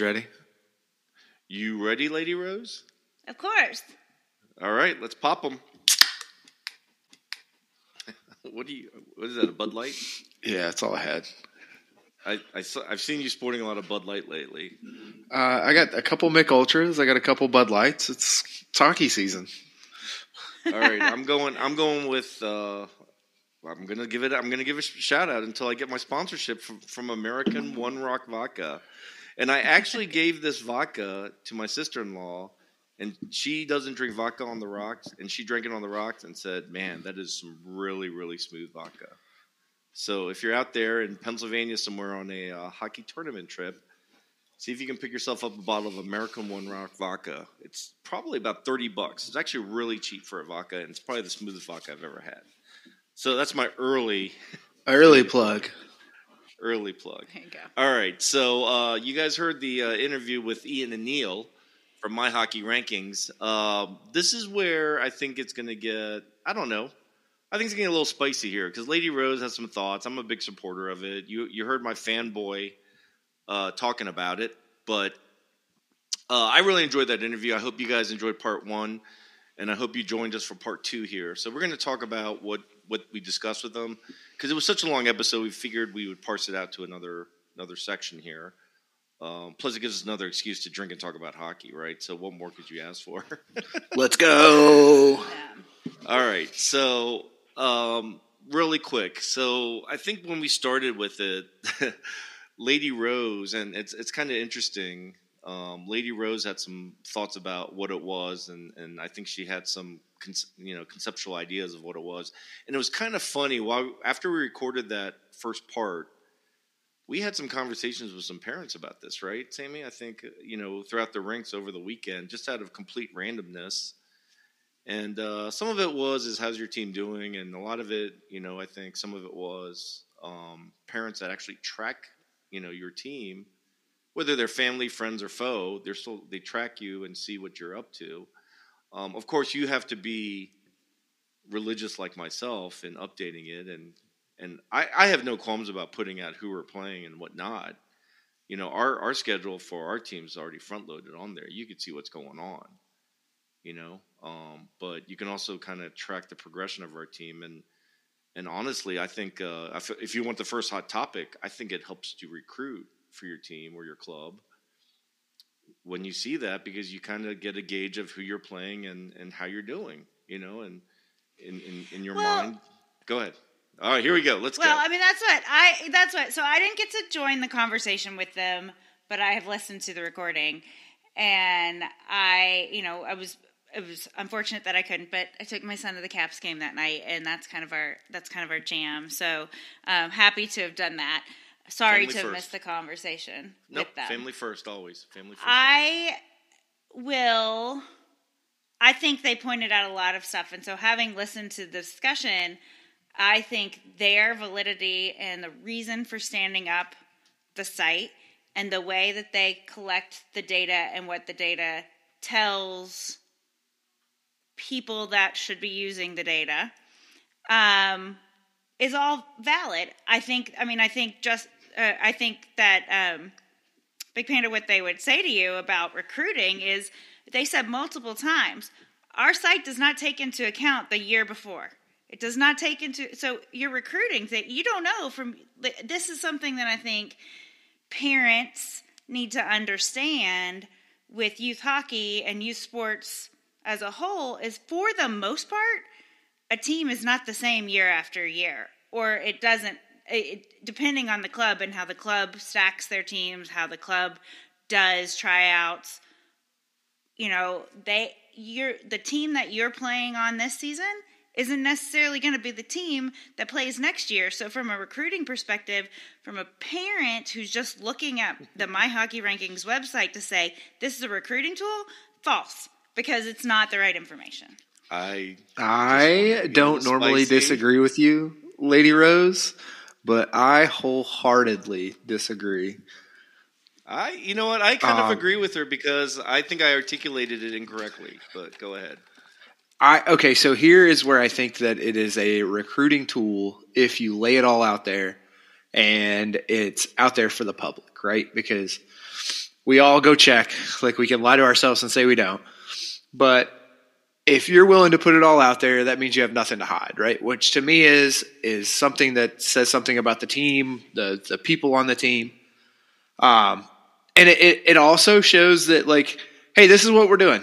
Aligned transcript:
ready, 0.00 0.18
Always 0.18 0.26
ready. 0.26 0.26
You 1.48 1.86
ready, 1.86 2.08
Lady 2.08 2.34
Rose? 2.34 2.84
Of 3.28 3.38
course. 3.38 3.82
All 4.62 4.72
right, 4.72 5.00
let's 5.00 5.14
pop 5.14 5.42
them. 5.42 5.60
what 8.52 8.66
do 8.66 8.74
you? 8.74 8.90
What 9.16 9.28
is 9.28 9.36
that? 9.36 9.48
A 9.48 9.52
Bud 9.52 9.74
Light? 9.74 9.94
Yeah, 10.42 10.64
that's 10.64 10.82
all 10.82 10.94
I 10.94 11.00
had. 11.00 11.28
I, 12.26 12.40
I 12.54 12.62
saw, 12.62 12.82
I've 12.88 13.00
seen 13.00 13.20
you 13.20 13.28
sporting 13.28 13.60
a 13.60 13.66
lot 13.66 13.76
of 13.76 13.88
Bud 13.88 14.06
Light 14.06 14.28
lately. 14.28 14.72
Uh, 15.30 15.60
I 15.62 15.74
got 15.74 15.92
a 15.92 16.02
couple 16.02 16.30
Mick 16.30 16.50
Ultras. 16.50 16.98
I 16.98 17.04
got 17.04 17.16
a 17.16 17.20
couple 17.20 17.46
Bud 17.48 17.70
Lights. 17.70 18.08
It's, 18.08 18.64
it's 18.70 18.78
hockey 18.78 19.08
season. 19.08 19.46
All 20.66 20.72
right, 20.72 21.02
I'm 21.02 21.24
going. 21.24 21.56
I'm 21.58 21.76
going 21.76 22.08
with. 22.08 22.42
Uh, 22.42 22.86
I'm 23.66 23.86
gonna 23.86 24.06
give 24.06 24.24
it. 24.24 24.32
I'm 24.32 24.50
gonna 24.50 24.64
give 24.64 24.78
a 24.78 24.82
shout 24.82 25.28
out 25.28 25.42
until 25.42 25.68
I 25.68 25.74
get 25.74 25.88
my 25.88 25.98
sponsorship 25.98 26.60
from, 26.62 26.80
from 26.80 27.10
American 27.10 27.74
One 27.74 27.98
Rock 27.98 28.26
Vodka, 28.26 28.80
and 29.38 29.50
I 29.50 29.60
actually 29.60 30.06
gave 30.06 30.40
this 30.40 30.60
vodka 30.60 31.32
to 31.44 31.54
my 31.54 31.66
sister-in-law, 31.66 32.50
and 32.98 33.16
she 33.30 33.64
doesn't 33.64 33.94
drink 33.94 34.14
vodka 34.14 34.44
on 34.44 34.60
the 34.60 34.68
rocks, 34.68 35.08
and 35.18 35.30
she 35.30 35.44
drank 35.44 35.66
it 35.66 35.72
on 35.72 35.82
the 35.82 35.88
rocks 35.88 36.24
and 36.24 36.36
said, 36.36 36.70
"Man, 36.70 37.02
that 37.02 37.18
is 37.18 37.40
some 37.40 37.58
really 37.64 38.08
really 38.08 38.38
smooth 38.38 38.72
vodka." 38.72 39.08
So 39.92 40.28
if 40.28 40.42
you're 40.42 40.54
out 40.54 40.72
there 40.72 41.02
in 41.02 41.16
Pennsylvania 41.16 41.76
somewhere 41.76 42.14
on 42.14 42.30
a 42.30 42.50
uh, 42.50 42.68
hockey 42.68 43.02
tournament 43.02 43.48
trip, 43.48 43.80
see 44.58 44.72
if 44.72 44.80
you 44.80 44.86
can 44.86 44.96
pick 44.96 45.12
yourself 45.12 45.44
up 45.44 45.56
a 45.56 45.62
bottle 45.62 45.88
of 45.88 45.98
American 45.98 46.48
One 46.48 46.68
Rock 46.68 46.96
vodka. 46.96 47.46
It's 47.60 47.94
probably 48.04 48.38
about 48.38 48.64
thirty 48.64 48.88
bucks. 48.88 49.28
It's 49.28 49.36
actually 49.36 49.66
really 49.66 49.98
cheap 49.98 50.24
for 50.24 50.40
a 50.40 50.44
vodka, 50.44 50.78
and 50.78 50.90
it's 50.90 51.00
probably 51.00 51.22
the 51.22 51.30
smoothest 51.30 51.66
vodka 51.66 51.92
I've 51.92 52.04
ever 52.04 52.22
had. 52.24 52.42
So 53.16 53.36
that's 53.36 53.54
my 53.54 53.68
early, 53.78 54.32
Early 54.86 55.24
plug. 55.24 55.68
Early 56.64 56.92
plug. 56.92 57.26
There 57.32 57.42
you 57.44 57.50
go. 57.50 57.58
All 57.76 57.92
right, 57.92 58.20
so 58.20 58.64
uh, 58.64 58.94
you 58.96 59.14
guys 59.14 59.36
heard 59.36 59.60
the 59.60 59.82
uh, 59.82 59.92
interview 59.92 60.40
with 60.40 60.66
Ian 60.66 60.92
and 60.92 61.04
Neil 61.04 61.46
from 62.00 62.12
My 62.12 62.30
Hockey 62.30 62.62
Rankings. 62.62 63.30
Um, 63.40 63.98
this 64.12 64.34
is 64.34 64.48
where 64.48 65.00
I 65.00 65.10
think 65.10 65.38
it's 65.38 65.52
going 65.52 65.68
to 65.68 65.76
get. 65.76 66.24
I 66.44 66.52
don't 66.52 66.68
know. 66.68 66.90
I 67.52 67.56
think 67.56 67.66
it's 67.66 67.74
getting 67.74 67.86
a 67.86 67.90
little 67.90 68.04
spicy 68.04 68.50
here 68.50 68.68
because 68.68 68.88
Lady 68.88 69.10
Rose 69.10 69.40
has 69.42 69.54
some 69.54 69.68
thoughts. 69.68 70.06
I'm 70.06 70.18
a 70.18 70.24
big 70.24 70.42
supporter 70.42 70.88
of 70.88 71.04
it. 71.04 71.26
You 71.28 71.46
you 71.50 71.64
heard 71.64 71.82
my 71.82 71.92
fanboy 71.92 72.72
uh, 73.46 73.70
talking 73.72 74.08
about 74.08 74.40
it, 74.40 74.56
but 74.86 75.12
uh, 76.28 76.50
I 76.52 76.60
really 76.60 76.82
enjoyed 76.82 77.08
that 77.08 77.22
interview. 77.22 77.54
I 77.54 77.58
hope 77.58 77.78
you 77.78 77.86
guys 77.86 78.10
enjoyed 78.10 78.38
part 78.38 78.66
one, 78.66 79.00
and 79.58 79.70
I 79.70 79.74
hope 79.74 79.94
you 79.94 80.02
joined 80.02 80.34
us 80.34 80.42
for 80.42 80.54
part 80.54 80.82
two 80.82 81.02
here. 81.02 81.36
So 81.36 81.50
we're 81.50 81.60
going 81.60 81.70
to 81.70 81.76
talk 81.76 82.02
about 82.02 82.42
what 82.42 82.60
what 82.88 83.02
we 83.12 83.20
discussed 83.20 83.62
with 83.64 83.72
them 83.72 83.98
because 84.36 84.50
it 84.50 84.54
was 84.54 84.66
such 84.66 84.82
a 84.82 84.88
long 84.88 85.08
episode. 85.08 85.42
We 85.42 85.50
figured 85.50 85.94
we 85.94 86.08
would 86.08 86.22
parse 86.22 86.48
it 86.48 86.54
out 86.54 86.72
to 86.72 86.84
another 86.84 87.26
another 87.56 87.76
section 87.76 88.18
here. 88.18 88.54
Um, 89.20 89.54
plus, 89.58 89.76
it 89.76 89.80
gives 89.80 89.96
us 89.96 90.04
another 90.04 90.26
excuse 90.26 90.64
to 90.64 90.70
drink 90.70 90.92
and 90.92 91.00
talk 91.00 91.16
about 91.16 91.34
hockey, 91.34 91.74
right? 91.74 92.02
So, 92.02 92.14
what 92.14 92.34
more 92.34 92.50
could 92.50 92.70
you 92.70 92.82
ask 92.82 93.02
for? 93.02 93.24
Let's 93.96 94.16
go. 94.16 95.22
All 96.06 96.26
right. 96.26 96.52
So, 96.54 97.26
um, 97.56 98.20
really 98.50 98.78
quick. 98.78 99.20
So, 99.20 99.82
I 99.88 99.96
think 99.96 100.26
when 100.26 100.40
we 100.40 100.48
started 100.48 100.96
with 100.96 101.20
it, 101.20 101.46
Lady 102.58 102.90
Rose, 102.90 103.54
and 103.54 103.74
it's 103.74 103.94
it's 103.94 104.10
kind 104.10 104.30
of 104.30 104.36
interesting. 104.36 105.14
Um, 105.44 105.86
Lady 105.86 106.10
Rose 106.10 106.44
had 106.44 106.58
some 106.58 106.94
thoughts 107.06 107.36
about 107.36 107.74
what 107.74 107.90
it 107.90 108.02
was, 108.02 108.48
and 108.48 108.72
and 108.76 109.00
I 109.00 109.08
think 109.08 109.26
she 109.26 109.44
had 109.44 109.68
some 109.68 110.00
con- 110.20 110.34
you 110.56 110.74
know 110.76 110.84
conceptual 110.84 111.34
ideas 111.34 111.74
of 111.74 111.82
what 111.82 111.96
it 111.96 112.02
was, 112.02 112.32
and 112.66 112.74
it 112.74 112.78
was 112.78 112.88
kind 112.88 113.14
of 113.14 113.22
funny. 113.22 113.60
While 113.60 113.92
after 114.04 114.30
we 114.30 114.38
recorded 114.38 114.88
that 114.88 115.14
first 115.38 115.68
part, 115.68 116.08
we 117.06 117.20
had 117.20 117.36
some 117.36 117.48
conversations 117.48 118.14
with 118.14 118.24
some 118.24 118.38
parents 118.38 118.74
about 118.74 119.02
this, 119.02 119.22
right, 119.22 119.52
Sammy? 119.52 119.84
I 119.84 119.90
think 119.90 120.24
you 120.42 120.56
know 120.56 120.82
throughout 120.82 121.12
the 121.12 121.20
ranks 121.20 121.52
over 121.52 121.70
the 121.70 121.78
weekend, 121.78 122.30
just 122.30 122.48
out 122.48 122.62
of 122.62 122.72
complete 122.72 123.14
randomness. 123.14 123.92
And 124.86 125.18
uh, 125.18 125.50
some 125.50 125.68
of 125.68 125.80
it 125.80 125.92
was 125.92 126.26
is 126.26 126.38
how's 126.38 126.58
your 126.58 126.68
team 126.68 126.92
doing, 126.92 127.36
and 127.36 127.54
a 127.54 127.58
lot 127.58 127.80
of 127.80 127.90
it, 127.90 128.14
you 128.28 128.40
know, 128.40 128.60
I 128.60 128.66
think 128.66 128.96
some 128.96 129.14
of 129.14 129.24
it 129.24 129.32
was 129.32 130.04
um, 130.22 130.72
parents 130.86 131.20
that 131.20 131.30
actually 131.30 131.56
track, 131.62 131.96
you 132.50 132.60
know, 132.60 132.70
your 132.70 132.90
team, 132.90 133.46
whether 134.14 134.36
they're 134.36 134.48
family, 134.48 134.88
friends, 134.88 135.22
or 135.22 135.28
foe. 135.28 135.80
They're 135.84 135.94
still 135.94 136.24
they 136.30 136.38
track 136.38 136.80
you 136.80 137.04
and 137.04 137.16
see 137.16 137.38
what 137.38 137.60
you're 137.60 137.76
up 137.76 137.92
to. 137.94 138.26
Um, 138.92 139.14
of 139.16 139.26
course, 139.26 139.54
you 139.54 139.66
have 139.66 139.86
to 139.88 139.96
be 139.96 140.52
religious 141.50 141.98
like 141.98 142.16
myself 142.16 142.84
in 142.84 142.94
updating 142.94 143.48
it, 143.48 143.68
and 143.68 143.92
and 144.38 144.58
I, 144.72 144.88
I 144.96 145.06
have 145.08 145.24
no 145.24 145.36
qualms 145.36 145.68
about 145.68 145.92
putting 145.92 146.20
out 146.20 146.34
who 146.34 146.50
we're 146.50 146.62
playing 146.62 147.06
and 147.06 147.20
whatnot. 147.20 147.76
You 148.48 148.56
know, 148.56 148.70
our 148.70 148.98
our 149.00 149.14
schedule 149.14 149.58
for 149.58 149.86
our 149.86 149.98
team 149.98 150.24
is 150.24 150.36
already 150.36 150.58
front 150.58 150.88
loaded 150.88 151.14
on 151.14 151.34
there. 151.34 151.48
You 151.48 151.66
can 151.66 151.78
see 151.78 151.92
what's 151.92 152.10
going 152.10 152.38
on 152.38 152.66
you 153.64 153.72
know. 153.72 154.00
Um, 154.22 154.68
but 154.78 155.08
you 155.10 155.16
can 155.16 155.28
also 155.28 155.58
kind 155.58 155.82
of 155.82 155.94
track 155.94 156.28
the 156.28 156.36
progression 156.36 156.84
of 156.84 156.94
our 156.94 157.06
team, 157.06 157.42
and 157.42 157.62
and 158.36 158.46
honestly, 158.46 158.98
I 158.98 159.06
think 159.06 159.40
uh, 159.40 159.78
if 160.00 160.14
you 160.14 160.22
want 160.22 160.38
the 160.38 160.44
first 160.44 160.70
hot 160.70 160.88
topic, 160.88 161.36
I 161.42 161.48
think 161.48 161.72
it 161.72 161.84
helps 161.84 162.14
to 162.14 162.28
recruit 162.28 162.86
for 163.14 163.26
your 163.26 163.38
team 163.38 163.74
or 163.76 163.84
your 163.84 163.96
club 163.96 164.34
when 165.84 166.04
you 166.04 166.12
see 166.12 166.36
that 166.38 166.64
because 166.64 166.92
you 166.92 167.00
kind 167.00 167.26
of 167.26 167.40
get 167.40 167.56
a 167.56 167.62
gauge 167.62 167.98
of 167.98 168.10
who 168.10 168.22
you're 168.22 168.38
playing 168.38 168.86
and 168.86 169.12
and 169.14 169.32
how 169.32 169.44
you're 169.44 169.62
doing, 169.62 170.06
you 170.26 170.38
know, 170.38 170.62
and 170.62 170.80
in 171.38 171.60
in, 171.60 171.86
in 171.92 172.04
your 172.04 172.14
Well- 172.14 172.42
mind. 172.44 172.58
Go 173.06 173.18
ahead. 173.18 173.34
All 173.82 173.90
right, 173.90 174.02
here 174.04 174.14
we 174.14 174.22
go. 174.22 174.36
Let's 174.36 174.58
Well, 174.58 174.68
go. 174.68 174.76
Well, 174.76 174.84
I 174.84 174.88
mean, 174.88 175.00
that's 175.00 175.20
what 175.20 175.42
I. 175.48 175.88
That's 175.90 176.14
what. 176.14 176.32
So 176.32 176.42
I 176.42 176.58
didn't 176.58 176.78
get 176.78 176.90
to 176.92 177.02
join 177.10 177.40
the 177.40 177.48
conversation 177.48 178.16
with 178.16 178.32
them, 178.34 178.72
but 179.10 179.20
I 179.20 179.32
have 179.32 179.46
listened 179.46 179.82
to 179.82 179.94
the 179.94 180.00
recording, 180.02 180.62
and 181.16 181.82
I, 182.08 182.68
you 182.72 182.82
know, 182.82 183.02
I 183.02 183.14
was. 183.14 183.36
It 183.76 183.84
was 183.84 184.06
unfortunate 184.16 184.62
that 184.64 184.76
I 184.76 184.82
couldn't, 184.82 185.10
but 185.10 185.26
I 185.40 185.44
took 185.44 185.64
my 185.64 185.74
son 185.74 185.96
to 185.96 186.00
the 186.00 186.08
Caps 186.08 186.38
game 186.38 186.60
that 186.60 186.76
night, 186.76 187.02
and 187.04 187.26
that's 187.26 187.48
kind 187.48 187.64
of 187.64 187.72
our 187.72 187.96
that's 188.10 188.28
kind 188.28 188.44
of 188.44 188.50
our 188.52 188.60
jam. 188.60 189.10
So 189.10 189.48
i 189.84 190.04
um, 190.04 190.12
happy 190.12 190.46
to 190.46 190.62
have 190.62 190.76
done 190.76 190.96
that. 190.98 191.24
Sorry 191.68 192.06
Family 192.06 192.14
to 192.14 192.20
first. 192.20 192.32
missed 192.32 192.52
the 192.52 192.58
conversation 192.58 193.54
nope, 193.70 193.88
family 194.08 194.32
first, 194.32 194.68
always. 194.68 195.06
Family 195.10 195.34
first. 195.34 195.44
I 195.46 196.16
will. 196.92 197.82
I 198.80 198.92
think 198.92 199.22
they 199.22 199.34
pointed 199.34 199.72
out 199.72 199.90
a 199.90 199.94
lot 199.94 200.14
of 200.14 200.24
stuff, 200.24 200.52
and 200.52 200.64
so 200.64 200.76
having 200.76 201.14
listened 201.14 201.52
to 201.52 201.64
the 201.64 201.72
discussion, 201.72 202.58
I 203.16 203.40
think 203.40 203.80
their 203.98 204.34
validity 204.34 205.14
and 205.18 205.42
the 205.42 205.50
reason 205.62 206.04
for 206.04 206.18
standing 206.18 206.68
up 206.68 206.94
the 207.56 207.64
site 207.64 208.10
and 208.54 208.70
the 208.70 208.80
way 208.80 209.12
that 209.12 209.32
they 209.32 209.60
collect 209.66 210.24
the 210.34 210.42
data 210.42 210.72
and 210.72 211.06
what 211.06 211.26
the 211.26 211.32
data 211.32 211.84
tells 212.20 213.18
people 214.56 215.08
that 215.08 215.36
should 215.36 215.60
be 215.60 215.68
using 215.68 216.14
the 216.14 216.24
data 216.24 216.70
um, 217.50 218.16
is 218.78 218.94
all 218.94 219.24
valid. 219.40 219.90
I 220.06 220.20
think. 220.20 220.52
I 220.58 220.64
mean, 220.64 220.80
I 220.80 220.88
think 220.88 221.16
just. 221.20 221.48
Uh, 221.76 221.92
I 222.00 222.12
think 222.12 222.38
that 222.56 223.16
um, 223.18 223.32
Big 224.14 224.28
Panda, 224.28 224.48
what 224.48 224.68
they 224.68 224.80
would 224.80 225.00
say 225.00 225.22
to 225.22 225.28
you 225.28 225.54
about 225.54 225.94
recruiting 225.94 226.60
is 226.60 226.90
they 227.32 227.44
said 227.44 227.68
multiple 227.68 228.14
times, 228.14 228.70
our 229.16 229.34
site 229.34 229.64
does 229.64 229.78
not 229.78 229.96
take 229.96 230.20
into 230.20 230.46
account 230.46 230.90
the 230.90 230.98
year 230.98 231.24
before. 231.24 231.70
It 232.08 232.20
does 232.20 232.36
not 232.36 232.58
take 232.58 232.80
into 232.80 233.16
so 233.16 233.40
your 233.50 233.70
recruiting 233.70 234.26
that 234.26 234.46
you 234.46 234.62
don't 234.62 234.84
know 234.84 235.10
from 235.10 235.34
this 235.84 236.08
is 236.08 236.20
something 236.20 236.56
that 236.56 236.68
I 236.68 236.76
think 236.76 237.16
parents 237.90 238.82
need 239.08 239.32
to 239.32 239.40
understand 239.40 240.68
with 241.10 241.40
youth 241.40 241.60
hockey 241.60 242.22
and 242.22 242.42
youth 242.42 242.56
sports 242.56 243.30
as 243.64 243.82
a 243.82 243.90
whole 243.90 244.36
is 244.36 244.58
for 244.68 244.86
the 244.96 245.08
most 245.08 245.48
part 245.50 245.82
a 246.54 246.56
team 246.56 246.88
is 246.88 247.04
not 247.04 247.26
the 247.26 247.34
same 247.34 247.68
year 247.68 247.88
after 247.88 248.24
year 248.24 248.68
or 248.92 249.14
it 249.16 249.40
doesn't 249.40 249.76
it, 250.06 250.46
depending 250.62 251.08
on 251.08 251.22
the 251.22 251.28
club 251.28 251.60
and 251.60 251.74
how 251.74 251.84
the 251.84 251.94
club 251.94 252.36
stacks 252.38 252.86
their 252.86 253.02
teams 253.02 253.50
how 253.50 253.66
the 253.66 253.76
club 253.76 254.18
does 254.68 255.16
tryouts 255.16 256.00
you 257.16 257.28
know 257.28 257.62
they 257.84 258.12
you're 258.34 258.74
the 258.88 258.98
team 258.98 259.34
that 259.34 259.52
you're 259.52 259.70
playing 259.70 260.14
on 260.14 260.36
this 260.36 260.56
season 260.58 260.94
isn't 261.34 261.64
necessarily 261.64 262.20
going 262.20 262.34
to 262.34 262.40
be 262.40 262.52
the 262.52 262.62
team 262.62 263.10
that 263.36 263.48
plays 263.48 263.80
next 263.80 264.08
year. 264.08 264.30
So 264.30 264.48
from 264.48 264.70
a 264.70 264.78
recruiting 264.78 265.24
perspective 265.24 265.88
from 266.22 266.38
a 266.38 266.44
parent 266.44 267.30
who's 267.30 267.50
just 267.50 267.82
looking 267.82 268.20
at 268.20 268.36
the 268.54 268.68
my 268.68 268.86
hockey 268.86 269.20
rankings 269.20 269.66
website 269.66 270.12
to 270.12 270.20
say 270.20 270.54
this 270.80 270.96
is 270.96 271.02
a 271.02 271.08
recruiting 271.08 271.56
tool 271.56 271.84
false 272.22 272.68
because 272.94 273.26
it's 273.26 273.44
not 273.44 273.72
the 273.72 273.80
right 273.80 273.96
information 273.96 274.56
I 274.90 275.36
I 275.56 276.48
don't 276.52 276.84
normally 276.84 277.24
spicy. 277.24 277.34
disagree 277.40 277.78
with 277.78 277.98
you, 277.98 278.36
Lady 278.58 278.92
Rose, 278.92 279.54
but 280.04 280.30
I 280.34 280.66
wholeheartedly 280.66 281.96
disagree. 282.06 282.78
I 283.86 284.12
you 284.12 284.34
know 284.34 284.46
what 284.46 284.62
I 284.62 284.76
kind 284.76 284.98
Um, 284.98 285.10
of 285.10 285.10
agree 285.18 285.36
with 285.36 285.54
her 285.54 285.64
because 285.64 286.18
I 286.18 286.42
think 286.42 286.62
I 286.62 286.74
articulated 286.74 287.42
it 287.42 287.54
incorrectly. 287.54 288.18
But 288.34 288.58
go 288.58 288.74
ahead. 288.74 288.98
I 289.80 290.02
okay, 290.12 290.34
so 290.34 290.54
here 290.54 290.86
is 290.86 291.04
where 291.04 291.20
I 291.20 291.28
think 291.28 291.58
that 291.58 291.78
it 291.78 291.96
is 291.96 292.16
a 292.16 292.42
recruiting 292.42 293.06
tool 293.06 293.60
if 293.74 294.00
you 294.00 294.16
lay 294.18 294.36
it 294.36 294.44
all 294.44 294.62
out 294.62 294.84
there 294.84 295.18
and 295.72 296.40
it's 296.48 296.86
out 296.96 297.16
there 297.16 297.28
for 297.28 297.44
the 297.44 297.52
public, 297.52 298.04
right? 298.04 298.32
Because 298.34 298.78
we 299.66 299.80
all 299.80 300.00
go 300.00 300.14
check, 300.14 300.52
like 300.82 300.96
we 300.98 301.06
can 301.08 301.20
lie 301.22 301.36
to 301.36 301.42
ourselves 301.42 301.82
and 301.82 301.90
say 301.90 302.06
we 302.06 302.14
don't. 302.14 302.40
But 303.12 303.50
if 304.26 304.48
you're 304.48 304.66
willing 304.66 304.92
to 304.92 304.98
put 304.98 305.14
it 305.14 305.22
all 305.22 305.40
out 305.40 305.60
there, 305.60 305.84
that 305.84 305.98
means 305.98 306.16
you 306.16 306.22
have 306.22 306.32
nothing 306.32 306.60
to 306.60 306.64
hide, 306.64 306.94
right? 306.96 307.22
Which 307.22 307.52
to 307.52 307.60
me 307.60 307.82
is 307.82 308.24
is 308.42 308.70
something 308.70 309.14
that 309.14 309.42
says 309.42 309.70
something 309.70 309.98
about 309.98 310.20
the 310.20 310.26
team, 310.26 310.82
the 310.94 311.22
the 311.28 311.38
people 311.38 311.74
on 311.74 311.86
the 311.86 311.94
team, 311.94 312.32
um, 313.18 313.64
and 314.16 314.28
it, 314.28 314.62
it 314.66 314.76
also 314.76 315.20
shows 315.20 315.66
that 315.66 315.86
like, 315.86 316.18
hey, 316.54 316.66
this 316.66 316.84
is 316.84 316.90
what 316.90 317.08
we're 317.08 317.18
doing, 317.18 317.42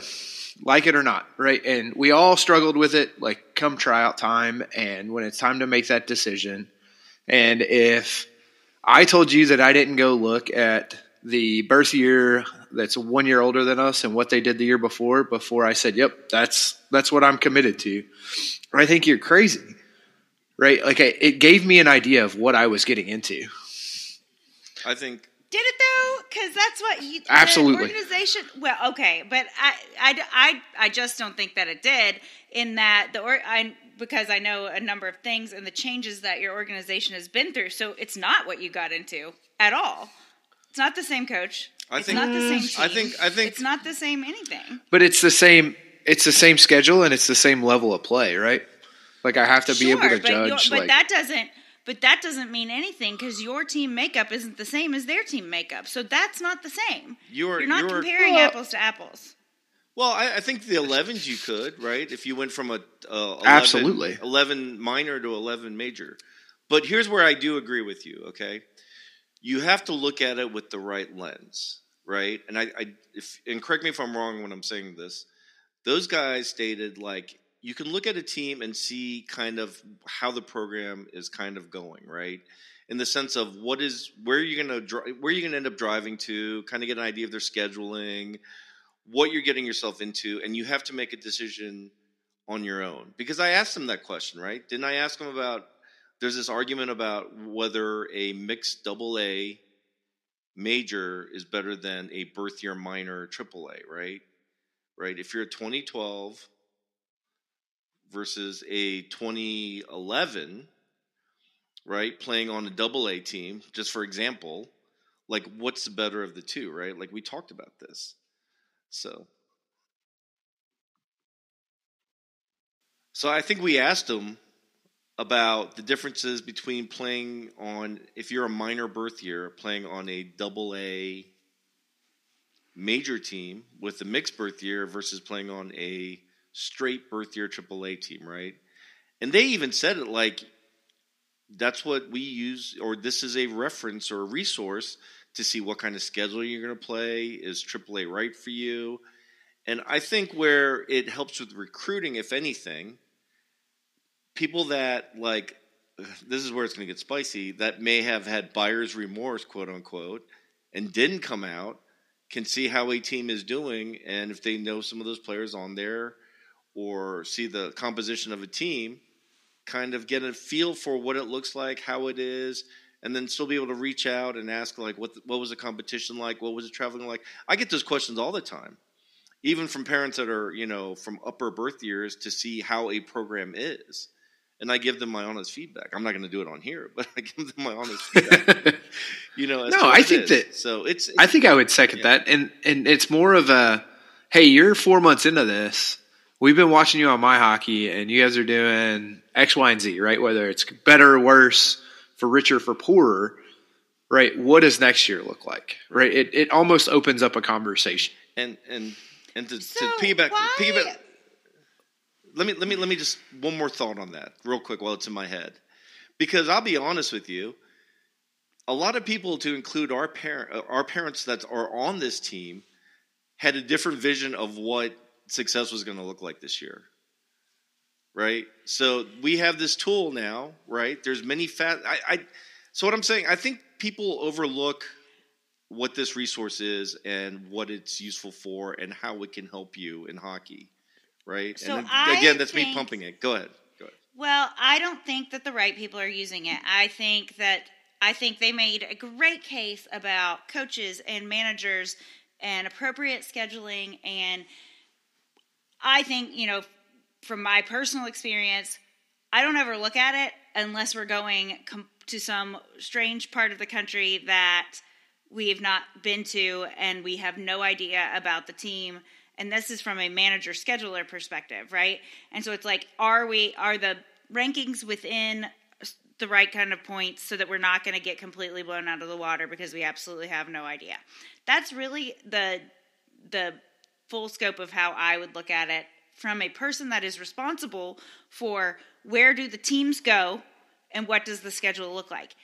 like 0.64 0.88
it 0.88 0.96
or 0.96 1.04
not, 1.04 1.28
right? 1.38 1.64
And 1.64 1.94
we 1.96 2.12
all 2.12 2.36
struggled 2.36 2.76
with 2.76 2.96
it, 2.96 3.22
like 3.22 3.54
come 3.54 3.78
tryout 3.78 4.18
time, 4.18 4.64
and 4.76 5.12
when 5.14 5.24
it's 5.24 5.38
time 5.38 5.60
to 5.60 5.68
make 5.68 5.88
that 5.88 6.08
decision, 6.08 6.68
and 7.28 7.62
if 7.62 8.26
I 8.84 9.06
told 9.06 9.32
you 9.32 9.48
that 9.48 9.62
I 9.62 9.74
didn't 9.74 9.98
go 9.98 10.16
look 10.16 10.50
at 10.50 10.96
the 11.24 11.62
birth 11.62 11.94
year 11.94 12.44
that's 12.74 12.98
one 12.98 13.26
year 13.26 13.42
older 13.42 13.64
than 13.64 13.80
us 13.80 14.04
and 14.04 14.16
what 14.16 14.30
they 14.30 14.42
did 14.42 14.58
the 14.58 14.66
year 14.66 14.78
before 14.78 15.24
before 15.24 15.66
I 15.66 15.74
said, 15.74 15.96
"Yep, 15.96 16.30
that's 16.30 16.78
that's 16.92 17.12
what 17.12 17.24
I'm 17.24 17.38
committed 17.38 17.80
to." 17.80 18.04
I 18.74 18.86
think 18.86 19.08
you're 19.08 19.18
crazy, 19.18 19.76
right? 20.58 20.84
Like 20.86 21.00
I, 21.02 21.14
it 21.20 21.40
gave 21.40 21.66
me 21.66 21.80
an 21.80 21.88
idea 21.88 22.24
of 22.26 22.36
what 22.36 22.56
I 22.56 22.68
was 22.68 22.86
getting 22.86 23.08
into. 23.08 23.48
I 24.86 24.96
think 24.96 25.30
Did 25.50 25.62
it 25.62 25.76
though? 25.80 26.24
Because 26.30 26.56
that's 26.56 26.82
what 26.82 27.04
you 27.04 27.22
the 27.22 27.32
Absolutely. 27.32 27.84
organization. 27.84 28.42
Well, 28.60 28.78
okay, 28.90 29.24
but 29.30 29.46
I, 29.60 29.74
I, 30.00 30.22
I, 30.34 30.62
I 30.86 30.90
just 30.90 31.18
don't 31.18 31.36
think 31.36 31.56
that 31.56 31.68
it 31.68 31.82
did. 31.82 32.20
In 32.52 32.76
that 32.76 33.10
the 33.14 33.22
or 33.22 33.40
I 33.46 33.76
because 33.98 34.30
I 34.30 34.40
know 34.40 34.66
a 34.66 34.80
number 34.80 35.08
of 35.08 35.18
things 35.18 35.54
and 35.54 35.66
the 35.66 35.72
changes 35.72 36.22
that 36.22 36.42
your 36.42 36.54
organization 36.54 37.14
has 37.14 37.28
been 37.28 37.54
through. 37.54 37.70
So 37.70 37.94
it's 37.98 38.18
not 38.18 38.48
what 38.48 38.62
you 38.62 38.70
got 38.70 38.92
into 38.92 39.34
at 39.60 39.74
all. 39.74 40.10
It's 40.72 40.78
not 40.78 40.96
the 40.96 41.04
same 41.04 41.28
coach. 41.28 41.70
I 41.90 41.98
it's 41.98 42.06
think- 42.06 42.16
not 42.16 42.28
the 42.30 42.40
mm. 42.40 42.62
same. 42.62 42.82
I 42.84 42.88
think- 42.88 43.14
I 43.22 43.30
think- 43.30 43.52
it's 43.52 43.60
not 43.60 43.84
the 43.84 43.94
same 43.94 44.24
anything. 44.24 44.80
But 44.90 45.02
it's 45.04 45.20
the 45.22 45.30
same. 45.30 45.76
It's 46.06 46.24
the 46.24 46.32
same 46.32 46.58
schedule 46.58 47.04
and 47.04 47.14
it's 47.14 47.28
the 47.28 47.36
same 47.36 47.62
level 47.62 47.94
of 47.94 48.04
play, 48.04 48.38
right? 48.38 48.64
Like 49.24 49.36
I 49.38 49.46
have 49.46 49.66
to 49.66 49.76
be 49.76 49.92
able 49.92 50.02
to 50.04 50.20
but 50.20 50.30
your- 50.30 50.48
judge. 50.48 50.70
but 50.70 50.80
like, 50.80 50.88
that 50.88 51.08
doesn't. 51.10 51.50
But 51.86 52.02
that 52.02 52.22
doesn't 52.22 52.52
mean 52.52 52.72
anything 52.72 53.16
because 53.18 53.42
your 53.42 53.66
team 53.66 53.94
makeup 53.94 54.32
isn't 54.32 54.58
the 54.58 54.66
same 54.66 54.94
as 54.94 55.06
their 55.08 55.24
team 55.24 55.50
makeup. 55.50 55.88
So 55.88 56.04
that's 56.04 56.40
not 56.40 56.64
the 56.64 56.70
same. 56.70 57.18
You're- 57.30 57.60
You're 57.60 57.68
not 57.68 57.82
you're- 57.82 58.02
comparing 58.02 58.36
Well- 58.36 58.48
apples 58.48 58.70
to 58.70 58.78
apples. 58.78 59.36
Well, 59.94 60.12
I, 60.12 60.38
I 60.38 60.40
think 60.40 60.66
the 60.68 60.76
11s 60.76 61.28
you 61.28 61.36
could, 61.36 61.84
right? 61.84 62.10
If 62.10 62.26
you 62.26 62.34
went 62.38 62.54
from 62.54 62.72
a, 62.72 62.80
a 63.10 63.14
11, 63.14 63.46
Absolutely. 63.46 64.18
11 64.24 64.80
minor 64.80 65.20
to 65.20 65.34
11 65.36 65.76
major. 65.76 66.18
But 66.70 66.86
here's 66.86 67.10
where 67.10 67.26
I 67.26 67.34
do 67.34 67.58
agree 67.58 67.82
with 67.82 68.06
you, 68.06 68.24
okay? 68.30 68.62
You 69.42 69.62
have 69.62 69.86
to 69.86 69.94
look 69.94 70.22
at 70.22 70.40
it 70.40 70.54
with 70.54 70.70
the 70.70 70.80
right 70.80 71.14
lens, 71.16 71.82
right? 72.06 72.40
And 72.48 72.58
I, 72.58 72.64
I 72.78 72.86
if 73.14 73.42
and 73.48 73.62
correct 73.62 73.84
me 73.84 73.90
if 73.90 74.00
I'm 74.00 74.16
wrong 74.16 74.42
when 74.42 74.52
I'm 74.52 74.64
saying 74.64 74.96
this. 74.96 75.26
Those 75.84 76.06
guys 76.08 76.48
stated 76.48 77.00
like 77.00 77.40
you 77.62 77.74
can 77.74 77.88
look 77.88 78.08
at 78.08 78.18
a 78.18 78.24
team 78.24 78.62
and 78.62 78.76
see 78.76 79.26
kind 79.28 79.60
of 79.60 79.80
how 80.06 80.32
the 80.32 80.42
program 80.42 81.08
is 81.14 81.30
kind 81.30 81.58
of 81.58 81.70
going, 81.70 82.04
right? 82.08 82.42
In 82.90 82.98
the 82.98 83.06
sense 83.06 83.36
of 83.36 83.56
what 83.56 83.82
is 83.82 84.12
where 84.24 84.40
you're 84.40 84.64
gonna 84.64 84.82
dri- 84.82 85.14
where 85.14 85.32
you're 85.32 85.48
gonna 85.48 85.58
end 85.58 85.68
up 85.68 85.78
driving 85.78 86.18
to, 86.20 86.64
kind 86.64 86.84
of 86.84 86.88
get 86.88 86.98
an 86.98 87.04
idea 87.04 87.26
of 87.26 87.32
their 87.32 87.40
scheduling, 87.40 88.40
what 89.10 89.32
you're 89.32 89.42
getting 89.42 89.66
yourself 89.66 90.02
into, 90.02 90.42
and 90.44 90.56
you 90.56 90.66
have 90.66 90.84
to 90.86 90.94
make 90.94 91.14
a 91.14 91.18
decision 91.18 91.92
on 92.48 92.64
your 92.64 92.84
own. 92.84 93.14
Because 93.18 93.40
I 93.40 93.52
asked 93.52 93.74
them 93.76 93.88
that 93.88 94.04
question, 94.04 94.42
right? 94.42 94.68
Didn't 94.68 94.86
I 94.86 94.96
ask 94.96 95.18
them 95.20 95.28
about? 95.28 95.68
There's 96.22 96.36
this 96.36 96.50
argument 96.50 96.92
about 96.92 97.36
whether 97.36 98.08
a 98.14 98.34
mixed 98.34 98.84
double 98.84 99.18
A 99.18 99.60
major 100.56 101.28
is 101.34 101.44
better 101.44 101.76
than 101.76 102.10
a 102.14 102.26
birth 102.26 102.62
year 102.62 102.76
minor 102.76 103.26
triple 103.26 103.72
A, 103.72 103.92
right? 103.92 104.22
Right. 104.96 105.18
If 105.18 105.34
you're 105.34 105.44
a 105.44 105.50
2012 105.50 106.48
versus 108.12 108.64
a 108.70 109.02
2011, 109.02 110.68
right, 111.86 112.20
playing 112.20 112.52
on 112.52 112.68
a 112.68 112.70
double 112.70 113.10
A 113.10 113.20
team, 113.20 113.64
just 113.74 113.92
for 113.92 114.04
example, 114.04 114.70
like 115.28 115.48
what's 115.58 115.86
the 115.86 115.92
better 115.92 116.22
of 116.24 116.36
the 116.36 116.44
two, 116.44 116.72
right? 116.72 116.96
Like 116.98 117.12
we 117.12 117.22
talked 117.22 117.50
about 117.50 117.72
this. 117.80 118.14
So, 118.92 119.26
so 123.12 123.28
I 123.28 123.42
think 123.42 123.64
we 123.64 123.80
asked 123.80 124.06
them 124.06 124.38
about 125.18 125.76
the 125.76 125.82
differences 125.82 126.42
between 126.42 126.88
playing 126.88 127.50
on 127.60 128.00
if 128.16 128.32
you're 128.32 128.46
a 128.46 128.50
minor 128.50 128.88
birth 128.88 129.22
year, 129.22 129.50
playing 129.50 129.86
on 129.86 130.10
a 130.10 130.24
double 130.24 130.76
A 130.76 131.26
major 132.76 133.20
team 133.20 133.64
with 133.80 134.02
a 134.02 134.06
mixed 134.06 134.38
birth 134.38 134.64
year 134.64 134.88
versus 134.88 135.20
playing 135.20 135.50
on 135.50 135.74
a 135.76 136.20
straight 136.54 137.10
birth 137.10 137.36
year 137.36 137.48
triple 137.48 137.86
A 137.86 137.96
team, 137.96 138.28
right? 138.28 138.56
And 139.20 139.32
they 139.32 139.44
even 139.44 139.72
said 139.72 139.98
it 139.98 140.08
like 140.08 140.44
that's 141.58 141.84
what 141.86 142.10
we 142.10 142.22
use, 142.22 142.78
or 142.82 142.96
this 142.96 143.24
is 143.24 143.38
a 143.38 143.48
reference 143.48 144.10
or 144.12 144.22
a 144.22 144.26
resource 144.26 144.98
to 145.36 145.44
see 145.44 145.62
what 145.62 145.78
kind 145.78 145.96
of 145.96 146.02
schedule 146.02 146.44
you're 146.44 146.66
going 146.66 146.78
to 146.78 146.86
play. 146.86 147.28
Is 147.28 147.64
AAA 147.64 148.10
right 148.10 148.36
for 148.36 148.50
you? 148.50 149.00
And 149.68 149.82
I 149.88 150.00
think 150.00 150.34
where 150.34 150.86
it 150.90 151.10
helps 151.10 151.40
with 151.40 151.54
recruiting, 151.54 152.16
if 152.16 152.34
anything, 152.34 152.98
people 154.36 154.66
that 154.66 155.12
like 155.18 155.58
this 156.28 156.44
is 156.44 156.52
where 156.52 156.66
it's 156.66 156.74
going 156.74 156.88
to 156.88 156.94
get 156.94 157.00
spicy 157.00 157.54
that 157.54 157.82
may 157.82 158.02
have 158.02 158.26
had 158.26 158.54
buyer's 158.54 158.96
remorse, 158.96 159.46
quote 159.46 159.70
unquote, 159.70 160.26
and 160.74 160.92
didn't 160.92 161.20
come 161.20 161.44
out 161.44 161.80
can 162.32 162.46
see 162.46 162.68
how 162.68 162.92
a 162.92 163.00
team 163.00 163.30
is 163.30 163.44
doing, 163.44 164.00
and 164.06 164.32
if 164.32 164.42
they 164.42 164.58
know 164.58 164.82
some 164.82 165.00
of 165.00 165.06
those 165.06 165.20
players 165.20 165.54
on 165.54 165.76
there 165.76 166.16
or 166.74 167.26
see 167.26 167.46
the 167.46 167.72
composition 167.74 168.32
of 168.32 168.42
a 168.42 168.48
team, 168.48 169.00
kind 169.66 169.94
of 169.94 170.08
get 170.08 170.24
a 170.24 170.34
feel 170.34 170.74
for 170.74 170.98
what 170.98 171.18
it 171.18 171.26
looks 171.26 171.56
like, 171.56 171.82
how 171.82 172.08
it 172.08 172.18
is, 172.18 172.64
and 173.04 173.16
then 173.16 173.28
still 173.28 173.48
be 173.48 173.56
able 173.56 173.68
to 173.68 173.74
reach 173.74 174.08
out 174.08 174.38
and 174.38 174.50
ask 174.50 174.78
like 174.78 174.98
what 174.98 175.12
what 175.26 175.40
was 175.40 175.50
the 175.50 175.56
competition 175.56 176.18
like, 176.18 176.42
what 176.42 176.54
was 176.54 176.66
it 176.66 176.72
traveling 176.72 177.06
like. 177.06 177.22
I 177.48 177.58
get 177.58 177.70
those 177.70 177.84
questions 177.84 178.18
all 178.18 178.32
the 178.32 178.42
time, 178.42 178.78
even 179.44 179.68
from 179.68 179.84
parents 179.84 180.18
that 180.18 180.30
are 180.30 180.54
you 180.54 180.68
know 180.68 180.96
from 180.96 181.20
upper 181.26 181.52
birth 181.52 181.84
years 181.84 182.16
to 182.18 182.32
see 182.32 182.62
how 182.62 182.92
a 182.92 183.02
program 183.02 183.54
is, 183.56 184.08
and 184.62 184.72
I 184.72 184.78
give 184.78 185.00
them 185.00 185.10
my 185.10 185.24
honest 185.24 185.52
feedback. 185.52 185.90
I'm 185.94 186.04
not 186.04 186.12
going 186.12 186.22
to 186.24 186.30
do 186.30 186.42
it 186.42 186.48
on 186.48 186.62
here, 186.62 186.90
but 186.96 187.08
I 187.18 187.22
give 187.22 187.54
them 187.56 187.66
my 187.66 187.74
honest 187.74 188.02
feedback. 188.14 188.76
you 189.36 189.48
know, 189.48 189.66
as 189.66 189.74
No, 189.74 189.90
I 189.90 190.02
think 190.04 190.24
is. 190.24 190.30
that- 190.30 190.56
so 190.56 190.86
it's, 190.86 191.10
it's 191.10 191.18
I 191.18 191.28
think 191.28 191.46
I 191.46 191.54
would 191.54 191.70
second 191.70 192.00
Yeah. 192.00 192.04
that, 192.18 192.28
and 192.28 192.52
and 192.64 192.88
it's 192.88 193.10
more 193.10 193.34
of 193.34 193.50
a, 193.50 193.84
hey, 194.30 194.44
you're 194.44 194.76
four 194.76 195.02
months 195.02 195.26
into 195.26 195.44
this. 195.46 195.98
We've 196.40 196.56
been 196.56 196.70
watching 196.72 197.00
you 197.02 197.10
on 197.10 197.20
my 197.20 197.38
hockey, 197.38 197.92
and 197.92 198.10
you 198.10 198.24
guys 198.24 198.36
are 198.38 198.44
doing 198.44 199.22
X, 199.36 199.56
Y, 199.56 199.72
and 199.72 199.80
Z, 199.82 200.00
right? 200.00 200.20
Whether 200.22 200.50
it's 200.50 200.66
better 200.86 201.14
or 201.16 201.20
worse, 201.20 201.80
for 202.18 202.28
richer, 202.28 202.58
or 202.58 202.60
for 202.60 202.74
poorer, 202.74 203.36
right? 204.10 204.38
What 204.40 204.62
does 204.62 204.80
next 204.80 205.08
year 205.08 205.22
look 205.22 205.46
like, 205.46 205.76
right? 205.90 206.12
It 206.12 206.34
it 206.34 206.50
almost 206.52 206.90
opens 206.90 207.22
up 207.24 207.36
a 207.36 207.42
conversation. 207.42 208.14
and 208.38 208.58
and 208.70 208.96
and 209.36 209.48
to, 209.50 209.62
So 209.62 209.86
to 209.86 210.06
piggyback, 210.06 210.32
why- 210.32 210.50
piggyback. 210.58 210.98
Let 212.36 212.48
me 212.48 212.54
let 212.54 212.68
me 212.68 212.76
let 212.76 212.90
me 212.90 212.96
just 212.96 213.18
one 213.40 213.58
more 213.58 213.70
thought 213.70 214.00
on 214.00 214.12
that 214.14 214.34
real 214.46 214.60
quick 214.60 214.82
while 214.82 214.94
it's 214.94 215.08
in 215.08 215.14
my 215.14 215.28
head, 215.28 215.54
because 216.18 216.50
I'll 216.50 216.62
be 216.62 216.78
honest 216.78 217.12
with 217.12 217.30
you, 217.30 217.56
a 218.68 218.74
lot 218.74 218.96
of 218.96 219.06
people, 219.06 219.38
to 219.40 219.54
include 219.56 219.92
our 219.92 220.08
parent, 220.08 220.54
uh, 220.54 220.62
our 220.70 220.84
parents 220.84 221.26
that 221.26 221.44
are 221.52 221.74
on 221.76 222.00
this 222.00 222.20
team, 222.20 222.64
had 223.38 223.56
a 223.56 223.62
different 223.62 224.00
vision 224.00 224.36
of 224.36 224.58
what 224.58 224.96
success 225.28 225.72
was 225.72 225.84
going 225.84 225.98
to 225.98 226.04
look 226.04 226.22
like 226.22 226.40
this 226.40 226.62
year. 226.62 226.84
Right, 228.14 228.46
so 228.66 229.06
we 229.22 229.38
have 229.38 229.58
this 229.58 229.76
tool 229.76 230.12
now. 230.12 230.52
Right, 230.68 231.02
there's 231.04 231.24
many 231.24 231.48
fat. 231.48 231.80
I, 231.86 231.98
I 232.08 232.20
so 232.74 232.88
what 232.88 232.94
I'm 232.94 233.04
saying, 233.04 233.26
I 233.28 233.36
think 233.36 233.60
people 233.78 234.20
overlook 234.22 234.84
what 235.70 235.96
this 235.96 236.18
resource 236.18 236.60
is 236.60 236.98
and 237.06 237.50
what 237.50 237.70
it's 237.70 238.02
useful 238.02 238.32
for 238.32 238.74
and 238.74 238.94
how 238.94 239.24
it 239.24 239.32
can 239.32 239.48
help 239.48 239.78
you 239.78 240.06
in 240.06 240.18
hockey, 240.18 240.68
right? 241.26 241.58
So 241.60 241.78
and 241.78 241.88
I 241.92 242.18
again, 242.18 242.38
that's 242.38 242.54
me 242.54 242.74
pumping 242.74 243.02
it. 243.02 243.22
Go 243.22 243.36
ahead. 243.36 243.50
Go 243.80 243.86
ahead. 243.86 243.96
Well, 244.16 244.50
I 244.60 244.80
don't 244.80 245.04
think 245.06 245.32
that 245.32 245.44
the 245.44 245.52
right 245.52 245.76
people 245.76 246.00
are 246.00 246.08
using 246.08 246.46
it. 246.46 246.60
I 246.66 246.88
think 246.88 247.38
that 247.38 247.64
I 248.02 248.14
think 248.14 248.40
they 248.40 248.52
made 248.52 248.86
a 248.90 248.96
great 248.96 249.44
case 249.44 249.88
about 249.92 250.48
coaches 250.48 251.02
and 251.08 251.30
managers 251.30 251.96
and 252.40 252.66
appropriate 252.68 253.22
scheduling 253.22 254.00
and 254.04 254.46
I 255.84 256.04
think, 256.04 256.32
you 256.34 256.48
know, 256.48 256.62
from 257.22 257.42
my 257.42 257.62
personal 257.62 258.06
experience, 258.06 258.78
I 259.34 259.42
don't 259.42 259.56
ever 259.56 259.78
look 259.78 259.96
at 259.96 260.28
it 260.28 260.34
unless 260.56 260.96
we're 260.96 261.06
going 261.06 261.60
com- 261.66 261.88
to 262.08 262.20
some 262.20 262.58
strange 262.80 263.32
part 263.32 263.52
of 263.52 263.58
the 263.58 263.66
country 263.66 264.24
that 264.28 264.74
we've 265.30 265.62
not 265.62 265.84
been 266.04 266.24
to 266.26 266.66
and 266.78 267.04
we 267.04 267.18
have 267.18 267.38
no 267.38 267.62
idea 267.62 268.12
about 268.14 268.48
the 268.48 268.54
team. 268.54 269.00
And 269.42 269.52
this 269.52 269.72
is 269.72 269.82
from 269.82 270.00
a 270.00 270.08
manager 270.08 270.52
scheduler 270.52 271.06
perspective, 271.08 271.74
right? 271.74 272.00
And 272.32 272.46
so 272.46 272.52
it's 272.52 272.64
like, 272.64 272.86
are 273.00 273.26
we, 273.26 273.56
are 273.58 273.76
the 273.76 273.98
rankings 274.32 274.84
within 274.84 275.48
the 276.20 276.28
right 276.28 276.52
kind 276.52 276.72
of 276.72 276.84
points 276.84 277.24
so 277.24 277.36
that 277.36 277.50
we're 277.50 277.58
not 277.58 277.84
going 277.84 277.96
to 277.96 278.00
get 278.00 278.20
completely 278.20 278.62
blown 278.62 278.88
out 278.88 279.02
of 279.02 279.10
the 279.10 279.18
water 279.18 279.48
because 279.48 279.74
we 279.74 279.82
absolutely 279.82 280.28
have 280.28 280.48
no 280.48 280.64
idea. 280.64 280.96
That's 281.48 281.74
really 281.74 282.14
the 282.24 282.60
the 283.32 283.56
full 284.10 284.30
scope 284.30 284.60
of 284.60 284.70
how 284.70 284.92
I 284.96 285.18
would 285.18 285.34
look 285.34 285.50
at 285.50 285.72
it 285.72 285.88
from 286.14 286.44
a 286.44 286.50
person 286.50 286.90
that 286.90 287.04
is 287.04 287.20
responsible 287.20 287.98
for 288.30 288.78
where 289.04 289.34
do 289.34 289.48
the 289.48 289.58
teams 289.58 290.02
go 290.02 290.44
and 290.92 291.08
what 291.08 291.26
does 291.26 291.40
the 291.40 291.50
schedule 291.50 291.92
look 291.96 292.12
like. 292.12 292.36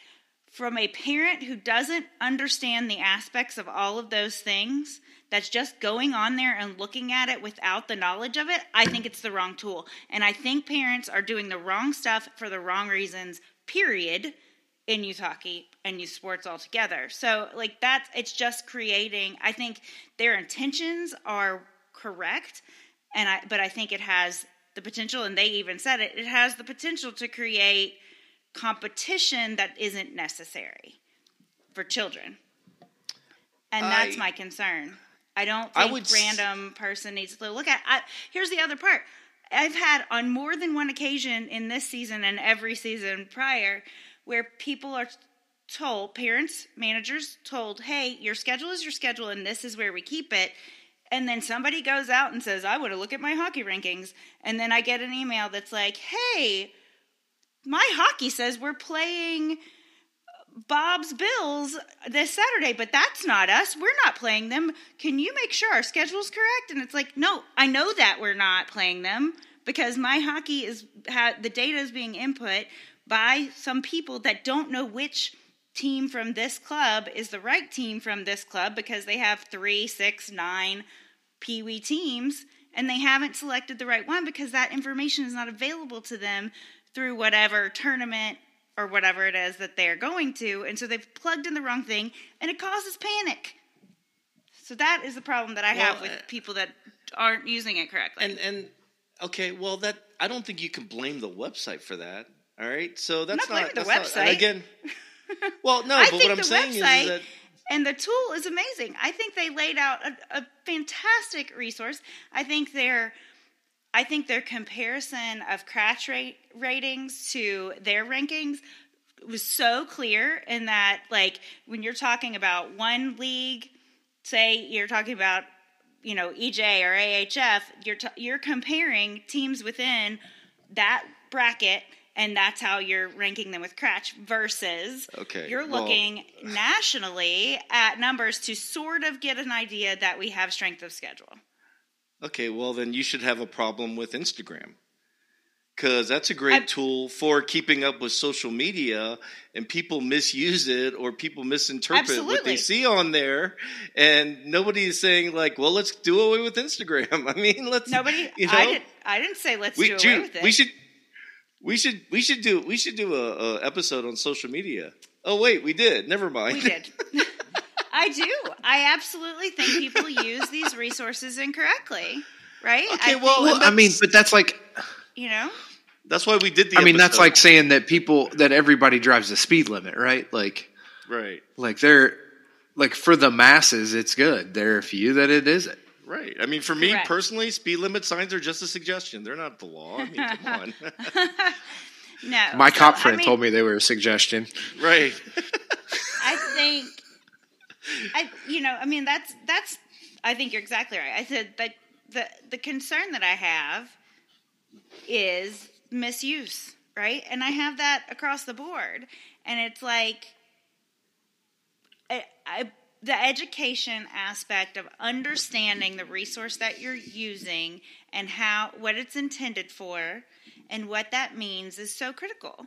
From 0.57 0.75
a 0.75 0.87
parent 0.87 1.43
who 1.43 1.55
doesn't 1.55 2.07
understand 2.19 2.89
the 2.89 2.97
aspects 2.97 3.59
of 3.59 3.69
all 3.69 3.99
of 3.99 4.09
those 4.09 4.37
things, 4.37 5.01
that's 5.29 5.49
just 5.49 5.79
going 5.79 6.15
on 6.15 6.35
there 6.35 6.57
and 6.57 6.79
looking 6.79 7.11
at 7.11 7.29
it 7.29 7.43
without 7.43 7.87
the 7.87 7.95
knowledge 7.95 8.37
of 8.37 8.49
it, 8.49 8.61
I 8.73 8.85
think 8.85 9.05
it's 9.05 9.21
the 9.21 9.31
wrong 9.31 9.55
tool. 9.55 9.85
And 10.09 10.23
I 10.23 10.33
think 10.33 10.65
parents 10.65 11.09
are 11.09 11.21
doing 11.21 11.47
the 11.47 11.59
wrong 11.59 11.93
stuff 11.93 12.27
for 12.37 12.49
the 12.49 12.59
wrong 12.59 12.87
reasons, 12.87 13.39
period, 13.67 14.33
in 14.87 15.03
youth 15.03 15.19
hockey 15.19 15.67
and 15.85 16.01
youth 16.01 16.09
sports 16.09 16.47
altogether. 16.47 17.07
So, 17.09 17.49
like, 17.55 17.79
that's 17.79 18.09
it's 18.15 18.33
just 18.33 18.65
creating, 18.65 19.35
I 19.43 19.51
think 19.51 19.81
their 20.17 20.39
intentions 20.39 21.13
are 21.23 21.67
correct. 21.93 22.63
And 23.13 23.29
I, 23.29 23.41
but 23.47 23.59
I 23.59 23.69
think 23.69 23.91
it 23.91 24.01
has 24.01 24.47
the 24.73 24.81
potential, 24.81 25.23
and 25.23 25.37
they 25.37 25.49
even 25.49 25.77
said 25.77 25.99
it, 25.99 26.13
it 26.17 26.25
has 26.25 26.55
the 26.55 26.63
potential 26.63 27.11
to 27.11 27.27
create 27.27 27.99
competition 28.57 29.55
that 29.57 29.71
isn't 29.79 30.15
necessary 30.15 30.99
for 31.73 31.83
children. 31.83 32.37
And 33.71 33.85
that's 33.85 34.17
my 34.17 34.31
concern. 34.31 34.97
I 35.35 35.45
don't 35.45 35.69
I 35.75 35.83
think 35.83 35.93
would 35.93 36.03
s- 36.03 36.13
random 36.13 36.73
person 36.75 37.13
needs 37.15 37.35
to 37.37 37.51
look 37.51 37.67
at. 37.67 37.81
I, 37.85 38.01
here's 38.31 38.49
the 38.49 38.59
other 38.59 38.75
part. 38.75 39.01
I've 39.51 39.75
had 39.75 40.05
on 40.09 40.29
more 40.29 40.57
than 40.57 40.73
one 40.73 40.89
occasion 40.89 41.47
in 41.47 41.67
this 41.67 41.85
season 41.85 42.23
and 42.23 42.39
every 42.39 42.75
season 42.75 43.27
prior 43.31 43.83
where 44.25 44.47
people 44.57 44.93
are 44.93 45.07
told, 45.71 46.15
parents, 46.15 46.67
managers 46.75 47.37
told, 47.43 47.81
hey, 47.81 48.17
your 48.19 48.35
schedule 48.35 48.69
is 48.69 48.83
your 48.83 48.91
schedule 48.91 49.29
and 49.29 49.45
this 49.45 49.63
is 49.63 49.77
where 49.77 49.93
we 49.93 50.01
keep 50.01 50.33
it. 50.33 50.51
And 51.11 51.27
then 51.27 51.41
somebody 51.41 51.81
goes 51.81 52.09
out 52.09 52.33
and 52.33 52.43
says, 52.43 52.65
I 52.65 52.77
want 52.77 52.91
to 52.91 52.99
look 52.99 53.13
at 53.13 53.21
my 53.21 53.33
hockey 53.33 53.63
rankings. 53.63 54.13
And 54.43 54.59
then 54.59 54.71
I 54.71 54.81
get 54.81 55.01
an 55.01 55.13
email 55.13 55.47
that's 55.49 55.71
like, 55.71 55.97
hey, 55.97 56.73
my 57.67 57.85
hockey 57.93 58.29
says 58.29 58.57
we're 58.57 58.73
playing 58.73 59.57
Bob's 60.67 61.13
Bills 61.13 61.77
this 62.09 62.33
Saturday, 62.33 62.73
but 62.73 62.91
that's 62.91 63.25
not 63.25 63.49
us. 63.49 63.75
We're 63.75 63.89
not 64.05 64.15
playing 64.15 64.49
them. 64.49 64.71
Can 64.97 65.19
you 65.19 65.33
make 65.35 65.51
sure 65.51 65.73
our 65.73 65.83
schedule's 65.83 66.29
correct? 66.29 66.71
And 66.71 66.81
it's 66.81 66.93
like, 66.93 67.15
no, 67.17 67.43
I 67.57 67.67
know 67.67 67.93
that 67.93 68.19
we're 68.21 68.33
not 68.33 68.67
playing 68.67 69.01
them 69.01 69.33
because 69.65 69.97
my 69.97 70.19
hockey 70.19 70.65
is 70.65 70.85
the 71.05 71.49
data 71.49 71.77
is 71.77 71.91
being 71.91 72.15
input 72.15 72.65
by 73.05 73.49
some 73.55 73.81
people 73.81 74.19
that 74.19 74.45
don't 74.45 74.71
know 74.71 74.85
which 74.85 75.35
team 75.75 76.07
from 76.09 76.33
this 76.33 76.57
club 76.57 77.07
is 77.13 77.29
the 77.29 77.39
right 77.39 77.69
team 77.69 77.99
from 77.99 78.23
this 78.23 78.43
club 78.43 78.75
because 78.75 79.05
they 79.05 79.17
have 79.17 79.45
three, 79.51 79.87
six, 79.87 80.31
nine 80.31 80.85
Pee 81.39 81.61
Wee 81.61 81.79
teams 81.79 82.45
and 82.73 82.89
they 82.89 82.99
haven't 82.99 83.35
selected 83.35 83.77
the 83.77 83.85
right 83.85 84.07
one 84.07 84.25
because 84.25 84.51
that 84.51 84.71
information 84.71 85.25
is 85.25 85.33
not 85.33 85.47
available 85.47 86.01
to 86.01 86.17
them 86.17 86.51
through 86.97 87.13
whatever 87.13 87.69
tournament 87.69 88.39
or 88.75 88.87
whatever 88.87 89.27
it 89.27 89.35
is 89.35 89.57
that 89.57 89.77
they're 89.77 89.95
going 89.95 90.33
to. 90.33 90.65
And 90.67 90.79
so 90.79 90.87
they've 90.87 91.07
plugged 91.13 91.45
in 91.45 91.53
the 91.53 91.61
wrong 91.61 91.83
thing 91.83 92.11
and 92.41 92.49
it 92.49 92.57
causes 92.57 92.97
panic. 92.97 93.53
So 94.63 94.73
that 94.73 95.03
is 95.05 95.13
the 95.13 95.21
problem 95.21 95.53
that 95.55 95.63
I 95.63 95.73
have 95.73 96.01
with 96.01 96.09
uh, 96.09 96.15
people 96.27 96.55
that 96.55 96.69
aren't 97.15 97.47
using 97.47 97.77
it 97.77 97.91
correctly. 97.91 98.25
And 98.25 98.39
and 98.39 98.65
okay, 99.21 99.51
well 99.51 99.77
that 99.77 99.95
I 100.19 100.27
don't 100.27 100.43
think 100.43 100.59
you 100.59 100.71
can 100.71 100.85
blame 100.85 101.19
the 101.19 101.29
website 101.29 101.81
for 101.81 101.97
that. 101.97 102.25
All 102.59 102.67
right, 102.67 102.97
so 102.97 103.25
that's 103.25 103.47
not 103.47 103.49
blaming 103.49 103.71
the 103.75 103.83
that's 103.83 104.15
not- 104.15 104.25
website. 104.25 104.33
again, 104.33 104.63
well, 105.63 105.85
no, 105.85 106.03
but 106.09 106.13
what 106.13 106.31
I'm 106.31 106.41
saying 106.41 106.69
is, 106.69 106.75
is 106.77 106.81
that 106.81 107.21
and 107.69 107.85
the 107.85 107.93
tool 107.93 108.33
is 108.33 108.47
amazing. 108.47 108.95
I 108.99 109.11
think 109.11 109.35
they 109.35 109.51
laid 109.51 109.77
out 109.77 109.99
a, 110.03 110.39
a 110.39 110.47
fantastic 110.65 111.55
resource. 111.55 112.01
I 112.33 112.43
think 112.43 112.73
their 112.73 113.13
I 113.97 114.03
think 114.03 114.27
their 114.27 114.41
comparison 114.41 115.41
of 115.49 115.65
crash 115.65 116.07
rate 116.07 116.37
ratings 116.53 117.31
to 117.31 117.73
their 117.81 118.05
rankings 118.05 118.57
was 119.27 119.41
so 119.41 119.85
clear 119.85 120.37
in 120.47 120.67
that 120.67 121.01
like 121.09 121.39
when 121.65 121.81
you're 121.81 121.93
talking 121.95 122.35
about 122.35 122.75
one 122.75 123.15
league, 123.15 123.67
say 124.21 124.57
you're 124.69 124.85
talking 124.85 125.13
about 125.15 125.45
you 126.03 126.13
know 126.13 126.31
EJ 126.31 126.83
or 126.83 126.93
AHF, 126.93 127.61
you're 127.85 127.95
t- 127.95 128.07
you're 128.17 128.37
comparing 128.37 129.23
teams 129.27 129.63
within 129.63 130.19
that 130.75 131.03
bracket 131.31 131.81
and 132.15 132.37
that's 132.37 132.61
how 132.61 132.77
you're 132.77 133.09
ranking 133.09 133.49
them 133.49 133.61
with 133.61 133.75
Cratch 133.75 134.13
versus 134.17 135.07
Okay, 135.17 135.49
you're 135.49 135.67
well- 135.67 135.81
looking 135.81 136.23
nationally 136.43 137.59
at 137.71 137.99
numbers 137.99 138.37
to 138.41 138.53
sort 138.53 139.03
of 139.03 139.21
get 139.21 139.39
an 139.39 139.51
idea 139.51 139.95
that 139.95 140.19
we 140.19 140.29
have 140.29 140.53
strength 140.53 140.83
of 140.83 140.91
schedule. 140.91 141.33
Okay, 142.23 142.49
well 142.49 142.73
then 142.73 142.93
you 142.93 143.03
should 143.03 143.21
have 143.21 143.39
a 143.39 143.45
problem 143.45 143.95
with 143.95 144.11
Instagram. 144.13 144.73
Cuz 145.77 146.07
that's 146.07 146.31
a 146.31 146.33
great 146.33 146.63
I- 146.63 146.65
tool 146.65 147.07
for 147.07 147.41
keeping 147.43 147.83
up 147.83 148.01
with 148.01 148.11
social 148.11 148.49
media 148.49 149.19
and 149.53 149.69
people 149.69 150.01
misuse 150.01 150.67
it 150.67 150.95
or 150.95 151.11
people 151.11 151.43
misinterpret 151.43 152.25
what 152.25 152.43
they 152.43 152.57
see 152.57 152.85
on 152.85 153.11
there 153.11 153.55
and 153.95 154.47
nobody 154.47 154.85
is 154.85 154.99
saying 154.99 155.33
like, 155.33 155.59
"Well, 155.59 155.71
let's 155.71 155.91
do 155.91 156.19
away 156.19 156.41
with 156.41 156.55
Instagram." 156.55 157.27
I 157.35 157.39
mean, 157.39 157.67
let's 157.69 157.91
Nobody, 157.91 158.31
you 158.37 158.47
know, 158.47 158.53
I 158.53 158.65
didn't, 158.65 158.85
I 159.05 159.19
didn't 159.19 159.37
say 159.37 159.55
let's 159.55 159.77
we, 159.77 159.95
do 159.95 160.09
away 160.09 160.19
with 160.21 160.35
it. 160.35 160.43
we 160.43 160.51
should 160.51 160.71
we 161.61 161.77
should 161.77 162.01
we 162.11 162.21
should 162.21 162.41
do 162.41 162.59
we 162.61 162.77
should 162.77 162.95
do 162.95 163.13
a, 163.13 163.57
a 163.57 163.65
episode 163.65 164.05
on 164.05 164.15
social 164.15 164.49
media. 164.49 164.93
Oh 165.23 165.39
wait, 165.39 165.63
we 165.63 165.73
did. 165.73 166.07
Never 166.07 166.29
mind. 166.29 166.55
We 166.55 166.61
did. 166.61 166.91
I 167.97 168.09
do. 168.09 168.51
I 168.63 168.93
absolutely 168.93 169.49
think 169.49 169.69
people 169.79 170.09
use 170.09 170.47
these 170.49 170.75
resources 170.75 171.37
incorrectly. 171.37 172.23
Right? 172.63 172.85
Okay, 172.93 173.13
I 173.13 173.15
well, 173.15 173.45
think, 173.45 173.59
Well, 173.59 173.67
I 173.71 173.73
mean, 173.73 173.91
but 173.99 174.11
that's 174.11 174.33
like 174.33 174.59
you 175.15 175.29
know, 175.29 175.49
That's 176.05 176.25
why 176.27 176.37
we 176.41 176.49
did 176.49 176.71
the. 176.71 176.77
I 176.77 176.83
mean 176.83 176.97
that's 176.97 177.17
like 177.17 177.35
saying 177.35 177.69
that 177.69 177.87
people 177.87 178.29
that 178.37 178.51
everybody 178.51 178.99
drives 178.99 179.29
the 179.29 179.35
speed 179.37 179.69
limit, 179.69 179.95
right? 179.95 180.31
Like 180.33 180.69
right, 181.09 181.41
like 181.55 181.79
they're 181.79 182.17
like 182.75 182.93
for 182.93 183.15
the 183.15 183.31
masses 183.31 183.93
it's 183.93 184.15
good. 184.15 184.53
There 184.53 184.75
are 184.75 184.77
a 184.79 184.83
few 184.83 185.13
that 185.13 185.29
it 185.29 185.47
isn't. 185.47 185.77
right. 186.05 186.35
I 186.39 186.45
mean, 186.45 186.61
for 186.61 186.75
me 186.75 186.91
Correct. 186.91 187.07
personally, 187.07 187.51
speed 187.51 187.77
limit 187.77 188.05
signs 188.05 188.33
are 188.33 188.39
just 188.39 188.61
a 188.61 188.67
suggestion. 188.67 189.23
They're 189.23 189.35
not 189.35 189.59
the 189.59 189.65
law. 189.65 189.97
I 189.99 190.05
mean, 190.05 190.27
come 190.43 190.61
on. 190.61 190.73
no. 192.23 192.45
My 192.55 192.69
So, 192.69 192.75
cop 192.77 192.95
I 192.95 192.99
friend 192.99 193.17
mean, 193.17 193.25
told 193.25 193.39
me 193.39 193.49
they 193.49 193.61
were 193.63 193.75
a 193.75 193.81
suggestion. 193.81 194.47
right. 194.81 195.13
I 196.23 196.35
think, 196.55 196.87
I 198.13 198.29
you 198.47 198.61
know, 198.61 198.75
I 198.79 198.85
mean 198.85 199.05
that's 199.05 199.33
that's. 199.45 199.77
I 200.23 200.33
think 200.33 200.51
you're 200.51 200.61
exactly 200.61 200.97
right. 200.97 201.13
I 201.15 201.23
said 201.23 201.53
that 201.57 201.75
the 202.09 202.25
the 202.49 202.57
concern 202.57 203.11
that 203.11 203.23
I 203.23 203.35
have 203.35 203.89
is 205.07 205.69
misuse, 205.91 206.75
right? 206.95 207.23
And 207.29 207.43
I 207.43 207.49
have 207.49 207.77
that 207.77 208.05
across 208.09 208.43
the 208.43 208.53
board, 208.53 209.07
and 209.45 209.59
it's 209.59 209.81
like, 209.81 210.27
I, 212.09 212.25
I 212.45 212.71
the 213.03 213.23
education 213.23 214.07
aspect 214.13 214.75
of 214.75 214.87
understanding 214.99 215.97
the 215.97 216.05
resource 216.05 216.57
that 216.57 216.79
you're 216.81 216.95
using 216.95 217.81
and 218.11 218.27
how 218.27 218.71
what 218.79 218.95
it's 218.95 219.15
intended 219.15 219.71
for 219.71 220.23
and 220.69 220.89
what 220.89 221.11
that 221.11 221.37
means 221.37 221.77
is 221.77 221.95
so 221.95 222.11
critical. 222.11 222.65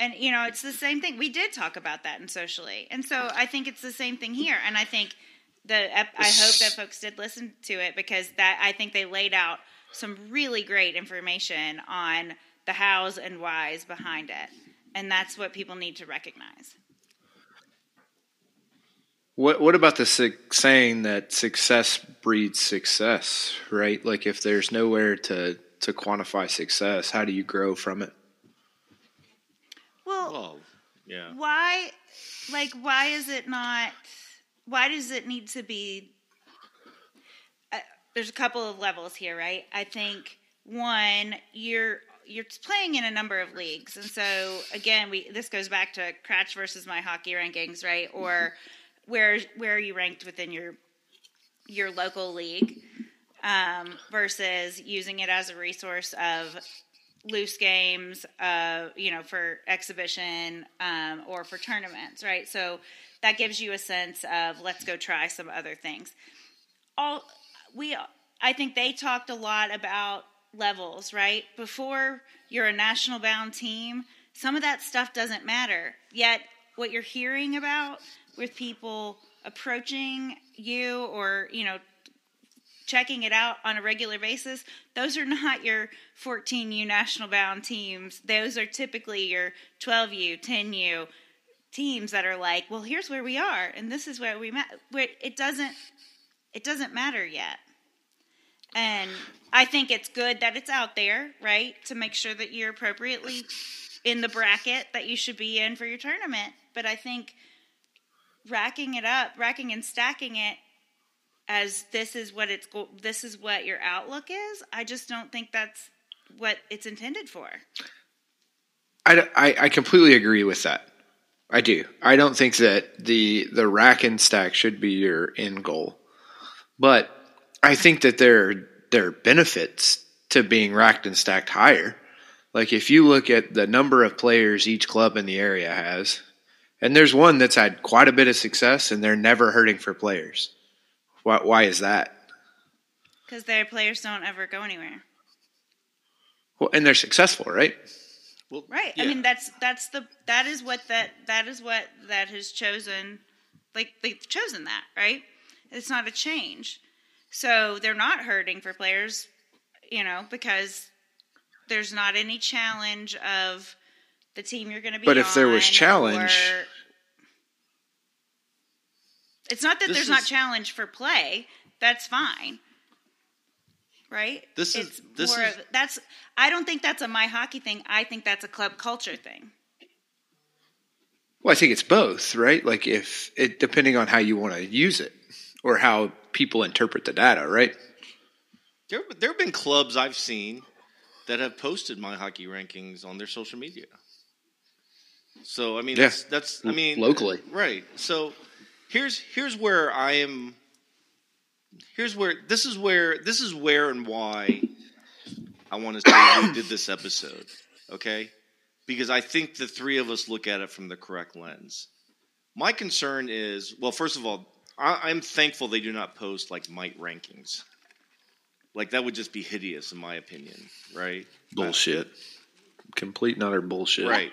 And 0.00 0.14
you 0.14 0.32
know, 0.32 0.46
it's 0.46 0.62
the 0.62 0.72
same 0.72 1.02
thing. 1.02 1.18
We 1.18 1.28
did 1.28 1.52
talk 1.52 1.76
about 1.76 2.04
that 2.04 2.20
in 2.20 2.26
socially, 2.26 2.88
and 2.90 3.04
so 3.04 3.28
I 3.34 3.44
think 3.44 3.68
it's 3.68 3.82
the 3.82 3.92
same 3.92 4.16
thing 4.16 4.32
here. 4.32 4.56
And 4.66 4.76
I 4.76 4.84
think 4.84 5.14
the 5.66 5.92
I 5.94 6.04
hope 6.04 6.58
that 6.58 6.72
folks 6.74 7.00
did 7.00 7.18
listen 7.18 7.52
to 7.64 7.74
it 7.74 7.94
because 7.94 8.30
that 8.38 8.58
I 8.62 8.72
think 8.72 8.94
they 8.94 9.04
laid 9.04 9.34
out 9.34 9.58
some 9.92 10.16
really 10.30 10.62
great 10.62 10.94
information 10.94 11.82
on 11.86 12.34
the 12.66 12.72
hows 12.72 13.18
and 13.18 13.40
whys 13.40 13.84
behind 13.84 14.30
it, 14.30 14.48
and 14.94 15.10
that's 15.10 15.36
what 15.36 15.52
people 15.52 15.76
need 15.76 15.96
to 15.96 16.06
recognize. 16.06 16.74
What 19.34 19.60
what 19.60 19.74
about 19.74 19.96
the 19.96 20.06
saying 20.50 21.02
that 21.02 21.30
success 21.30 21.98
breeds 21.98 22.58
success, 22.58 23.54
right? 23.70 24.02
Like 24.02 24.26
if 24.26 24.42
there's 24.42 24.72
nowhere 24.72 25.16
to 25.16 25.58
to 25.80 25.92
quantify 25.92 26.48
success, 26.48 27.10
how 27.10 27.26
do 27.26 27.32
you 27.32 27.44
grow 27.44 27.74
from 27.74 28.00
it? 28.00 28.12
Oh, 30.30 30.58
yeah. 31.06 31.32
why 31.34 31.90
like 32.52 32.72
why 32.82 33.06
is 33.06 33.28
it 33.28 33.48
not 33.48 33.92
why 34.66 34.88
does 34.88 35.10
it 35.10 35.26
need 35.26 35.48
to 35.48 35.62
be 35.62 36.12
uh, 37.72 37.78
there's 38.14 38.28
a 38.28 38.32
couple 38.32 38.62
of 38.68 38.78
levels 38.78 39.16
here 39.16 39.36
right? 39.36 39.64
I 39.72 39.84
think 39.84 40.38
one 40.64 41.34
you're 41.52 41.98
you're 42.26 42.44
playing 42.64 42.94
in 42.94 43.04
a 43.04 43.10
number 43.10 43.40
of 43.40 43.54
leagues 43.54 43.96
and 43.96 44.06
so 44.06 44.60
again 44.72 45.10
we 45.10 45.28
this 45.32 45.48
goes 45.48 45.68
back 45.68 45.92
to 45.94 46.12
cratch 46.24 46.54
versus 46.54 46.86
my 46.86 47.00
hockey 47.00 47.32
rankings 47.32 47.84
right? 47.84 48.08
Or 48.14 48.52
where 49.06 49.38
where 49.56 49.74
are 49.74 49.78
you 49.78 49.94
ranked 49.94 50.24
within 50.24 50.52
your 50.52 50.74
your 51.66 51.90
local 51.90 52.32
league 52.32 52.78
um, 53.42 53.94
versus 54.10 54.80
using 54.80 55.20
it 55.20 55.28
as 55.28 55.50
a 55.50 55.56
resource 55.56 56.14
of 56.20 56.56
loose 57.24 57.56
games, 57.56 58.24
uh, 58.38 58.88
you 58.96 59.10
know, 59.10 59.22
for 59.22 59.58
exhibition 59.66 60.64
um, 60.80 61.22
or 61.26 61.44
for 61.44 61.58
tournaments, 61.58 62.24
right? 62.24 62.48
So 62.48 62.80
that 63.22 63.36
gives 63.36 63.60
you 63.60 63.72
a 63.72 63.78
sense 63.78 64.24
of 64.24 64.60
let's 64.60 64.84
go 64.84 64.96
try 64.96 65.26
some 65.28 65.48
other 65.48 65.74
things. 65.74 66.12
All 66.96 67.22
we, 67.74 67.96
I 68.40 68.52
think 68.52 68.74
they 68.74 68.92
talked 68.92 69.30
a 69.30 69.34
lot 69.34 69.74
about 69.74 70.24
levels, 70.54 71.12
right? 71.12 71.44
Before 71.56 72.22
you're 72.48 72.66
a 72.66 72.72
national 72.72 73.18
bound 73.18 73.54
team, 73.54 74.04
some 74.32 74.56
of 74.56 74.62
that 74.62 74.80
stuff 74.80 75.12
doesn't 75.12 75.44
matter. 75.44 75.94
Yet, 76.12 76.40
what 76.76 76.90
you're 76.90 77.02
hearing 77.02 77.56
about 77.56 77.98
with 78.38 78.54
people 78.54 79.18
approaching 79.44 80.36
you 80.54 81.04
or, 81.06 81.48
you 81.52 81.64
know, 81.64 81.78
checking 82.90 83.22
it 83.22 83.32
out 83.32 83.56
on 83.64 83.76
a 83.76 83.82
regular 83.82 84.18
basis, 84.18 84.64
those 84.94 85.16
are 85.16 85.24
not 85.24 85.64
your 85.64 85.88
14U 86.22 86.86
national 86.86 87.28
bound 87.28 87.62
teams. 87.62 88.20
Those 88.24 88.58
are 88.58 88.66
typically 88.66 89.26
your 89.26 89.52
12U, 89.80 90.42
10U 90.42 91.06
teams 91.72 92.10
that 92.10 92.26
are 92.26 92.36
like, 92.36 92.64
well, 92.68 92.82
here's 92.82 93.08
where 93.08 93.22
we 93.22 93.38
are, 93.38 93.72
and 93.76 93.92
this 93.92 94.08
is 94.08 94.18
where 94.18 94.38
we 94.38 94.50
met. 94.50 94.66
Where 94.90 95.06
it 95.20 95.36
doesn't, 95.36 95.72
it 96.52 96.64
doesn't 96.64 96.92
matter 96.92 97.24
yet. 97.24 97.58
And 98.74 99.10
I 99.52 99.64
think 99.64 99.90
it's 99.90 100.08
good 100.08 100.40
that 100.40 100.56
it's 100.56 100.70
out 100.70 100.96
there, 100.96 101.30
right, 101.40 101.74
to 101.86 101.94
make 101.94 102.14
sure 102.14 102.34
that 102.34 102.52
you're 102.52 102.70
appropriately 102.70 103.44
in 104.04 104.20
the 104.20 104.28
bracket 104.28 104.86
that 104.92 105.06
you 105.06 105.16
should 105.16 105.36
be 105.36 105.60
in 105.60 105.76
for 105.76 105.86
your 105.86 105.98
tournament. 105.98 106.54
But 106.74 106.86
I 106.86 106.96
think 106.96 107.34
racking 108.48 108.94
it 108.94 109.04
up, 109.04 109.30
racking 109.38 109.72
and 109.72 109.84
stacking 109.84 110.36
it 110.36 110.56
as 111.50 111.84
this 111.90 112.14
is 112.14 112.32
what 112.32 112.48
it's 112.48 112.68
this 113.02 113.24
is 113.24 113.36
what 113.36 113.64
your 113.66 113.80
outlook 113.82 114.30
is. 114.30 114.62
I 114.72 114.84
just 114.84 115.08
don't 115.08 115.32
think 115.32 115.50
that's 115.52 115.90
what 116.38 116.56
it's 116.70 116.86
intended 116.86 117.28
for. 117.28 117.48
I, 119.04 119.28
I, 119.34 119.56
I 119.62 119.68
completely 119.68 120.14
agree 120.14 120.44
with 120.44 120.62
that. 120.62 120.82
I 121.50 121.60
do. 121.60 121.84
I 122.00 122.14
don't 122.14 122.36
think 122.36 122.58
that 122.58 123.04
the 123.04 123.48
the 123.52 123.66
rack 123.66 124.04
and 124.04 124.20
stack 124.20 124.54
should 124.54 124.80
be 124.80 124.92
your 124.92 125.32
end 125.36 125.64
goal, 125.64 125.98
but 126.78 127.10
I 127.64 127.74
think 127.74 128.02
that 128.02 128.18
there 128.18 128.68
there 128.92 129.06
are 129.06 129.10
benefits 129.10 130.04
to 130.28 130.44
being 130.44 130.72
racked 130.72 131.06
and 131.06 131.18
stacked 131.18 131.48
higher. 131.48 131.96
Like 132.54 132.72
if 132.72 132.90
you 132.90 133.08
look 133.08 133.28
at 133.28 133.52
the 133.52 133.66
number 133.66 134.04
of 134.04 134.16
players 134.16 134.68
each 134.68 134.86
club 134.86 135.16
in 135.16 135.26
the 135.26 135.40
area 135.40 135.74
has, 135.74 136.22
and 136.80 136.94
there's 136.94 137.12
one 137.12 137.38
that's 137.38 137.56
had 137.56 137.82
quite 137.82 138.06
a 138.06 138.12
bit 138.12 138.28
of 138.28 138.36
success, 138.36 138.92
and 138.92 139.02
they're 139.02 139.16
never 139.16 139.50
hurting 139.50 139.78
for 139.78 139.94
players. 139.94 140.54
Why, 141.22 141.38
why 141.42 141.62
is 141.64 141.80
that? 141.80 142.16
Because 143.26 143.44
their 143.44 143.64
players 143.64 144.00
don't 144.00 144.24
ever 144.24 144.46
go 144.46 144.62
anywhere. 144.62 145.02
Well, 146.58 146.70
and 146.72 146.84
they're 146.84 146.94
successful, 146.94 147.46
right? 147.52 147.74
Well, 148.50 148.64
Right. 148.68 148.92
yeah. 148.96 149.04
I 149.04 149.06
mean 149.06 149.22
that's 149.22 149.50
that's 149.60 149.88
the 149.90 150.06
that 150.26 150.46
is 150.46 150.62
what 150.62 150.80
that 150.88 151.10
that 151.28 151.46
is 151.46 151.62
what 151.62 151.84
that 152.08 152.28
has 152.28 152.50
chosen 152.50 153.20
like 153.74 153.92
they've 154.02 154.18
chosen 154.28 154.64
that, 154.64 154.82
right? 154.96 155.22
It's 155.70 155.88
not 155.88 156.08
a 156.08 156.10
change. 156.10 156.80
So 157.30 157.78
they're 157.80 157.94
not 157.94 158.24
hurting 158.24 158.60
for 158.60 158.74
players, 158.74 159.28
you 159.90 160.02
know, 160.02 160.24
because 160.28 160.88
there's 161.68 161.92
not 161.92 162.16
any 162.16 162.38
challenge 162.38 163.14
of 163.16 163.76
the 164.34 164.42
team 164.42 164.70
you're 164.72 164.80
going 164.80 164.94
to 164.94 164.98
be 165.00 165.06
But 165.06 165.16
if 165.18 165.32
there 165.34 165.46
was 165.46 165.64
challenge- 165.68 166.32
or- 166.50 166.64
it's 169.50 169.62
not 169.62 169.80
that 169.80 169.88
This 169.88 169.96
there's 169.96 170.08
not 170.08 170.24
challenge 170.24 170.72
for 170.72 170.86
play. 170.86 171.46
That's 171.80 172.06
fine. 172.06 172.58
Right? 174.10 174.44
This 174.56 174.74
is- 174.74 175.00
this 175.16 175.30
more 175.36 175.46
is- 175.46 175.56
of, 175.56 175.64
that's 175.72 175.98
I 176.36 176.50
don't 176.50 176.64
think 176.64 176.82
that's 176.82 177.02
a 177.02 177.08
my 177.08 177.26
hockey 177.26 177.60
thing. 177.60 177.82
I 177.86 178.04
think 178.04 178.24
that's 178.24 178.44
a 178.44 178.48
club 178.48 178.76
culture 178.76 179.16
thing. 179.16 179.50
Well, 181.42 181.52
I 181.52 181.54
think 181.54 181.72
it's 181.72 181.82
both, 181.82 182.34
right? 182.34 182.64
Like 182.64 182.86
if 182.86 183.30
it 183.36 183.58
depending 183.60 183.96
on 183.96 184.06
how 184.08 184.18
you 184.18 184.36
want 184.36 184.54
to 184.54 184.64
use 184.64 185.00
it 185.00 185.12
or 185.62 185.76
how 185.78 186.12
people 186.32 186.62
interpret 186.64 187.04
the 187.04 187.12
data, 187.12 187.46
right? 187.48 187.74
There, 188.88 189.02
there 189.18 189.30
have 189.30 189.38
been 189.38 189.52
clubs 189.52 189.96
I've 189.96 190.16
seen 190.16 190.62
that 191.28 191.38
have 191.38 191.56
posted 191.56 191.96
my 191.98 192.16
hockey 192.16 192.46
rankings 192.46 193.04
on 193.06 193.16
their 193.18 193.28
social 193.28 193.58
media. 193.58 193.86
So 195.44 195.78
I 195.78 195.82
mean, 195.82 195.96
Yeah. 195.96 196.04
that's, 196.04 196.24
that's 196.24 196.66
I 196.66 196.72
mean, 196.72 196.98
Locally. 196.98 197.40
right? 197.50 197.84
So 197.96 198.32
here's 198.90 199.18
here's 199.18 199.56
where 199.56 199.92
I 199.92 200.12
am. 200.12 200.54
Here's 201.96 202.14
where 202.14 202.34
this 202.48 202.66
is 202.66 202.76
where 202.76 203.18
this 203.18 203.40
is 203.40 203.54
where 203.54 203.90
and 203.90 204.06
why 204.06 204.62
I 205.70 205.76
want 205.76 206.00
to 206.00 206.10
say 206.10 206.46
we 206.46 206.52
did 206.52 206.66
this 206.66 206.88
episode, 206.88 207.46
okay? 207.90 208.28
Because 208.86 209.08
I 209.08 209.20
think 209.20 209.56
the 209.56 209.68
three 209.68 209.98
of 209.98 210.10
us 210.10 210.28
look 210.28 210.46
at 210.46 210.60
it 210.60 210.70
from 210.70 210.88
the 210.88 210.96
correct 210.96 211.36
lens. 211.36 211.88
My 212.56 212.72
concern 212.72 213.28
is, 213.30 213.76
well, 213.80 213.92
first 213.92 214.16
of 214.16 214.26
all, 214.26 214.46
I, 214.76 215.00
I'm 215.04 215.20
thankful 215.20 215.68
they 215.68 215.80
do 215.80 215.92
not 215.92 216.16
post 216.16 216.50
like 216.50 216.68
might 216.68 216.98
rankings. 216.98 217.62
Like 218.74 218.90
that 218.90 219.04
would 219.04 219.14
just 219.14 219.32
be 219.32 219.42
hideous, 219.42 219.92
in 219.92 219.98
my 219.98 220.16
opinion. 220.16 220.68
Right? 220.94 221.26
Bullshit. 221.52 222.08
Complete 222.96 223.36
and 223.36 223.44
utter 223.44 223.60
bullshit. 223.60 224.08
Right. 224.08 224.32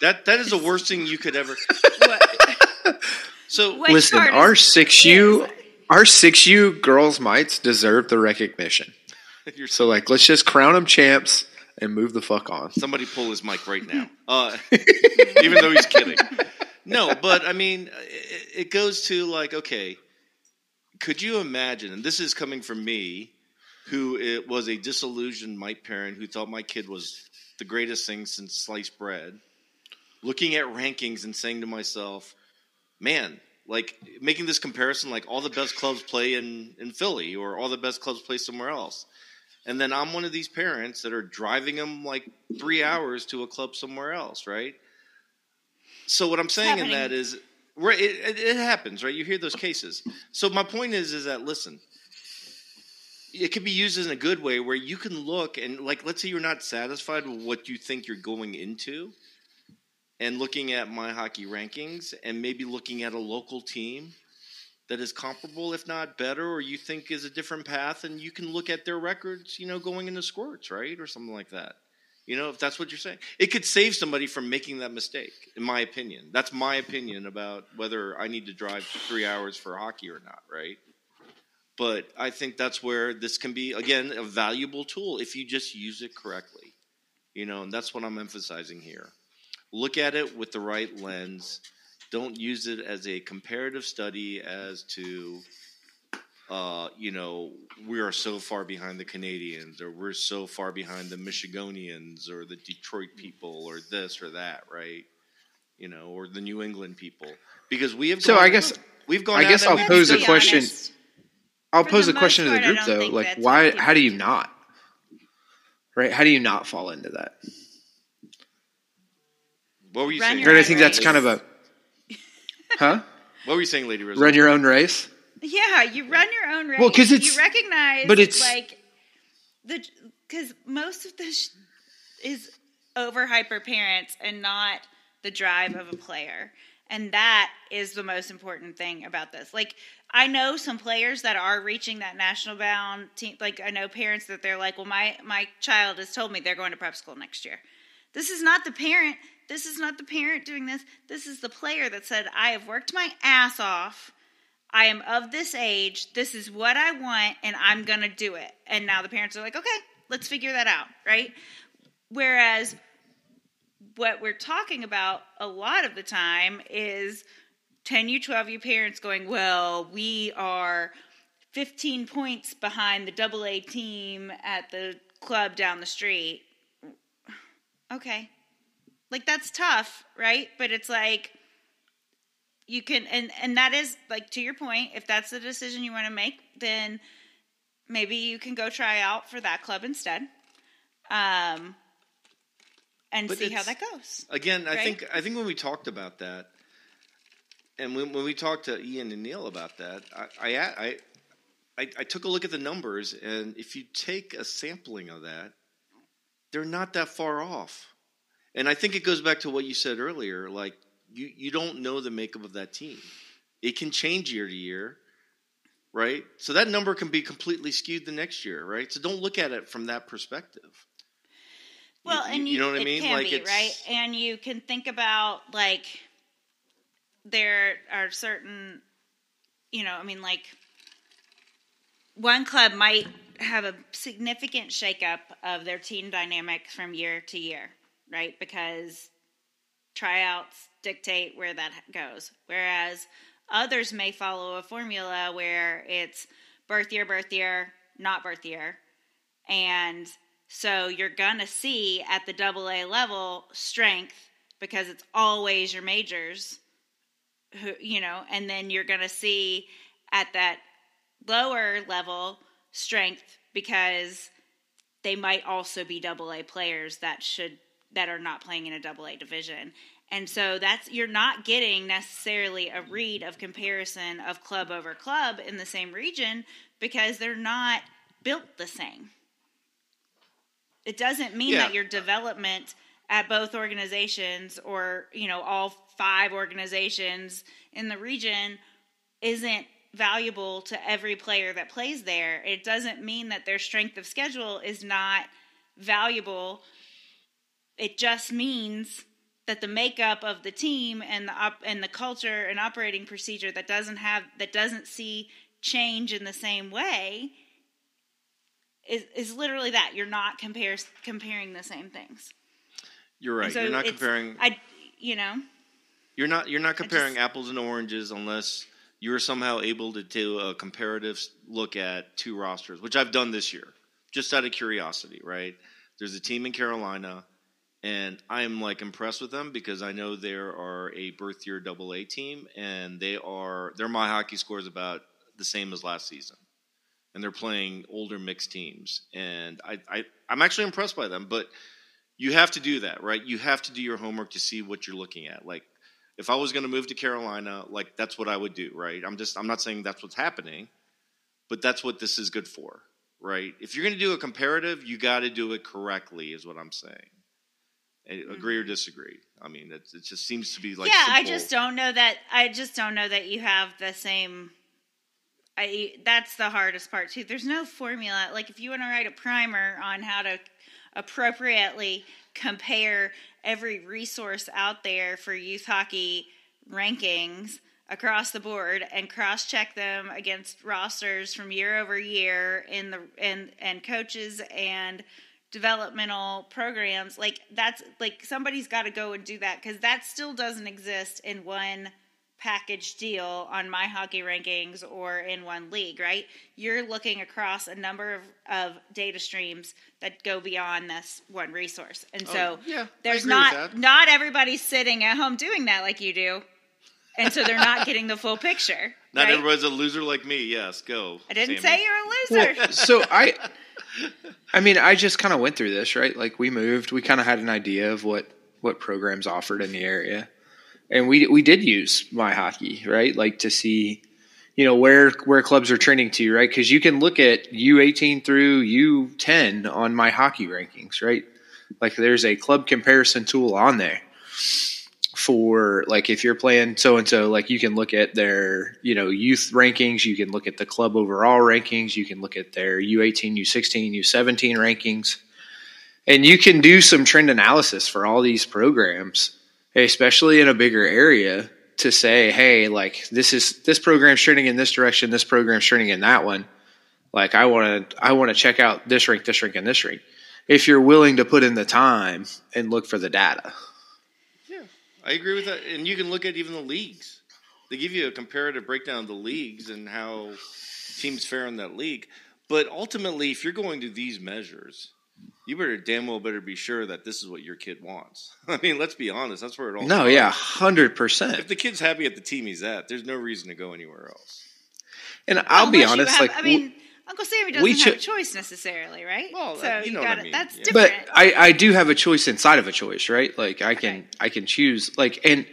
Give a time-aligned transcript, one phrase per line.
[0.00, 1.56] That that is the worst thing you could ever.
[3.46, 5.46] What, So Which Listen, our six U
[5.88, 8.92] our six U girls mites deserve the recognition.
[9.54, 11.46] you're So like let's just crown them champs
[11.78, 12.72] and move the fuck on.
[12.72, 14.08] Somebody pull his mic right now.
[14.28, 14.56] Uh,
[15.40, 16.16] even though he's kidding.
[16.84, 19.96] No, but I mean, it, it goes to like, okay,
[20.98, 21.92] could you imagine?
[21.92, 23.30] And this is coming from me,
[23.86, 27.22] who it was a disillusioned mite parent who thought my kid was
[27.58, 29.38] the greatest thing since sliced bread.
[30.22, 32.34] Looking at rankings and saying to myself,
[33.00, 37.56] man, like making this comparison, like all the best clubs play in in Philly or
[37.56, 39.06] all the best clubs play somewhere else.
[39.66, 42.28] And then I'm one of these parents that are driving them like
[42.58, 44.74] three hours to a club somewhere else, right?
[46.06, 47.36] So what I'm saying in that is,
[47.74, 49.12] right, it, it, it happens, right?
[49.12, 50.04] You hear those cases.
[50.30, 51.80] So my point is, is that listen,
[53.34, 56.22] it can be used in a good way where you can look and like, let's
[56.22, 59.12] say you're not satisfied with what you think you're going into,
[60.20, 64.14] and looking at my hockey rankings and maybe looking at a local team
[64.88, 68.30] that is comparable, if not better, or you think is a different path, and you
[68.30, 71.74] can look at their records, you know, going into squirts, right, or something like that.
[72.26, 75.32] You know, if that's what you're saying, it could save somebody from making that mistake.
[75.56, 79.76] In my opinion, that's my opinion about whether I need to drive three hours for
[79.76, 80.76] hockey or not, right?
[81.78, 85.74] But I think that's where this can be again a valuable tool if you just
[85.74, 86.74] use it correctly.
[87.34, 89.10] You know, and that's what I'm emphasizing here.
[89.72, 91.60] Look at it with the right lens.
[92.10, 95.40] Don't use it as a comparative study as to,
[96.48, 97.52] uh, you know,
[97.86, 102.44] we are so far behind the Canadians, or we're so far behind the Michigonians, or
[102.44, 105.04] the Detroit people, or this or that, right?
[105.78, 107.30] You know, or the New England people,
[107.68, 108.22] because we have.
[108.22, 108.72] So gone- I guess-
[109.08, 109.40] we've gone.
[109.40, 110.92] I guess I'll pose a question- honest.
[111.72, 113.06] I'll For pose a question to the group though.
[113.08, 114.50] Like why how do you not?
[115.94, 116.12] Right?
[116.12, 117.38] How do you not fall into that?
[119.96, 120.40] What were you Run saying?
[120.40, 121.04] your Right, I own think that's race.
[121.06, 121.40] kind of a
[122.78, 123.00] Huh?
[123.46, 124.18] What were you saying, Lady Rose?
[124.18, 125.08] Run your own race?
[125.40, 126.78] Yeah, you run your own race.
[126.78, 128.78] Well, because it's- you recognize, but it's- like
[129.64, 129.82] the
[130.28, 131.48] because most of the sh-
[132.22, 132.50] is
[132.94, 134.80] over hyper parents and not
[135.22, 136.52] the drive of a player.
[136.90, 139.54] And that is the most important thing about this.
[139.54, 139.74] Like,
[140.10, 143.36] I know some players that are reaching that national bound team.
[143.40, 146.54] Like, I know parents that they're like, well, my, my child has told me they're
[146.54, 147.58] going to prep school next year.
[148.12, 149.16] This is not the parent.
[149.48, 150.82] This is not the parent doing this.
[151.08, 154.12] This is the player that said, I have worked my ass off.
[154.70, 156.12] I am of this age.
[156.12, 158.50] This is what I want, and I'm going to do it.
[158.66, 159.68] And now the parents are like, okay,
[160.08, 161.32] let's figure that out, right?
[162.10, 162.74] Whereas
[163.96, 167.24] what we're talking about a lot of the time is
[167.84, 170.90] 10 12 you parents going, well, we are
[171.52, 176.42] 15 points behind the double A team at the club down the street.
[177.92, 178.28] Okay.
[179.10, 180.48] Like that's tough, right?
[180.58, 181.30] But it's like
[182.66, 185.92] you can and and that is like to your point, if that's the decision you
[185.92, 187.00] want to make, then
[187.88, 190.22] maybe you can go try out for that club instead.
[191.10, 191.76] Um
[193.12, 194.26] and But see how that goes.
[194.30, 196.46] Again, I think I think when we talked about that,
[197.78, 200.96] and when, when we talked to Ian and Neil about that, I, I I
[201.78, 205.22] I I took a look at the numbers, and if you take a sampling of
[205.22, 205.52] that,
[206.52, 207.86] they're not that far off.
[208.56, 210.48] And I think it goes back to what you said earlier.
[210.50, 210.74] Like
[211.12, 212.98] you you don't know the makeup of that team.
[213.62, 214.96] It can change year to year,
[215.92, 216.24] right?
[216.38, 218.92] So that number can be completely skewed the next year, right?
[218.92, 220.86] So don't look at it from that perspective.
[222.04, 223.02] Well, You- and you you, know what I mean?
[223.02, 225.86] can Like, be right, and you can think about like
[227.24, 228.80] there are certain,
[229.72, 230.44] you know, I mean, like
[232.14, 233.06] one club might
[233.40, 237.70] have a significant shakeup of their team dynamics from year to year,
[238.12, 238.38] right?
[238.38, 239.08] Because
[239.94, 243.06] tryouts dictate where that goes, whereas
[243.50, 246.26] others may follow a formula where it's
[246.68, 248.76] birth year, birth year, not birth year,
[249.48, 250.06] and
[250.48, 254.14] so you're going to see at the double A level strength
[254.60, 256.60] because it's always your majors
[257.60, 259.66] who you know and then you're going to see
[260.12, 260.58] at that
[261.26, 262.38] lower level
[262.72, 264.30] strength because
[265.02, 267.58] they might also be double A players that should
[267.92, 269.72] that are not playing in a double A division.
[270.10, 275.40] And so that's you're not getting necessarily a read of comparison of club over club
[275.44, 276.44] in the same region
[276.78, 277.82] because they're not
[278.22, 279.10] built the same.
[280.84, 281.64] It doesn't mean Yeah.
[281.64, 282.74] that your development
[283.08, 288.58] at both organizations or, you know, all five organizations in the region
[289.22, 292.42] isn't valuable to every player that plays there.
[292.44, 295.24] It doesn't mean that their strength of schedule is not
[295.78, 296.62] valuable.
[297.78, 299.04] It just means
[299.46, 303.52] that the makeup of the team and the op- and the culture and operating procedure
[303.52, 305.28] that doesn't have that doesn't see
[305.60, 307.30] change in the same way
[308.88, 312.30] is is literally that you're not compare, comparing the same things.
[313.18, 313.52] You're right.
[313.52, 314.36] So you're not comparing.
[314.40, 314.56] I
[314.98, 315.34] you know
[316.16, 318.66] You're not you're not comparing just- apples and oranges unless
[319.00, 323.52] you're somehow able to do a comparative look at two rosters, which I've done this
[323.52, 323.68] year,
[324.12, 325.20] just out of curiosity.
[325.22, 325.54] Right?
[325.98, 327.24] There's a team in Carolina,
[327.82, 331.94] and I'm like impressed with them because I know they are a birth year double
[331.94, 335.02] A team, and they are their my hockey score is about
[335.36, 336.36] the same as last season,
[337.14, 341.48] and they're playing older mixed teams, and I, I I'm actually impressed by them, but
[342.18, 343.22] you have to do that, right?
[343.22, 345.44] You have to do your homework to see what you're looking at.
[345.44, 345.62] Like,
[346.16, 349.02] if I was going to move to Carolina, like that's what I would do, right?
[349.06, 350.68] I'm just I'm not saying that's what's happening,
[351.48, 352.82] but that's what this is good for,
[353.20, 353.54] right?
[353.60, 356.56] If you're going to do a comparative, you got to do it correctly, is what
[356.56, 357.10] I'm saying.
[358.08, 359.18] Agree or disagree?
[359.42, 361.10] I mean, it, it just seems to be like Mm-hmm.
[361.10, 362.16] yeah, I just don't know that.
[362.32, 364.50] I just don't know that you have the same.
[365.58, 367.24] I that's the hardest part too.
[367.24, 368.28] There's no formula.
[368.32, 370.38] Like if you want to write a primer on how to
[370.94, 373.12] appropriately compare
[373.44, 376.26] every resource out there for youth hockey
[376.70, 382.90] rankings across the board and cross check them against rosters from year over year in
[382.90, 385.04] the and and coaches and
[385.52, 390.34] developmental programs like that's like somebody's got to go and do that because that still
[390.34, 391.88] doesn't exist in one
[392.38, 397.74] package deal on my hockey rankings or in one league right you're looking across a
[397.74, 402.86] number of, of data streams that go beyond this one resource and so Oh, yeah,
[403.02, 406.42] there's not not everybody's sitting at home doing that like you do
[407.16, 409.32] and so they're not getting the full picture Not right?
[409.32, 410.44] everybody's a loser like me.
[410.44, 411.20] Yes, go.
[411.30, 411.78] i didn't Sammy.
[411.78, 413.32] say you're a loser Well, so I,
[414.52, 416.16] I mean, I just kind of went through this, right?
[416.16, 418.26] Like we moved, we kind of had an idea of what
[418.60, 420.28] what programs offered in the area,
[420.90, 423.14] and we we did use my hockey, right?
[423.14, 424.02] Like to see,
[424.54, 426.48] you know, where where clubs are trending to, right?
[426.48, 431.24] Because you can look at U eighteen through U ten on my hockey rankings, right?
[431.80, 434.00] Like there's a club comparison tool on there
[435.16, 438.94] for like if you're playing so and so like you can look at their you
[438.94, 442.52] know youth rankings you can look at the club overall rankings you can look at
[442.52, 445.16] their u18 u16 u17 rankings
[446.06, 449.38] and you can do some trend analysis for all these programs
[449.74, 451.48] especially in a bigger area
[451.78, 455.88] to say hey like this is this program's trending in this direction this program's trending
[455.88, 456.46] in that one.
[457.14, 459.82] Like i want to i want to check out this rank this rank and this
[459.82, 460.02] rank
[460.46, 463.54] if you're willing to put in the time and look for the data
[465.06, 467.20] I agree with that, and you can look at even the leagues.
[467.70, 470.32] They give you a comparative breakdown of the leagues and how
[470.98, 472.06] teams fare in that league.
[472.48, 474.90] But ultimately, if you're going to these measures,
[475.46, 478.34] you better damn well better be sure that this is what your kid wants.
[478.48, 479.42] I mean, let's be honest.
[479.42, 479.86] That's where it all.
[479.86, 480.12] No, starts.
[480.14, 481.38] yeah, hundred percent.
[481.38, 484.08] If the kid's happy at the team he's at, there's no reason to go anywhere
[484.08, 484.44] else.
[485.28, 486.72] And I'll be Unless you honest, have- like, I mean,
[487.08, 489.30] Uncle Sammy doesn't we have a choice necessarily, right?
[489.32, 490.64] Well, so that- you know what got I mean, That's yeah.
[490.64, 491.06] different.
[491.06, 493.36] but I, I do have a choice inside of a choice, right?
[493.38, 494.06] Like I can Okay.
[494.20, 495.46] I can choose like and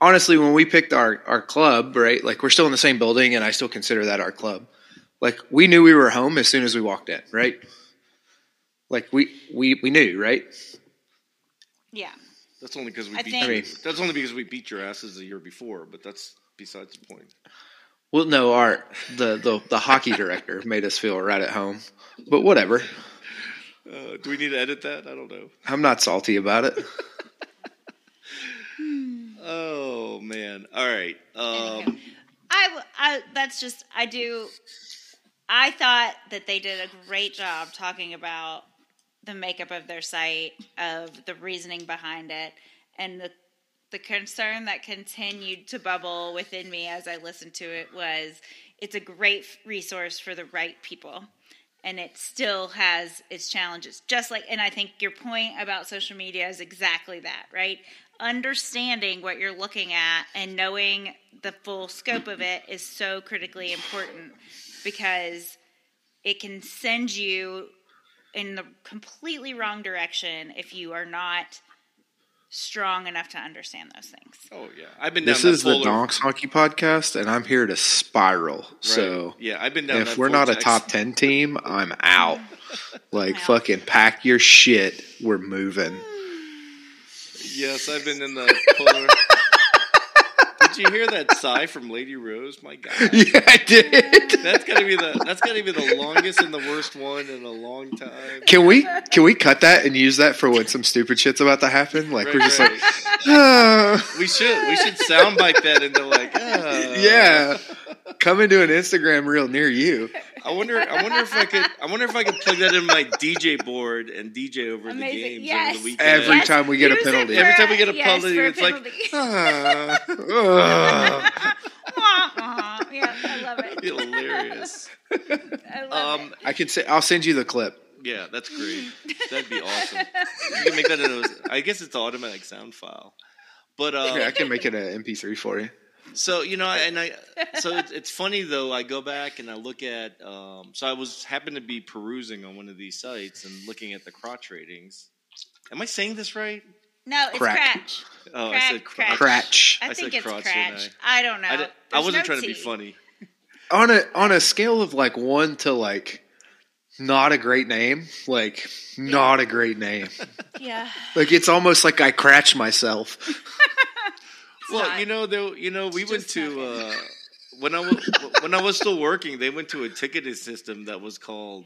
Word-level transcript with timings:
honestly 0.00 0.38
when 0.38 0.52
we 0.54 0.64
picked 0.64 0.92
our 0.92 1.22
our 1.26 1.42
club, 1.42 1.96
right? 1.96 2.22
Like 2.24 2.42
we're 2.42 2.50
still 2.50 2.66
in 2.66 2.72
the 2.72 2.78
same 2.78 2.98
building 2.98 3.34
and 3.34 3.44
I 3.44 3.50
still 3.50 3.68
consider 3.68 4.06
that 4.06 4.20
our 4.20 4.32
club. 4.32 4.66
Like 5.20 5.38
we 5.50 5.66
knew 5.66 5.82
we 5.82 5.94
were 5.94 6.10
home 6.10 6.38
as 6.38 6.48
soon 6.48 6.64
as 6.64 6.74
we 6.74 6.80
walked 6.80 7.08
in, 7.10 7.22
right? 7.32 7.56
Like 8.88 9.08
we 9.12 9.30
we 9.54 9.78
we 9.82 9.90
knew, 9.90 10.20
right? 10.20 10.44
yeah. 11.92 12.10
That's 12.62 12.76
only 12.76 12.90
because 12.90 13.08
we 13.10 13.16
I 13.18 13.22
beat. 13.22 13.30
think- 13.32 13.44
I 13.44 13.48
mean- 13.48 13.64
that's 13.84 14.00
only 14.00 14.14
because 14.14 14.32
we 14.32 14.42
beat 14.44 14.70
your 14.70 14.82
asses 14.84 15.16
the 15.16 15.24
year 15.24 15.38
before. 15.38 15.84
But 15.84 16.02
that's 16.02 16.34
besides 16.56 16.96
the 16.96 17.06
point. 17.06 17.34
Well, 18.16 18.24
no, 18.24 18.54
our 18.54 18.82
the 19.16 19.36
the, 19.36 19.60
the 19.68 19.78
hockey 19.78 20.12
director 20.12 20.62
made 20.64 20.86
us 20.86 20.96
feel 20.96 21.20
right 21.20 21.42
at 21.42 21.50
home. 21.50 21.80
But 22.30 22.40
whatever. 22.40 22.80
Uh, 23.86 24.16
do 24.22 24.30
we 24.30 24.38
need 24.38 24.48
to 24.48 24.58
edit 24.58 24.80
that? 24.82 25.06
I 25.06 25.14
don't 25.14 25.30
know. 25.30 25.50
I'm 25.66 25.82
not 25.82 26.00
salty 26.00 26.36
about 26.36 26.64
it. 26.64 26.78
Oh 29.48 30.18
man! 30.20 30.66
All 30.74 30.86
right. 30.86 31.16
Um, 31.36 31.98
I, 32.50 32.64
w- 32.64 32.82
I- 32.98 33.22
that's 33.32 33.60
just 33.60 33.84
I 33.94 34.06
do. 34.06 34.48
I 35.48 35.70
thought 35.70 36.14
that 36.30 36.48
they 36.48 36.58
did 36.58 36.80
a 36.80 37.06
great 37.06 37.34
job 37.34 37.72
talking 37.72 38.12
about 38.12 38.62
the 39.24 39.34
makeup 39.34 39.70
of 39.70 39.86
their 39.86 40.02
site, 40.02 40.52
of 40.78 41.10
the 41.26 41.34
reasoning 41.36 41.84
behind 41.84 42.32
it, 42.32 42.54
and 42.98 43.20
the 43.20 43.30
the 43.90 43.98
concern 43.98 44.64
that 44.64 44.82
continued 44.82 45.68
to 45.68 45.78
bubble 45.78 46.34
within 46.34 46.68
me 46.70 46.86
as 46.88 47.06
I 47.06 47.16
listened 47.16 47.54
to 47.54 47.64
it 47.64 47.88
was 47.94 48.40
it's 48.78 48.94
a 48.94 49.00
great 49.00 49.46
resource 49.64 50.18
for 50.18 50.34
the 50.34 50.44
right 50.46 50.80
people. 50.82 51.24
And 51.84 52.00
it 52.00 52.16
still 52.16 52.68
has 52.68 53.22
its 53.30 53.48
challenges. 53.48 54.02
Just 54.08 54.32
like, 54.32 54.44
and 54.50 54.60
I 54.60 54.70
think 54.70 54.90
your 54.98 55.12
point 55.12 55.52
about 55.60 55.86
social 55.86 56.16
media 56.16 56.48
is 56.48 56.60
exactly 56.60 57.20
that, 57.20 57.46
right? 57.54 57.78
Understanding 58.18 59.22
what 59.22 59.38
you're 59.38 59.56
looking 59.56 59.92
at 59.92 60.24
and 60.34 60.56
knowing 60.56 61.14
the 61.42 61.52
full 61.52 61.86
scope 61.86 62.26
of 62.26 62.40
it 62.40 62.62
is 62.68 62.84
so 62.84 63.20
critically 63.20 63.72
important 63.72 64.32
because 64.82 65.56
it 66.24 66.40
can 66.40 66.60
send 66.60 67.14
you 67.14 67.68
in 68.34 68.56
the 68.56 68.64
completely 68.82 69.54
wrong 69.54 69.82
direction 69.82 70.52
if 70.56 70.74
you 70.74 70.92
are 70.92 71.06
not 71.06 71.60
strong 72.48 73.06
enough 73.06 73.28
to 73.30 73.38
understand 73.38 73.90
those 73.94 74.06
things. 74.06 74.36
oh 74.52 74.68
yeah, 74.78 74.86
I've 75.00 75.14
been. 75.14 75.24
This 75.24 75.44
is 75.44 75.62
that 75.62 75.70
the 75.78 75.84
Donks 75.84 76.18
Hockey 76.18 76.46
Podcast, 76.46 77.18
and 77.20 77.28
I'm 77.30 77.44
here 77.44 77.66
to 77.66 77.76
spiral. 77.76 78.58
Right. 78.58 78.66
So 78.80 79.34
yeah, 79.38 79.56
I've 79.60 79.74
been 79.74 79.86
down. 79.86 80.02
if 80.02 80.16
we're 80.18 80.28
not 80.28 80.48
a 80.48 80.54
top 80.54 80.86
10 80.88 81.12
team, 81.14 81.58
I'm 81.64 81.92
out. 82.00 82.38
Like, 83.12 83.34
Wow. 83.36 83.40
fucking 83.42 83.80
pack 83.82 84.24
your 84.24 84.40
shit. 84.40 85.02
We're 85.22 85.38
moving. 85.38 85.96
Yes, 87.54 87.88
I've 87.88 88.04
been 88.04 88.20
in 88.20 88.34
the 88.34 88.54
polar. 88.76 89.06
Did 90.76 90.88
you 90.88 90.92
hear 90.92 91.06
that 91.06 91.32
sigh 91.38 91.64
from 91.64 91.88
Lady 91.88 92.16
Rose? 92.16 92.62
My 92.62 92.76
God, 92.76 92.92
yeah, 93.12 93.40
I 93.46 93.56
did. 93.66 94.42
that's 94.42 94.64
gotta 94.64 94.84
be 94.84 94.94
the 94.94 95.22
that's 95.24 95.40
gotta 95.40 95.62
be 95.62 95.72
the 95.72 95.96
longest 95.96 96.42
and 96.42 96.52
the 96.52 96.58
worst 96.58 96.94
one 96.94 97.30
in 97.30 97.44
a 97.44 97.50
long 97.50 97.90
time. 97.92 98.42
Can 98.46 98.66
we 98.66 98.86
can 99.10 99.22
we 99.22 99.34
cut 99.34 99.62
that 99.62 99.86
and 99.86 99.96
use 99.96 100.18
that 100.18 100.36
for 100.36 100.50
when 100.50 100.66
some 100.66 100.84
stupid 100.84 101.18
shit's 101.18 101.40
about 101.40 101.60
to 101.60 101.70
happen? 101.70 102.10
Like 102.10 102.26
we're 102.26 102.40
just 102.40 102.58
right. 102.58 102.70
like, 102.70 102.80
ah. 103.26 104.14
we 104.18 104.26
should 104.26 104.68
we 104.68 104.76
should 104.76 104.98
soundbite 104.98 105.62
that 105.62 105.82
into 105.82 106.04
like 106.04 106.32
ah. 106.34 106.94
yeah, 106.98 107.56
coming 108.18 108.50
to 108.50 108.62
an 108.62 108.68
Instagram 108.68 109.24
reel 109.26 109.48
near 109.48 109.70
you. 109.70 110.10
I 110.46 110.52
wonder 110.52 110.78
I 110.80 111.02
wonder 111.02 111.18
if 111.18 111.34
I 111.34 111.44
could 111.44 111.66
I 111.82 111.86
wonder 111.86 112.04
if 112.04 112.14
I 112.14 112.22
could 112.24 112.36
plug 112.40 112.58
that 112.58 112.74
in 112.74 112.86
my 112.86 113.04
DJ 113.04 113.62
board 113.64 114.08
and 114.10 114.32
DJ 114.32 114.70
over 114.70 114.88
Amazing. 114.90 115.16
the 115.16 115.22
games 115.22 115.44
Yes. 115.44 115.70
over 115.74 115.78
the 115.78 115.84
weekend. 115.84 116.08
Every 116.08 116.40
time 116.46 116.66
we 116.68 116.76
get 116.78 116.92
a 116.92 116.94
use 116.94 117.06
it 117.06 117.12
penalty. 117.12 117.36
Every 117.36 117.54
time 117.54 117.70
we 117.70 117.76
get 117.76 117.88
a 117.88 117.94
yes, 117.94 118.06
penalty, 118.06 118.36
for 118.36 118.44
a 118.44 118.48
it's 118.48 118.60
like, 118.60 118.74
penalty. 118.74 118.90
Ah. 119.12 119.98
Ah. 120.30 121.56
Wah, 121.96 122.30
wah. 122.36 122.80
yeah, 122.92 123.14
I 123.24 123.40
love 123.42 123.58
it. 123.60 123.84
hilarious. 123.84 124.88
I 125.12 125.84
love 125.90 126.20
Um, 126.20 126.34
I 126.44 126.52
can 126.52 126.68
say 126.68 126.84
I'll 126.86 127.02
send 127.02 127.24
you 127.24 127.34
the 127.34 127.44
clip. 127.44 127.74
yeah, 128.04 128.26
that's 128.30 128.48
great. 128.48 128.88
That'd 129.30 129.48
be 129.50 129.60
awesome. 129.60 129.98
You 129.98 130.62
can 130.64 130.76
make 130.76 130.88
that 130.88 131.00
in 131.00 131.24
a. 131.24 131.52
I 131.52 131.60
guess 131.60 131.80
it's 131.80 131.94
an 131.94 132.00
automatic 132.00 132.44
sound 132.44 132.74
file. 132.74 133.14
But 133.78 133.94
Yeah, 133.94 134.26
I 134.26 134.30
can 134.30 134.48
make 134.48 134.64
it 134.64 134.74
an 134.74 135.02
MP3 135.02 135.36
for 135.36 135.58
you. 135.60 135.70
So 136.16 136.42
you 136.42 136.56
know, 136.56 136.66
and 136.66 136.98
I 136.98 137.12
so 137.60 137.76
it's, 137.76 137.92
it's 137.92 138.10
funny 138.10 138.42
though. 138.42 138.72
I 138.72 138.82
go 138.82 139.00
back 139.02 139.38
and 139.38 139.50
I 139.50 139.54
look 139.54 139.82
at. 139.82 140.20
Um, 140.24 140.70
so 140.72 140.86
I 140.86 140.92
was 140.94 141.24
happened 141.24 141.56
to 141.56 141.62
be 141.62 141.80
perusing 141.80 142.44
on 142.44 142.56
one 142.56 142.68
of 142.68 142.76
these 142.76 142.98
sites 143.00 143.44
and 143.44 143.54
looking 143.66 143.92
at 143.92 144.04
the 144.04 144.10
crotch 144.10 144.50
ratings. 144.50 145.08
Am 145.72 145.80
I 145.80 145.84
saying 145.84 146.14
this 146.16 146.34
right? 146.36 146.62
No, 147.08 147.28
it's 147.28 147.38
Crack. 147.38 147.58
cratch. 147.86 148.04
Oh, 148.34 148.46
I 148.48 148.50
Crack, 148.50 148.62
said 148.72 148.84
crack. 148.84 149.16
crotch. 149.16 149.78
Cratch. 149.80 149.86
I, 149.86 149.90
I 149.90 149.94
think 149.94 150.12
said 150.12 150.18
it's 150.18 150.26
crotch, 150.26 150.44
cratch. 150.44 150.82
didn't 150.82 150.96
I 151.04 151.22
don't 151.22 151.40
know. 151.40 151.48
I, 151.48 151.56
did, 151.56 151.68
I 151.92 151.98
wasn't 152.00 152.16
no 152.16 152.22
trying 152.24 152.40
to 152.40 152.46
be 152.46 152.54
funny. 152.54 152.96
On 153.70 153.90
a 153.90 154.02
on 154.14 154.32
a 154.32 154.40
scale 154.40 154.80
of 154.82 154.94
like 154.94 155.16
one 155.16 155.56
to 155.58 155.72
like 155.72 156.22
not 156.98 157.32
a 157.32 157.38
great 157.38 157.68
name, 157.68 158.06
like 158.26 158.66
not 158.96 159.38
a 159.40 159.46
great 159.46 159.78
name. 159.78 160.08
Yeah. 160.60 160.88
Like 161.14 161.30
it's 161.32 161.48
almost 161.48 161.84
like 161.84 162.00
I 162.00 162.10
cratch 162.12 162.56
myself. 162.56 163.18
Well, 164.72 164.88
not. 164.88 165.00
you 165.00 165.06
know, 165.06 165.26
though, 165.26 165.52
you 165.54 165.70
know, 165.70 165.88
we 165.88 166.04
went 166.04 166.28
to 166.30 166.60
uh, 166.60 166.92
when 167.60 167.74
I 167.74 167.80
was 167.80 168.10
when 168.40 168.52
I 168.54 168.60
was 168.60 168.76
still 168.76 168.98
working. 168.98 169.38
They 169.38 169.50
went 169.50 169.68
to 169.70 169.84
a 169.84 169.88
ticketing 169.88 170.34
system 170.34 170.86
that 170.86 171.00
was 171.00 171.18
called 171.18 171.64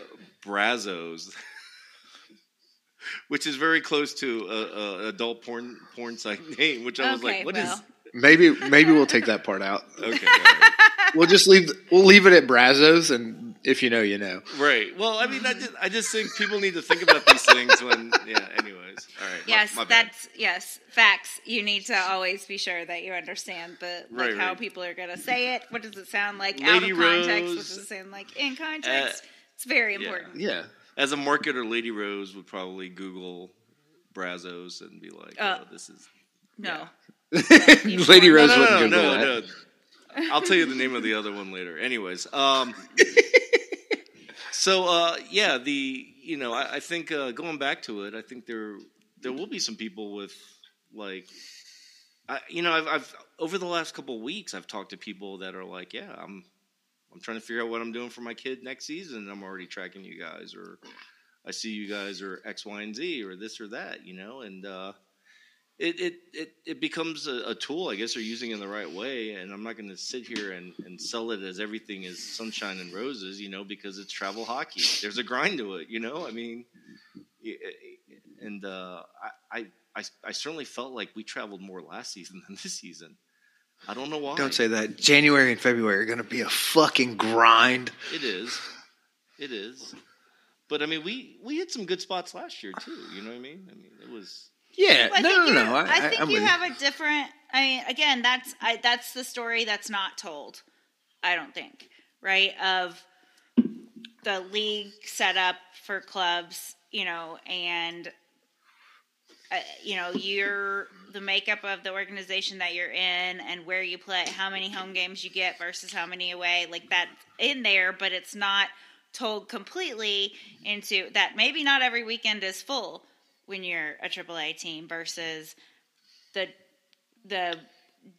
uh, 0.00 0.04
Brazos, 0.44 1.34
which 3.28 3.46
is 3.46 3.56
very 3.56 3.80
close 3.80 4.14
to 4.14 4.46
a, 4.48 4.78
a 4.78 5.08
adult 5.08 5.44
porn 5.44 5.76
porn 5.96 6.16
site 6.18 6.40
name. 6.58 6.84
Which 6.84 7.00
I 7.00 7.12
was 7.12 7.20
Okay, 7.24 7.38
like, 7.38 7.46
"What 7.46 7.56
is?" 7.56 7.64
well. 7.64 7.84
Maybe 8.12 8.50
maybe 8.68 8.92
we'll 8.92 9.06
take 9.06 9.26
that 9.26 9.44
part 9.44 9.62
out. 9.62 9.84
Okay, 9.98 10.26
all 10.26 10.42
right. 10.44 10.72
We'll 11.14 11.28
just 11.28 11.46
leave 11.46 11.70
we'll 11.92 12.04
leave 12.04 12.26
it 12.26 12.32
at 12.32 12.46
Brazos, 12.46 13.10
and 13.10 13.49
if 13.64 13.82
you 13.82 13.90
know, 13.90 14.00
you 14.00 14.18
know. 14.18 14.40
right. 14.58 14.96
Well, 14.98 15.18
I 15.18 15.26
mean, 15.26 15.44
I 15.44 15.52
just, 15.54 15.70
I 15.80 15.88
just 15.88 16.10
think 16.10 16.34
people 16.36 16.60
need 16.60 16.74
to 16.74 16.82
think 16.82 17.02
about 17.02 17.26
these 17.26 17.42
things 17.42 17.82
when, 17.82 18.10
yeah. 18.26 18.46
Anyways, 18.58 19.06
all 19.20 19.26
right. 19.28 19.42
Yes, 19.46 19.74
my, 19.76 19.84
bad. 19.84 20.06
that's 20.06 20.28
yes, 20.36 20.78
facts. 20.90 21.40
You 21.44 21.62
need 21.62 21.86
to 21.86 21.94
always 21.96 22.44
be 22.46 22.56
sure 22.58 22.84
that 22.84 23.02
you 23.02 23.12
understand 23.12 23.76
the 23.80 24.04
like 24.10 24.28
Right, 24.30 24.36
how 24.38 24.48
right. 24.48 24.58
people 24.58 24.82
are 24.82 24.94
going 24.94 25.10
to 25.10 25.18
say 25.18 25.54
it. 25.54 25.62
What 25.70 25.82
does 25.82 25.96
it 25.96 26.08
sound 26.08 26.38
like 26.38 26.62
out 26.62 26.82
Lady 26.82 26.92
of 26.92 26.98
context? 26.98 27.28
What 27.30 27.42
Rose, 27.42 27.56
does 27.56 27.78
it 27.78 27.86
sound 27.88 28.10
like 28.10 28.36
in 28.36 28.56
context? 28.56 29.22
uh, 29.24 29.26
it's 29.54 29.64
very 29.64 29.94
important. 29.94 30.36
Yeah. 30.36 30.62
as 30.96 31.12
a 31.12 31.16
marketer. 31.16 31.68
Lady 31.70 31.90
Rose 31.90 32.34
would 32.34 32.46
probably 32.46 32.88
Google 32.88 33.50
Brazos 34.14 34.80
and 34.80 35.00
be 35.00 35.10
like, 35.10 35.40
Uh, 35.40 35.58
"Oh, 35.60 35.64
this 35.70 35.88
is." 35.90 36.08
No, 36.58 36.88
Lady 37.32 38.30
Rose 38.30 38.48
no, 38.50 38.58
wouldn't 38.58 38.70
no, 38.70 38.78
Google 38.80 39.02
no, 39.02 39.40
that. 39.40 39.44
no. 40.16 40.28
I'll 40.34 40.42
tell 40.42 40.56
you 40.56 40.66
the 40.66 40.74
name 40.74 40.94
of 40.96 41.02
the 41.02 41.14
other 41.14 41.32
one 41.32 41.52
later. 41.52 41.78
Anyways, 41.78 42.26
um, 42.34 42.74
so 44.60 44.84
uh, 44.88 45.16
yeah, 45.30 45.56
the 45.56 46.06
you 46.22 46.36
know 46.36 46.52
I, 46.52 46.74
I 46.74 46.80
think 46.80 47.10
uh, 47.10 47.30
going 47.30 47.56
back 47.56 47.80
to 47.84 48.04
it, 48.04 48.14
I 48.14 48.20
think 48.20 48.44
there 48.44 48.76
there 49.22 49.32
will 49.32 49.46
be 49.46 49.58
some 49.58 49.74
people 49.74 50.14
with 50.14 50.34
like, 50.92 51.26
I, 52.28 52.40
you 52.50 52.60
know, 52.60 52.70
I've, 52.70 52.86
I've 52.86 53.16
over 53.38 53.56
the 53.56 53.64
last 53.64 53.94
couple 53.94 54.16
of 54.16 54.22
weeks 54.22 54.52
I've 54.52 54.66
talked 54.66 54.90
to 54.90 54.98
people 54.98 55.38
that 55.38 55.54
are 55.54 55.64
like, 55.64 55.94
yeah, 55.94 56.14
I'm 56.14 56.44
I'm 57.10 57.20
trying 57.22 57.38
to 57.38 57.40
figure 57.40 57.62
out 57.62 57.70
what 57.70 57.80
I'm 57.80 57.90
doing 57.90 58.10
for 58.10 58.20
my 58.20 58.34
kid 58.34 58.62
next 58.62 58.84
season. 58.84 59.30
I'm 59.30 59.42
already 59.42 59.66
tracking 59.66 60.04
you 60.04 60.20
guys, 60.20 60.54
or 60.54 60.78
I 61.46 61.52
see 61.52 61.70
you 61.70 61.88
guys 61.88 62.20
are 62.20 62.42
X, 62.44 62.66
Y, 62.66 62.82
and 62.82 62.94
Z 62.94 63.24
or 63.24 63.36
this 63.36 63.62
or 63.62 63.68
that, 63.68 64.04
you 64.04 64.12
know, 64.12 64.42
and 64.42 64.66
uh, 64.66 64.92
it, 65.80 65.98
it 65.98 66.14
it 66.34 66.52
it 66.66 66.80
becomes 66.80 67.26
a, 67.26 67.42
a 67.46 67.54
tool. 67.54 67.88
I 67.88 67.96
guess 67.96 68.14
they're 68.14 68.22
using 68.22 68.50
it 68.50 68.54
in 68.54 68.60
the 68.60 68.68
right 68.68 68.90
way, 68.90 69.32
and 69.32 69.50
I'm 69.50 69.62
not 69.62 69.78
going 69.78 69.88
to 69.88 69.96
sit 69.96 70.26
here 70.26 70.52
and, 70.52 70.74
and 70.84 71.00
sell 71.00 71.30
it 71.30 71.42
as 71.42 71.58
everything 71.58 72.02
is 72.02 72.22
sunshine 72.22 72.78
and 72.78 72.92
roses, 72.92 73.40
you 73.40 73.48
know, 73.48 73.64
because 73.64 73.98
it's 73.98 74.12
travel 74.12 74.44
hockey. 74.44 74.82
There's 75.00 75.16
a 75.16 75.22
grind 75.22 75.56
to 75.58 75.76
it, 75.76 75.88
you 75.88 75.98
know. 75.98 76.26
I 76.26 76.32
mean, 76.32 76.66
and 78.42 78.62
uh, 78.62 79.02
I, 79.50 79.66
I 79.96 80.04
I 80.22 80.32
certainly 80.32 80.66
felt 80.66 80.92
like 80.92 81.08
we 81.16 81.24
traveled 81.24 81.62
more 81.62 81.80
last 81.80 82.12
season 82.12 82.42
than 82.46 82.58
this 82.62 82.74
season. 82.74 83.16
I 83.88 83.94
don't 83.94 84.10
know 84.10 84.18
why. 84.18 84.36
Don't 84.36 84.52
say 84.52 84.66
that. 84.66 84.98
January 84.98 85.50
and 85.50 85.60
February 85.60 86.00
are 86.00 86.04
going 86.04 86.18
to 86.18 86.24
be 86.24 86.42
a 86.42 86.48
fucking 86.50 87.16
grind. 87.16 87.90
It 88.14 88.22
is. 88.22 88.60
It 89.38 89.52
is. 89.52 89.94
But 90.68 90.82
I 90.82 90.86
mean, 90.86 91.02
we 91.04 91.38
we 91.42 91.56
had 91.56 91.70
some 91.70 91.86
good 91.86 92.02
spots 92.02 92.34
last 92.34 92.62
year 92.62 92.74
too. 92.78 92.98
You 93.14 93.22
know 93.22 93.30
what 93.30 93.36
I 93.36 93.40
mean? 93.40 93.66
I 93.72 93.74
mean, 93.74 93.90
it 94.02 94.10
was. 94.10 94.49
Yeah, 94.76 95.08
Well, 95.10 95.22
no, 95.22 95.46
no, 95.46 95.64
no. 95.64 95.74
I, 95.74 95.82
I 95.82 96.00
think 96.08 96.20
I'm 96.20 96.30
you 96.30 96.44
have 96.44 96.62
a 96.62 96.78
different. 96.78 97.28
I 97.52 97.60
mean, 97.60 97.82
again, 97.88 98.22
that's 98.22 98.54
I, 98.60 98.78
that's 98.82 99.12
the 99.12 99.24
story 99.24 99.64
that's 99.64 99.90
not 99.90 100.16
told. 100.16 100.62
I 101.22 101.36
don't 101.36 101.52
think 101.54 101.88
right 102.22 102.52
of 102.62 103.02
the 104.22 104.40
league 104.52 104.92
set 105.04 105.36
up 105.36 105.56
for 105.84 106.00
clubs, 106.00 106.76
you 106.90 107.04
know, 107.04 107.38
and 107.46 108.08
uh, 109.52 109.56
you 109.82 109.96
know 109.96 110.10
you're 110.12 110.86
the 111.12 111.20
makeup 111.20 111.64
of 111.64 111.82
the 111.82 111.92
organization 111.92 112.58
that 112.58 112.74
you're 112.74 112.92
in 112.92 113.40
and 113.40 113.66
where 113.66 113.82
you 113.82 113.98
play, 113.98 114.24
how 114.36 114.48
many 114.48 114.70
home 114.70 114.92
games 114.92 115.24
you 115.24 115.30
get 115.30 115.58
versus 115.58 115.92
how 115.92 116.06
many 116.06 116.30
away, 116.30 116.66
like 116.70 116.88
that 116.90 117.08
in 117.38 117.62
there, 117.62 117.92
but 117.92 118.12
it's 118.12 118.34
not 118.34 118.68
told 119.12 119.48
completely 119.48 120.32
into 120.64 121.10
that. 121.14 121.32
Maybe 121.36 121.64
not 121.64 121.82
every 121.82 122.04
weekend 122.04 122.44
is 122.44 122.62
full 122.62 123.02
when 123.50 123.64
you're 123.64 123.96
a 124.00 124.08
AAA 124.08 124.56
team 124.56 124.86
versus 124.86 125.56
the 126.34 126.46
the 127.24 127.56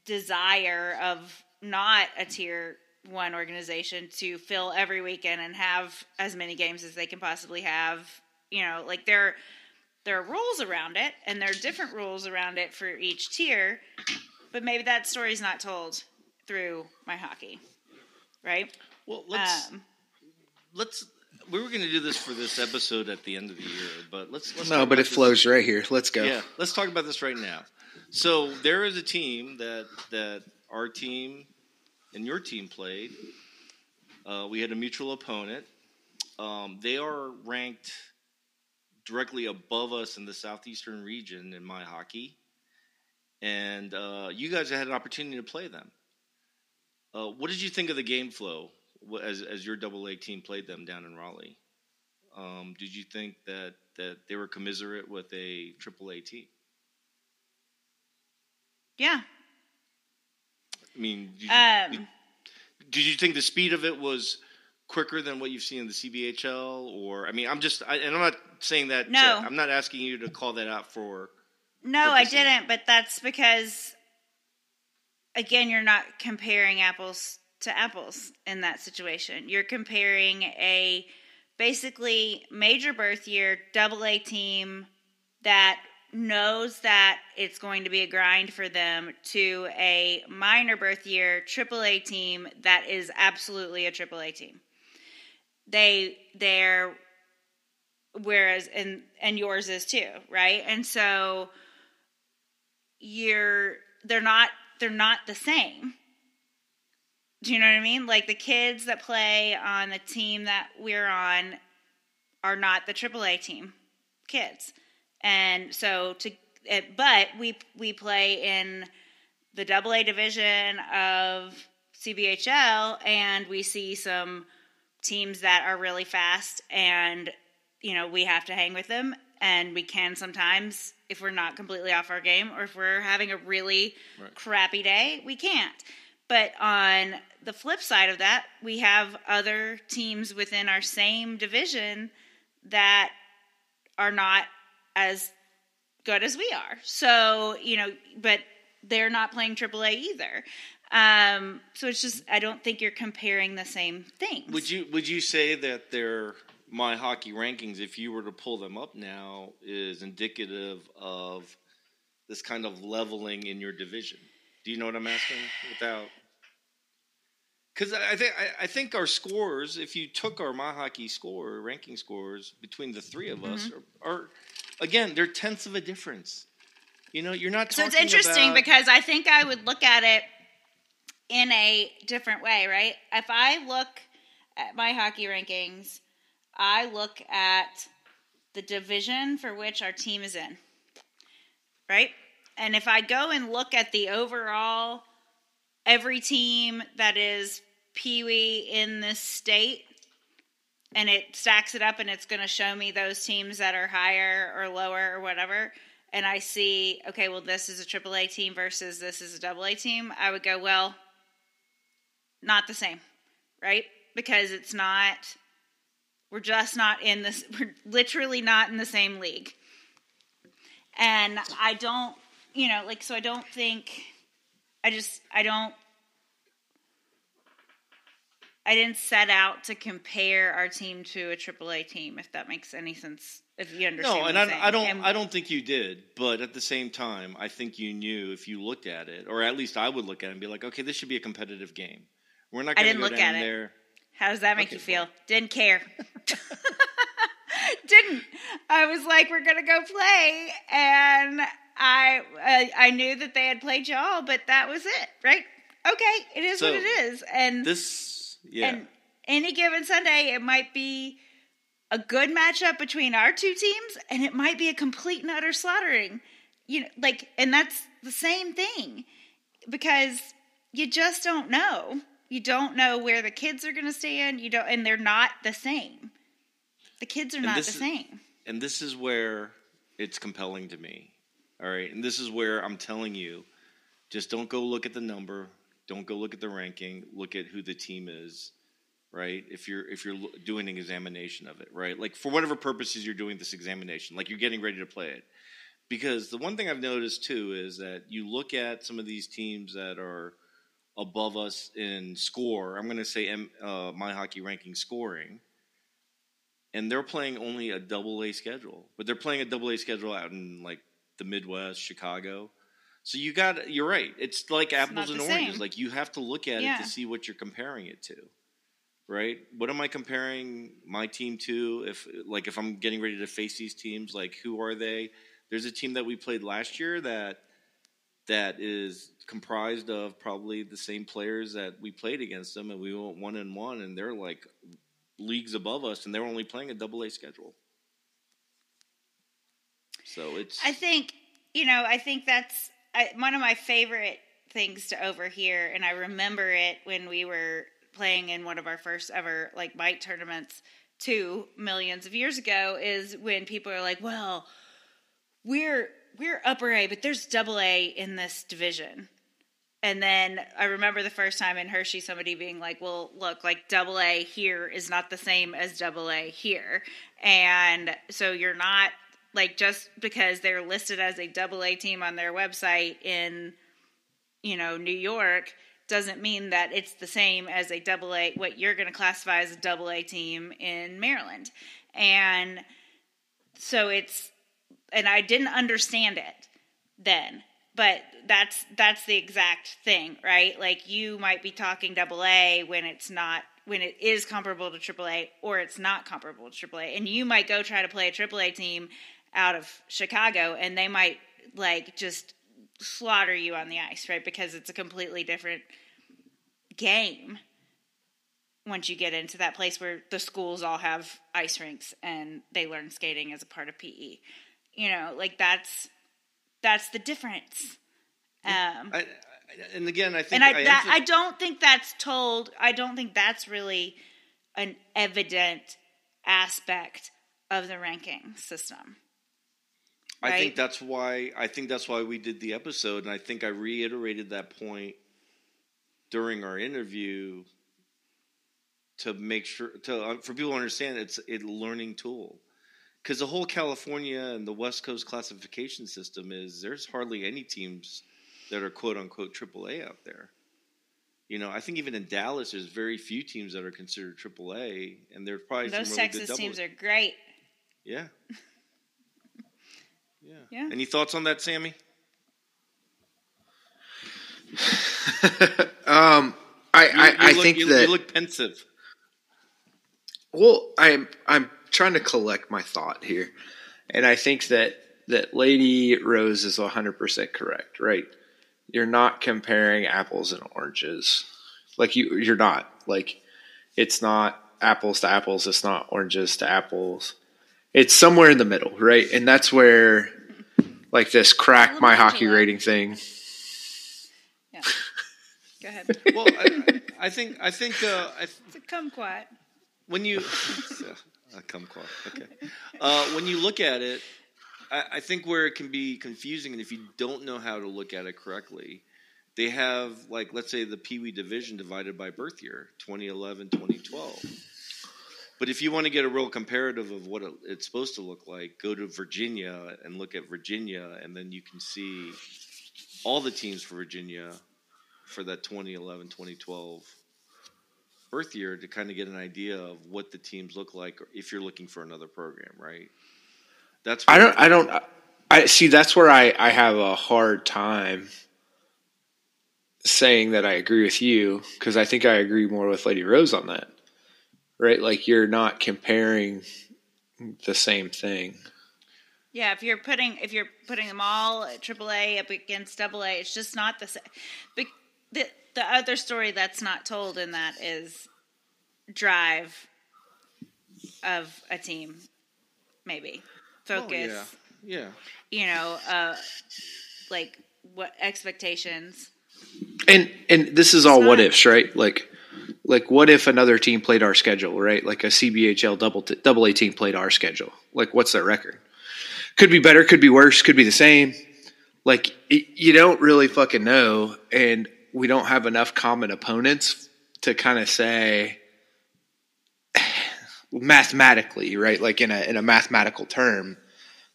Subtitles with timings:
[0.06, 2.76] desire of not a tier
[3.10, 7.62] one organization to fill every weekend and have as many games as they can possibly
[7.62, 8.08] have.
[8.52, 9.36] You know, like there
[10.04, 13.80] there are rules around it, and there are different rules around it for each tier.
[14.52, 16.04] But maybe that story's not told
[16.46, 17.60] through my hockey,
[18.44, 18.70] right?
[19.08, 19.82] Well, let's Um,
[20.74, 21.06] let's.
[21.52, 23.90] We were going to do this for this episode at the end of the year,
[24.10, 24.56] but let's.
[24.56, 25.84] let's No, but it flows right here.
[25.90, 26.24] Let's go.
[26.24, 27.64] Yeah, let's talk about this right now.
[28.10, 31.46] So there is a team that that our team
[32.14, 33.12] and your team played.
[34.26, 35.66] Uh, we had a mutual opponent.
[36.40, 37.92] Um, they are ranked
[39.06, 42.38] directly above us in the southeastern region in my hockey,
[43.42, 45.92] and uh, you guys had an opportunity to play them.
[47.14, 48.70] Uh, what did you think of the game flow
[49.24, 51.58] as as your double A team played them down in Raleigh?
[52.38, 56.46] Um, did you think that that they were commiserate with a triple A team?
[58.98, 59.22] yeah.
[60.96, 61.52] I mean, did you,
[62.00, 62.08] Um,
[62.90, 64.38] did you think the speed of it was
[64.88, 66.84] quicker than what you've seen in the CBHL?
[66.94, 69.06] Or I mean, I'm just, I, and I'm not saying that.
[69.06, 69.38] to- No.
[69.44, 71.30] I'm not asking you to call that out for.
[71.84, 73.96] No, I didn't, but that's because
[75.36, 79.50] again, you're not comparing apples to apples in that situation.
[79.50, 81.06] You're comparing a
[81.58, 84.88] basically major birth year double A team
[85.44, 85.80] that
[86.14, 91.42] knows that it's going to be a grind for them to a minor birth year
[91.42, 94.60] triple A team that is absolutely a triple A team.
[95.68, 96.96] They they're
[98.24, 100.64] whereas and and yours is too, right?
[100.68, 101.50] And so
[103.00, 105.94] you're they're not they're not the same.
[107.44, 108.06] Do you know what I mean?
[108.06, 111.56] Like the kids that play on the team that we're on
[112.44, 113.74] are not the AAA team
[114.28, 114.74] kids.
[115.22, 116.32] And so to
[116.96, 118.86] but we we play in
[119.56, 121.56] the double A division of
[122.00, 124.46] CBHL and we see some
[125.04, 127.32] teams that are really fast and
[127.82, 131.56] you know we have to hang with them and we can sometimes if we're not
[131.56, 134.34] completely off our game or if we're having a really Right.
[134.36, 135.74] crappy day we can't
[136.32, 137.14] but on
[137.44, 142.10] the flip side of that we have other teams within our same division
[142.64, 143.10] that
[143.98, 144.46] are not
[144.96, 145.30] as
[146.06, 148.40] good as we are so you know but
[148.84, 150.44] they're not playing AAA either
[150.92, 154.52] um, so it's just I don't think you're comparing the same things.
[154.52, 156.36] Would you would you say that their
[156.70, 161.56] my hockey rankings, if you were to pull them up now, is indicative of
[162.28, 164.20] this kind of leveling in your division?
[164.64, 165.38] Do you know what I'm asking?
[165.70, 166.06] Without.
[167.82, 171.62] Because I think I, I think our scores, if you took our my hockey score
[171.62, 174.08] ranking scores between the three of us, Mm-hmm.
[174.08, 174.30] are, are
[174.82, 176.46] again they're tenths of a difference.
[177.12, 177.74] You know, you're not.
[177.74, 180.22] So it's interesting about- because I think I would look at it
[181.30, 182.94] in a different way, right?
[183.12, 183.88] If I look
[184.58, 186.02] at my hockey rankings,
[186.56, 187.88] I look at
[188.54, 190.56] the division for which our team is in,
[191.90, 192.12] right?
[192.58, 195.02] And if I go and look at the overall,
[195.84, 197.64] every team that is
[197.94, 199.84] Pee Wee in this state,
[200.94, 203.88] and it stacks it up and it's going to show me those teams that are
[203.88, 205.72] higher or lower or whatever
[206.14, 209.66] and I see, okay, well, this is a AAA team versus this is a double
[209.66, 210.94] A team, I would go, well,
[212.42, 213.00] not the same,
[213.62, 213.86] right?
[214.14, 215.18] Because it's not,
[216.30, 219.54] we're just not in this, we're literally not in the same league.
[220.98, 222.16] And I don't,
[222.54, 224.04] you know, like, so I don't think,
[224.84, 225.74] I just, I don't,
[228.72, 232.18] I didn't set out to compare our team to a AAA team.
[232.18, 234.22] If that makes any sense, if you understand.
[234.22, 234.68] No, and I'm I.
[234.68, 234.86] I don't.
[234.88, 236.04] And I don't think you did.
[236.16, 239.42] But at the same time, I think you knew if you looked at it, or
[239.42, 241.20] at least I would look at it and be like, okay, this should be a
[241.20, 242.04] competitive game.
[242.54, 243.40] We're not I going to didn't look at it.
[243.40, 243.72] there.
[244.18, 245.08] How does that make Okay, you feel?
[245.28, 245.82] Didn't care.
[247.88, 248.24] Didn't.
[248.70, 251.42] I was like, we're gonna go play, and
[251.78, 255.44] I I, I knew that they had played y'all, but that was it, right?
[255.86, 258.11] Okay, it is what it is, and This,
[258.44, 258.68] yeah.
[258.68, 258.88] and
[259.28, 261.20] any given Sunday, it might be
[261.92, 265.54] a good matchup between our two teams, and it might be a complete and utter
[265.54, 266.22] slaughtering.
[266.68, 269.04] You know, like, and that's the same thing
[269.70, 270.20] because
[270.72, 272.02] you just don't know.
[272.30, 274.40] You don't know where the kids are going to stand.
[274.40, 276.12] You don't, and they're not the same.
[277.02, 278.22] The kids are not the is- same.
[278.46, 279.52] and this is where
[279.98, 281.12] it's compelling to me.
[281.62, 283.44] All right, and this is where I'm telling you,
[284.10, 285.50] just don't go look at the number,
[285.92, 288.54] don't go look at the ranking, look at who the team is,
[289.12, 289.44] right?
[289.50, 290.16] If you're if you're
[290.46, 292.00] doing an examination of it, right?
[292.00, 295.26] Like for whatever purposes you're doing this examination, like you're getting ready to play it.
[295.90, 299.28] Because the one thing I've noticed too is that you look at some of these
[299.28, 300.32] teams that are
[300.98, 302.78] above us in score.
[302.78, 303.30] I'm going to say
[303.62, 305.42] uh, my hockey ranking scoring
[306.74, 310.14] and they're playing only a double A schedule, but they're playing a double A schedule
[310.14, 310.80] out in like
[311.18, 312.50] the Midwest, Chicago.
[313.04, 314.14] So you got you're right.
[314.20, 315.54] It's like apples and oranges.
[315.54, 315.60] same.
[315.60, 316.76] Like you have to look at Yeah.
[316.76, 318.16] it to see what you're comparing it to.
[319.08, 319.40] Right?
[319.58, 323.58] What am I comparing my team to if like if I'm getting ready to face
[323.58, 325.12] these teams, like who are they?
[325.50, 327.40] There's a team that we played last year that
[328.28, 332.96] that is comprised of probably the same players that we played against them and we
[332.96, 334.46] went one and one and they're like
[335.20, 337.54] leagues above us, and they're only playing a double A schedule.
[340.06, 341.14] So it's I think
[341.54, 341.84] you know.
[341.86, 344.20] I think that's I, one of my favorite
[344.52, 348.78] things to overhear, and I remember it when we were playing in one of our
[348.78, 350.62] first ever like bike tournaments
[351.00, 352.78] two millions of years ago.
[352.82, 354.46] Is when people are like, "Well,
[355.44, 359.10] we're we're upper A, but there's double A in this division."
[359.84, 363.68] And then I remember the first time in Hershey, somebody being like, "Well, look, like
[363.68, 366.84] double A here is not the same as double A here,
[367.22, 368.92] and so you're not
[369.34, 373.54] like just because they're listed as a double A team on their website in,
[374.44, 375.54] you know, New York."
[375.88, 379.42] Doesn't mean that it's the same as a double A, what you're going to classify
[379.42, 381.52] as a double A team in Maryland.
[381.94, 382.64] And
[383.58, 384.32] so it's,
[384.94, 386.48] and I didn't understand it
[386.98, 387.44] then
[387.76, 392.86] but that's that's the exact thing right like you might be talking double a when
[392.86, 396.80] it's not when it is comparable to triple a or it's not comparable to triple
[396.80, 398.90] a and you might go try to play a triple a team
[399.34, 401.18] out of chicago and they might
[401.56, 402.34] like just
[402.80, 405.62] slaughter you on the ice right because it's a completely different
[406.76, 407.38] game
[408.66, 412.68] once you get into that place where the schools all have ice rinks and they
[412.68, 414.18] learn skating as a part of PE.
[414.74, 415.90] You know, like that's
[416.62, 417.78] that's the difference.
[418.46, 419.06] Um, I, I,
[419.74, 422.52] and again, I think and I that, emph- I don't think that's told.
[422.60, 423.96] I don't think that's really
[424.56, 425.78] an evident
[426.26, 427.12] aspect
[427.50, 428.98] of the ranking system.
[430.22, 433.44] I think that's why I think that's why we did the episode, and I think
[433.44, 434.96] I reiterated that point
[436.12, 437.44] during our interview
[439.00, 442.40] to make sure to uh, for people to understand it's a learning tool
[443.02, 448.04] because the whole California and the West Coast classification system is there's hardly any teams
[448.52, 450.30] that are quote unquote AAA out there.
[451.30, 454.98] You know, I think even in Dallas, there's very few teams that are considered AAA,
[455.16, 457.16] and there's probably Those some really Texas teams are great.
[457.86, 458.08] yeah.
[460.22, 460.36] Yeah.
[460.52, 460.70] Yeah.
[460.72, 461.74] Any thoughts on that, Sammy?
[465.88, 466.34] um,
[466.74, 468.64] I, You- I, you I look- think you, that you look pensive.
[470.34, 473.30] Well, I'm I'm trying to collect my thought here,
[473.90, 474.76] and I think that
[475.10, 477.80] that Lady Rose is 100 percent correct.
[477.82, 478.06] Right?
[478.70, 481.26] You're not comparing apples and oranges.
[481.78, 482.72] Like you, you're not.
[482.88, 483.22] Like
[483.76, 485.48] it's not apples to apples.
[485.48, 487.16] It's not oranges to apples.
[487.74, 489.08] It's somewhere in the middle, right?
[489.14, 490.10] And that's where,
[490.92, 492.38] like this crack my hockey Michelangelo.
[492.38, 492.98] rating thing.
[494.54, 494.62] Yeah.
[495.64, 495.86] Go ahead.
[496.16, 499.24] Well, I, I think I think uh, I, It's a kumquat.
[499.88, 500.20] when you
[501.36, 502.26] uh, come close, okay.
[502.80, 504.02] Uh, when you look at it,
[504.72, 507.68] I, I think where it can be confusing, and if you don't know how to
[507.68, 508.82] look at it correctly,
[509.38, 514.26] they have like let's say the Pee Wee division divided by birth year, 2011, 2012.
[515.42, 518.28] But if you want to get a real comparative of what it's supposed to look
[518.28, 522.12] like, go to Virginia and look at Virginia, and then you can see
[523.04, 524.34] all the teams for Virginia
[525.08, 526.84] for that 2011 2012
[528.12, 531.32] birth year to kind of get an idea of what the teams look like if
[531.32, 532.92] you're looking for another program, right?
[533.84, 534.70] That's I don't I don't
[535.32, 538.10] I see that's where I I have a hard time
[539.86, 543.34] saying that I agree with you because I think I agree more with Lady Rose
[543.34, 543.68] on that.
[544.62, 544.80] Right?
[544.80, 546.44] Like you're not comparing
[547.46, 548.38] the same thing.
[549.34, 553.34] Yeah, if you're putting if you're putting them all at AAA up against AA, it's
[553.34, 554.04] just not the same.
[554.56, 554.66] But
[555.12, 558.08] the the other story that's not told in that is
[558.94, 559.68] drive
[561.04, 561.96] of a team,
[562.86, 563.24] maybe
[563.66, 564.12] focus.
[564.12, 564.80] Oh, yeah.
[564.80, 564.88] yeah.
[565.32, 566.16] You know, uh,
[567.10, 567.38] like
[567.74, 569.10] what expectations.
[569.88, 571.76] And and this is all what ifs, right?
[571.76, 572.11] Like
[572.72, 574.84] like what if another team played our schedule, right?
[574.84, 577.52] Like a CBHL double t- double A team played our schedule.
[577.74, 578.58] Like what's their record?
[579.36, 581.14] Could be better, could be worse, could be the same.
[581.84, 586.88] Like you don't really fucking know, and we don't have enough common opponents
[587.22, 588.40] to kind of say
[590.54, 591.82] mathematically, right?
[591.82, 593.58] Like in a in a mathematical term,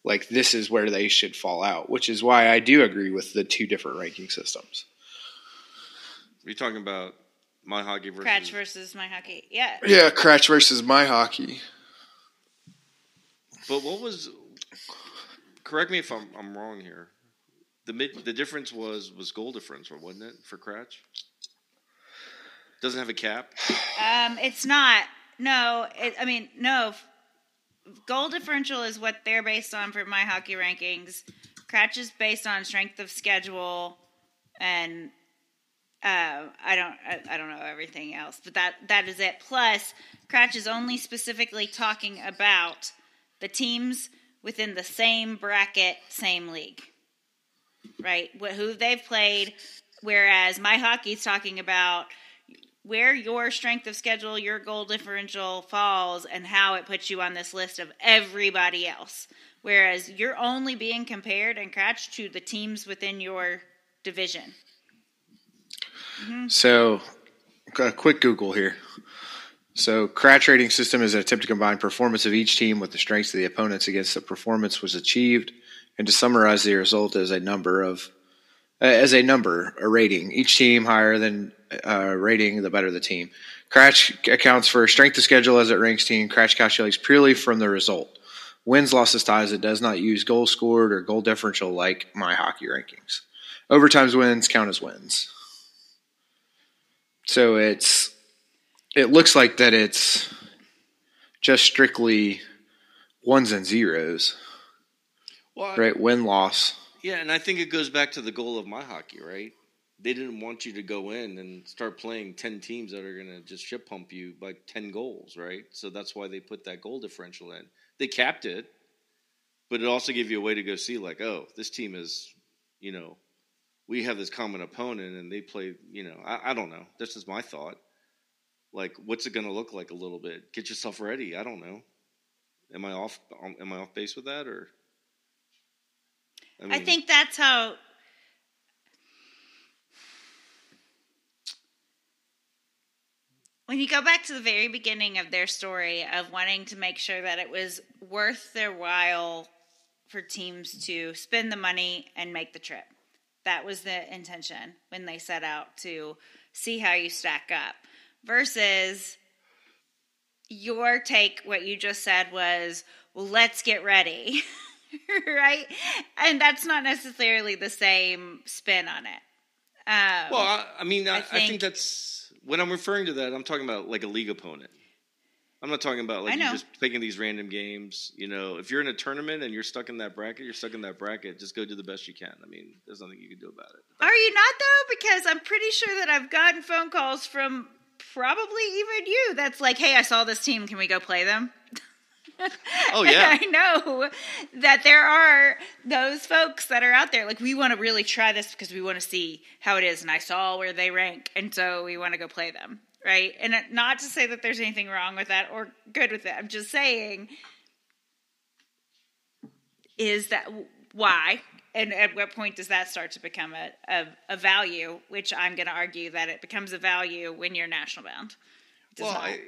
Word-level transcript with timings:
like 0.02 0.28
this 0.28 0.54
is 0.54 0.70
where 0.70 0.88
they 0.88 1.08
should 1.08 1.36
fall 1.36 1.62
out, 1.62 1.90
which 1.90 2.08
is 2.08 2.22
why 2.22 2.48
I 2.48 2.60
do 2.60 2.84
agree 2.84 3.10
with 3.10 3.34
the 3.34 3.44
two 3.44 3.66
different 3.66 3.98
ranking 3.98 4.30
systems. 4.30 4.86
Are 6.46 6.48
you 6.48 6.54
talking 6.54 6.80
about 6.80 7.14
my 7.66 7.82
hockey 7.82 8.10
versus 8.10 8.24
KRACH 8.24 8.50
versus 8.52 8.94
my 8.94 9.08
hockey? 9.08 9.48
Yeah. 9.50 9.76
Yeah, 9.86 10.10
KRACH 10.10 10.48
versus 10.48 10.82
my 10.82 11.04
hockey. 11.04 11.60
But 13.68 13.82
what 13.82 14.00
was 14.00 14.30
correct 15.64 15.90
me 15.90 15.98
if 15.98 16.10
I'm, 16.12 16.28
I'm 16.38 16.56
wrong 16.56 16.80
here. 16.80 17.08
The 17.86 17.92
mid, 17.92 18.24
the 18.24 18.32
difference 18.32 18.72
was 18.72 19.12
was 19.12 19.32
goal 19.32 19.52
difference, 19.52 19.90
wasn't 19.90 20.24
it, 20.24 20.34
for 20.44 20.56
KRACH? 20.56 20.94
Doesn't 22.82 22.98
have 22.98 23.08
a 23.08 23.14
cap. 23.14 23.52
Um, 24.00 24.38
it's 24.38 24.64
not. 24.66 25.04
No, 25.38 25.86
it, 25.96 26.14
I 26.20 26.24
mean 26.24 26.48
no. 26.58 26.94
Goal 28.06 28.28
differential 28.28 28.82
is 28.82 28.98
what 28.98 29.16
they're 29.24 29.44
based 29.44 29.72
on 29.72 29.92
for 29.92 30.04
my 30.04 30.20
hockey 30.20 30.54
rankings. 30.54 31.22
KRACH 31.70 31.98
is 31.98 32.12
based 32.18 32.46
on 32.46 32.64
strength 32.64 32.98
of 32.98 33.10
schedule, 33.10 33.98
and 34.60 35.10
uh, 36.06 36.42
I 36.64 36.76
don't 36.76 36.94
I, 37.04 37.20
I, 37.30 37.36
don't 37.36 37.50
know 37.50 37.64
everything 37.64 38.14
else, 38.14 38.40
but 38.44 38.54
that 38.54 38.74
that 38.86 39.08
is 39.08 39.18
it. 39.18 39.40
Plus, 39.40 39.92
KRACH 40.28 40.54
is 40.54 40.68
only 40.68 40.98
specifically 40.98 41.66
talking 41.66 42.20
about 42.24 42.92
the 43.40 43.48
teams 43.48 44.08
within 44.40 44.76
the 44.76 44.84
same 44.84 45.34
bracket, 45.34 45.96
same 46.08 46.48
league, 46.48 46.80
right? 48.00 48.30
Who 48.54 48.74
they've 48.74 49.02
played. 49.04 49.54
Whereas 50.00 50.60
my 50.60 50.76
hockey's 50.76 51.24
talking 51.24 51.58
about 51.58 52.06
where 52.84 53.12
your 53.12 53.50
strength 53.50 53.88
of 53.88 53.96
schedule, 53.96 54.38
your 54.38 54.60
goal 54.60 54.84
differential 54.84 55.62
falls, 55.62 56.24
and 56.24 56.46
how 56.46 56.74
it 56.74 56.86
puts 56.86 57.10
you 57.10 57.20
on 57.20 57.34
this 57.34 57.52
list 57.52 57.80
of 57.80 57.90
everybody 58.00 58.86
else. 58.86 59.26
Whereas 59.62 60.08
you're 60.08 60.36
only 60.36 60.76
being 60.76 61.04
compared 61.04 61.58
and 61.58 61.72
cratched 61.72 62.14
to 62.14 62.28
the 62.28 62.38
teams 62.38 62.86
within 62.86 63.20
your 63.20 63.62
division. 64.04 64.54
Mm-hmm. 66.24 66.48
So, 66.48 67.00
a 67.78 67.92
quick 67.92 68.20
Google 68.20 68.52
here. 68.52 68.76
So, 69.74 70.08
KRACH 70.08 70.48
rating 70.48 70.70
system 70.70 71.02
is 71.02 71.14
an 71.14 71.20
attempt 71.20 71.42
to 71.42 71.48
combine 71.48 71.78
performance 71.78 72.24
of 72.24 72.32
each 72.32 72.56
team 72.56 72.80
with 72.80 72.92
the 72.92 72.98
strengths 72.98 73.34
of 73.34 73.38
the 73.38 73.44
opponents 73.44 73.88
against 73.88 74.14
the 74.14 74.22
performance 74.22 74.80
was 74.80 74.94
achieved, 74.94 75.52
and 75.98 76.06
to 76.06 76.12
summarize 76.12 76.62
the 76.62 76.74
result 76.74 77.16
as 77.16 77.30
a 77.30 77.40
number 77.40 77.82
of 77.82 78.10
uh, 78.80 78.84
as 78.84 79.14
a 79.14 79.22
number, 79.22 79.74
a 79.80 79.88
rating. 79.88 80.32
Each 80.32 80.56
team 80.56 80.84
higher 80.84 81.18
than 81.18 81.52
uh, 81.86 82.14
rating, 82.16 82.62
the 82.62 82.70
better 82.70 82.90
the 82.90 83.00
team. 83.00 83.30
KRACH 83.70 84.32
accounts 84.32 84.68
for 84.68 84.86
strength 84.86 85.18
of 85.18 85.24
schedule 85.24 85.58
as 85.58 85.70
it 85.70 85.76
ranks 85.76 86.04
team. 86.04 86.28
KRACH 86.28 86.56
calculates 86.56 86.96
purely 86.96 87.34
from 87.34 87.58
the 87.58 87.68
result. 87.68 88.18
Wins, 88.64 88.92
losses, 88.92 89.24
ties. 89.24 89.52
It 89.52 89.60
does 89.60 89.80
not 89.80 89.98
use 89.98 90.24
goal 90.24 90.46
scored 90.46 90.92
or 90.92 91.00
goal 91.00 91.20
differential 91.20 91.72
like 91.72 92.08
my 92.14 92.34
hockey 92.34 92.66
rankings. 92.66 93.20
Overtimes 93.70 94.14
wins 94.14 94.48
count 94.48 94.68
as 94.68 94.82
wins. 94.82 95.32
So 97.26 97.56
it's 97.56 98.14
it 98.94 99.10
looks 99.10 99.36
like 99.36 99.58
that 99.58 99.74
it's 99.74 100.32
just 101.40 101.64
strictly 101.64 102.40
ones 103.22 103.52
and 103.52 103.66
zeros. 103.66 104.36
Well, 105.54 105.76
right, 105.76 105.98
win 105.98 106.24
loss. 106.24 106.78
Yeah, 107.02 107.16
and 107.16 107.30
I 107.30 107.38
think 107.38 107.58
it 107.58 107.70
goes 107.70 107.90
back 107.90 108.12
to 108.12 108.22
the 108.22 108.32
goal 108.32 108.58
of 108.58 108.66
my 108.66 108.82
hockey, 108.82 109.20
right? 109.22 109.52
They 109.98 110.12
didn't 110.12 110.40
want 110.40 110.66
you 110.66 110.72
to 110.74 110.82
go 110.82 111.10
in 111.10 111.38
and 111.38 111.66
start 111.66 111.98
playing 111.98 112.34
ten 112.34 112.60
teams 112.60 112.92
that 112.92 113.04
are 113.04 113.14
going 113.14 113.34
to 113.34 113.40
just 113.40 113.64
ship 113.64 113.88
pump 113.88 114.12
you 114.12 114.34
by 114.40 114.54
ten 114.66 114.90
goals, 114.90 115.36
right? 115.36 115.64
So 115.70 115.90
that's 115.90 116.14
why 116.14 116.28
they 116.28 116.40
put 116.40 116.64
that 116.64 116.80
goal 116.80 117.00
differential 117.00 117.52
in. 117.52 117.66
They 117.98 118.06
capped 118.06 118.44
it, 118.44 118.66
but 119.70 119.80
it 119.80 119.86
also 119.86 120.12
gave 120.12 120.30
you 120.30 120.38
a 120.38 120.42
way 120.42 120.54
to 120.54 120.62
go 120.62 120.76
see, 120.76 120.98
like, 120.98 121.20
oh, 121.20 121.46
this 121.56 121.70
team 121.70 121.94
is, 121.94 122.32
you 122.80 122.92
know, 122.92 123.16
we 123.88 124.04
have 124.04 124.18
this 124.18 124.30
common 124.30 124.62
opponent, 124.62 125.16
and 125.16 125.30
they 125.30 125.40
play, 125.40 125.74
you 125.90 126.04
know, 126.04 126.16
I, 126.24 126.50
I 126.50 126.54
don't 126.54 126.70
know. 126.70 126.86
This 126.98 127.16
is 127.16 127.26
my 127.26 127.42
thought. 127.42 127.76
Like 128.72 128.94
what's 129.04 129.26
it 129.26 129.32
going 129.32 129.46
to 129.46 129.52
look 129.52 129.72
like 129.72 129.90
a 129.90 129.94
little 129.94 130.18
bit? 130.18 130.52
Get 130.52 130.68
yourself 130.68 131.00
ready. 131.00 131.36
I 131.36 131.42
don't 131.42 131.60
know. 131.60 131.80
Am 132.74 132.84
i 132.84 132.92
off 132.92 133.18
um, 133.42 133.54
am 133.60 133.72
i 133.72 133.76
off 133.76 133.94
base 133.94 134.16
with 134.16 134.24
that 134.24 134.46
or? 134.46 134.68
I, 136.60 136.64
mean, 136.64 136.72
I 136.72 136.80
think 136.80 137.06
that's 137.06 137.36
how 137.36 137.74
when 143.66 143.78
you 143.78 143.86
go 143.86 144.02
back 144.02 144.24
to 144.24 144.34
the 144.34 144.40
very 144.40 144.68
beginning 144.68 145.18
of 145.18 145.30
their 145.30 145.46
story 145.46 146.04
of 146.14 146.32
wanting 146.32 146.64
to 146.66 146.76
make 146.76 146.98
sure 146.98 147.22
that 147.22 147.38
it 147.38 147.50
was 147.50 147.80
worth 148.00 148.52
their 148.52 148.72
while 148.72 149.48
for 150.08 150.20
teams 150.20 150.86
to 150.86 151.14
spend 151.14 151.52
the 151.52 151.56
money 151.56 152.06
and 152.16 152.32
make 152.32 152.52
the 152.52 152.58
trip 152.58 152.84
that 153.46 153.64
was 153.64 153.80
the 153.80 154.14
intention 154.14 154.74
when 154.90 155.06
they 155.06 155.18
set 155.18 155.42
out 155.42 155.76
to 155.78 156.16
see 156.52 156.78
how 156.78 156.92
you 156.92 157.08
stack 157.08 157.50
up 157.50 157.74
versus 158.24 159.16
your 160.48 161.00
take, 161.00 161.40
what 161.44 161.64
you 161.64 161.76
just 161.76 162.04
said 162.04 162.30
was, 162.32 162.84
well, 163.14 163.26
let's 163.26 163.62
get 163.62 163.82
ready. 163.82 164.42
right? 165.26 165.66
And 166.18 166.40
that's 166.40 166.64
not 166.64 166.82
necessarily 166.82 167.54
the 167.54 167.70
same 167.70 168.40
spin 168.44 168.88
on 168.88 169.06
it. 169.06 169.20
Um, 169.88 170.30
well, 170.30 170.40
I, 170.40 170.66
I 170.80 170.84
mean, 170.84 171.08
I, 171.08 171.18
I, 171.18 171.20
think, 171.20 171.42
I, 171.42 171.46
think, 171.46 171.60
that's 171.60 172.32
when 172.44 172.60
I'm 172.60 172.70
referring 172.70 173.06
to 173.06 173.12
that, 173.14 173.32
I'm 173.32 173.44
talking 173.44 173.64
about 173.64 173.88
like 173.88 174.02
a 174.02 174.08
league 174.08 174.30
opponent. 174.30 174.70
I'm 175.62 175.70
not 175.70 175.80
talking 175.80 176.00
about 176.00 176.24
like 176.24 176.34
you 176.34 176.50
just 176.50 176.66
picking 176.80 177.00
these 177.00 177.18
random 177.18 177.48
games. 177.48 178.12
You 178.16 178.28
know, 178.28 178.58
if 178.58 178.70
you're 178.70 178.80
in 178.80 178.88
a 178.88 178.94
tournament 178.94 179.42
and 179.42 179.52
you're 179.54 179.62
stuck 179.62 179.88
in 179.88 179.98
that 179.98 180.14
bracket, 180.14 180.44
you're 180.44 180.54
stuck 180.54 180.74
in 180.74 180.82
that 180.82 180.98
bracket. 180.98 181.38
Just 181.40 181.56
go 181.56 181.64
do 181.64 181.74
the 181.74 181.82
best 181.82 182.06
you 182.06 182.14
can. 182.14 182.34
I 182.42 182.46
mean, 182.46 182.74
there's 182.86 183.00
nothing 183.00 183.18
you 183.18 183.28
can 183.28 183.38
do 183.38 183.48
about 183.48 183.70
it. 183.70 184.04
Are 184.04 184.14
you 184.14 184.34
not 184.34 184.54
though? 184.58 184.94
Because 185.00 185.22
I'm 185.26 185.40
pretty 185.40 185.70
sure 185.70 185.94
that 186.00 186.10
I've 186.10 186.30
gotten 186.30 186.62
phone 186.62 186.90
calls 186.90 187.26
from 187.26 187.68
probably 188.12 188.62
even 188.74 189.06
you 189.06 189.34
that's 189.34 189.60
like, 189.60 189.78
hey, 189.78 189.96
I 189.96 190.02
saw 190.02 190.24
this 190.24 190.44
team. 190.44 190.66
Can 190.68 190.76
we 190.76 190.86
go 190.86 191.00
play 191.00 191.24
them? 191.24 191.52
Oh 192.92 193.02
yeah. 193.02 193.38
I 193.40 193.46
know 193.46 194.10
that 194.60 194.82
there 194.84 195.06
are 195.06 195.56
those 195.86 196.26
folks 196.26 196.66
that 196.66 196.82
are 196.82 196.92
out 196.92 197.10
there 197.10 197.24
like 197.26 197.40
we 197.40 197.54
want 197.54 197.72
to 197.72 197.78
really 197.78 198.04
try 198.04 198.32
this 198.32 198.50
because 198.52 198.70
we 198.72 198.82
want 198.82 199.00
to 199.00 199.06
see 199.06 199.42
how 199.60 199.76
it 199.76 199.84
is 199.84 200.02
and 200.02 200.10
I 200.10 200.18
saw 200.18 200.58
where 200.58 200.72
they 200.74 200.90
rank 200.90 201.30
and 201.34 201.54
so 201.54 201.84
we 201.84 201.96
want 201.96 202.12
to 202.12 202.18
go 202.18 202.28
play 202.28 202.50
them, 202.50 202.80
right? 203.06 203.34
And 203.40 203.54
not 203.70 204.00
to 204.00 204.06
say 204.06 204.26
that 204.26 204.42
there's 204.42 204.58
anything 204.58 204.88
wrong 204.88 205.14
with 205.14 205.28
that 205.28 205.48
or 205.52 205.68
good 205.92 206.10
with 206.10 206.26
it. 206.26 206.34
I'm 206.36 206.48
just 206.48 206.70
saying 206.70 207.28
is 209.96 210.28
that 210.28 210.46
why 210.92 211.40
and 211.74 211.94
at 211.94 212.16
what 212.16 212.34
point 212.34 212.56
does 212.56 212.68
that 212.68 212.88
start 212.88 213.12
to 213.12 213.20
become 213.20 213.54
a, 213.54 213.70
a, 213.88 214.06
a 214.30 214.36
value? 214.36 214.98
Which 215.08 215.32
I'm 215.32 215.54
going 215.54 215.66
to 215.66 215.72
argue 215.72 216.10
that 216.10 216.28
it 216.28 216.40
becomes 216.40 216.72
a 216.72 216.78
value 216.78 217.32
when 217.32 217.54
you're 217.54 217.68
national 217.68 218.06
bound. 218.06 218.34
Well, 218.98 219.10
I, 219.10 219.40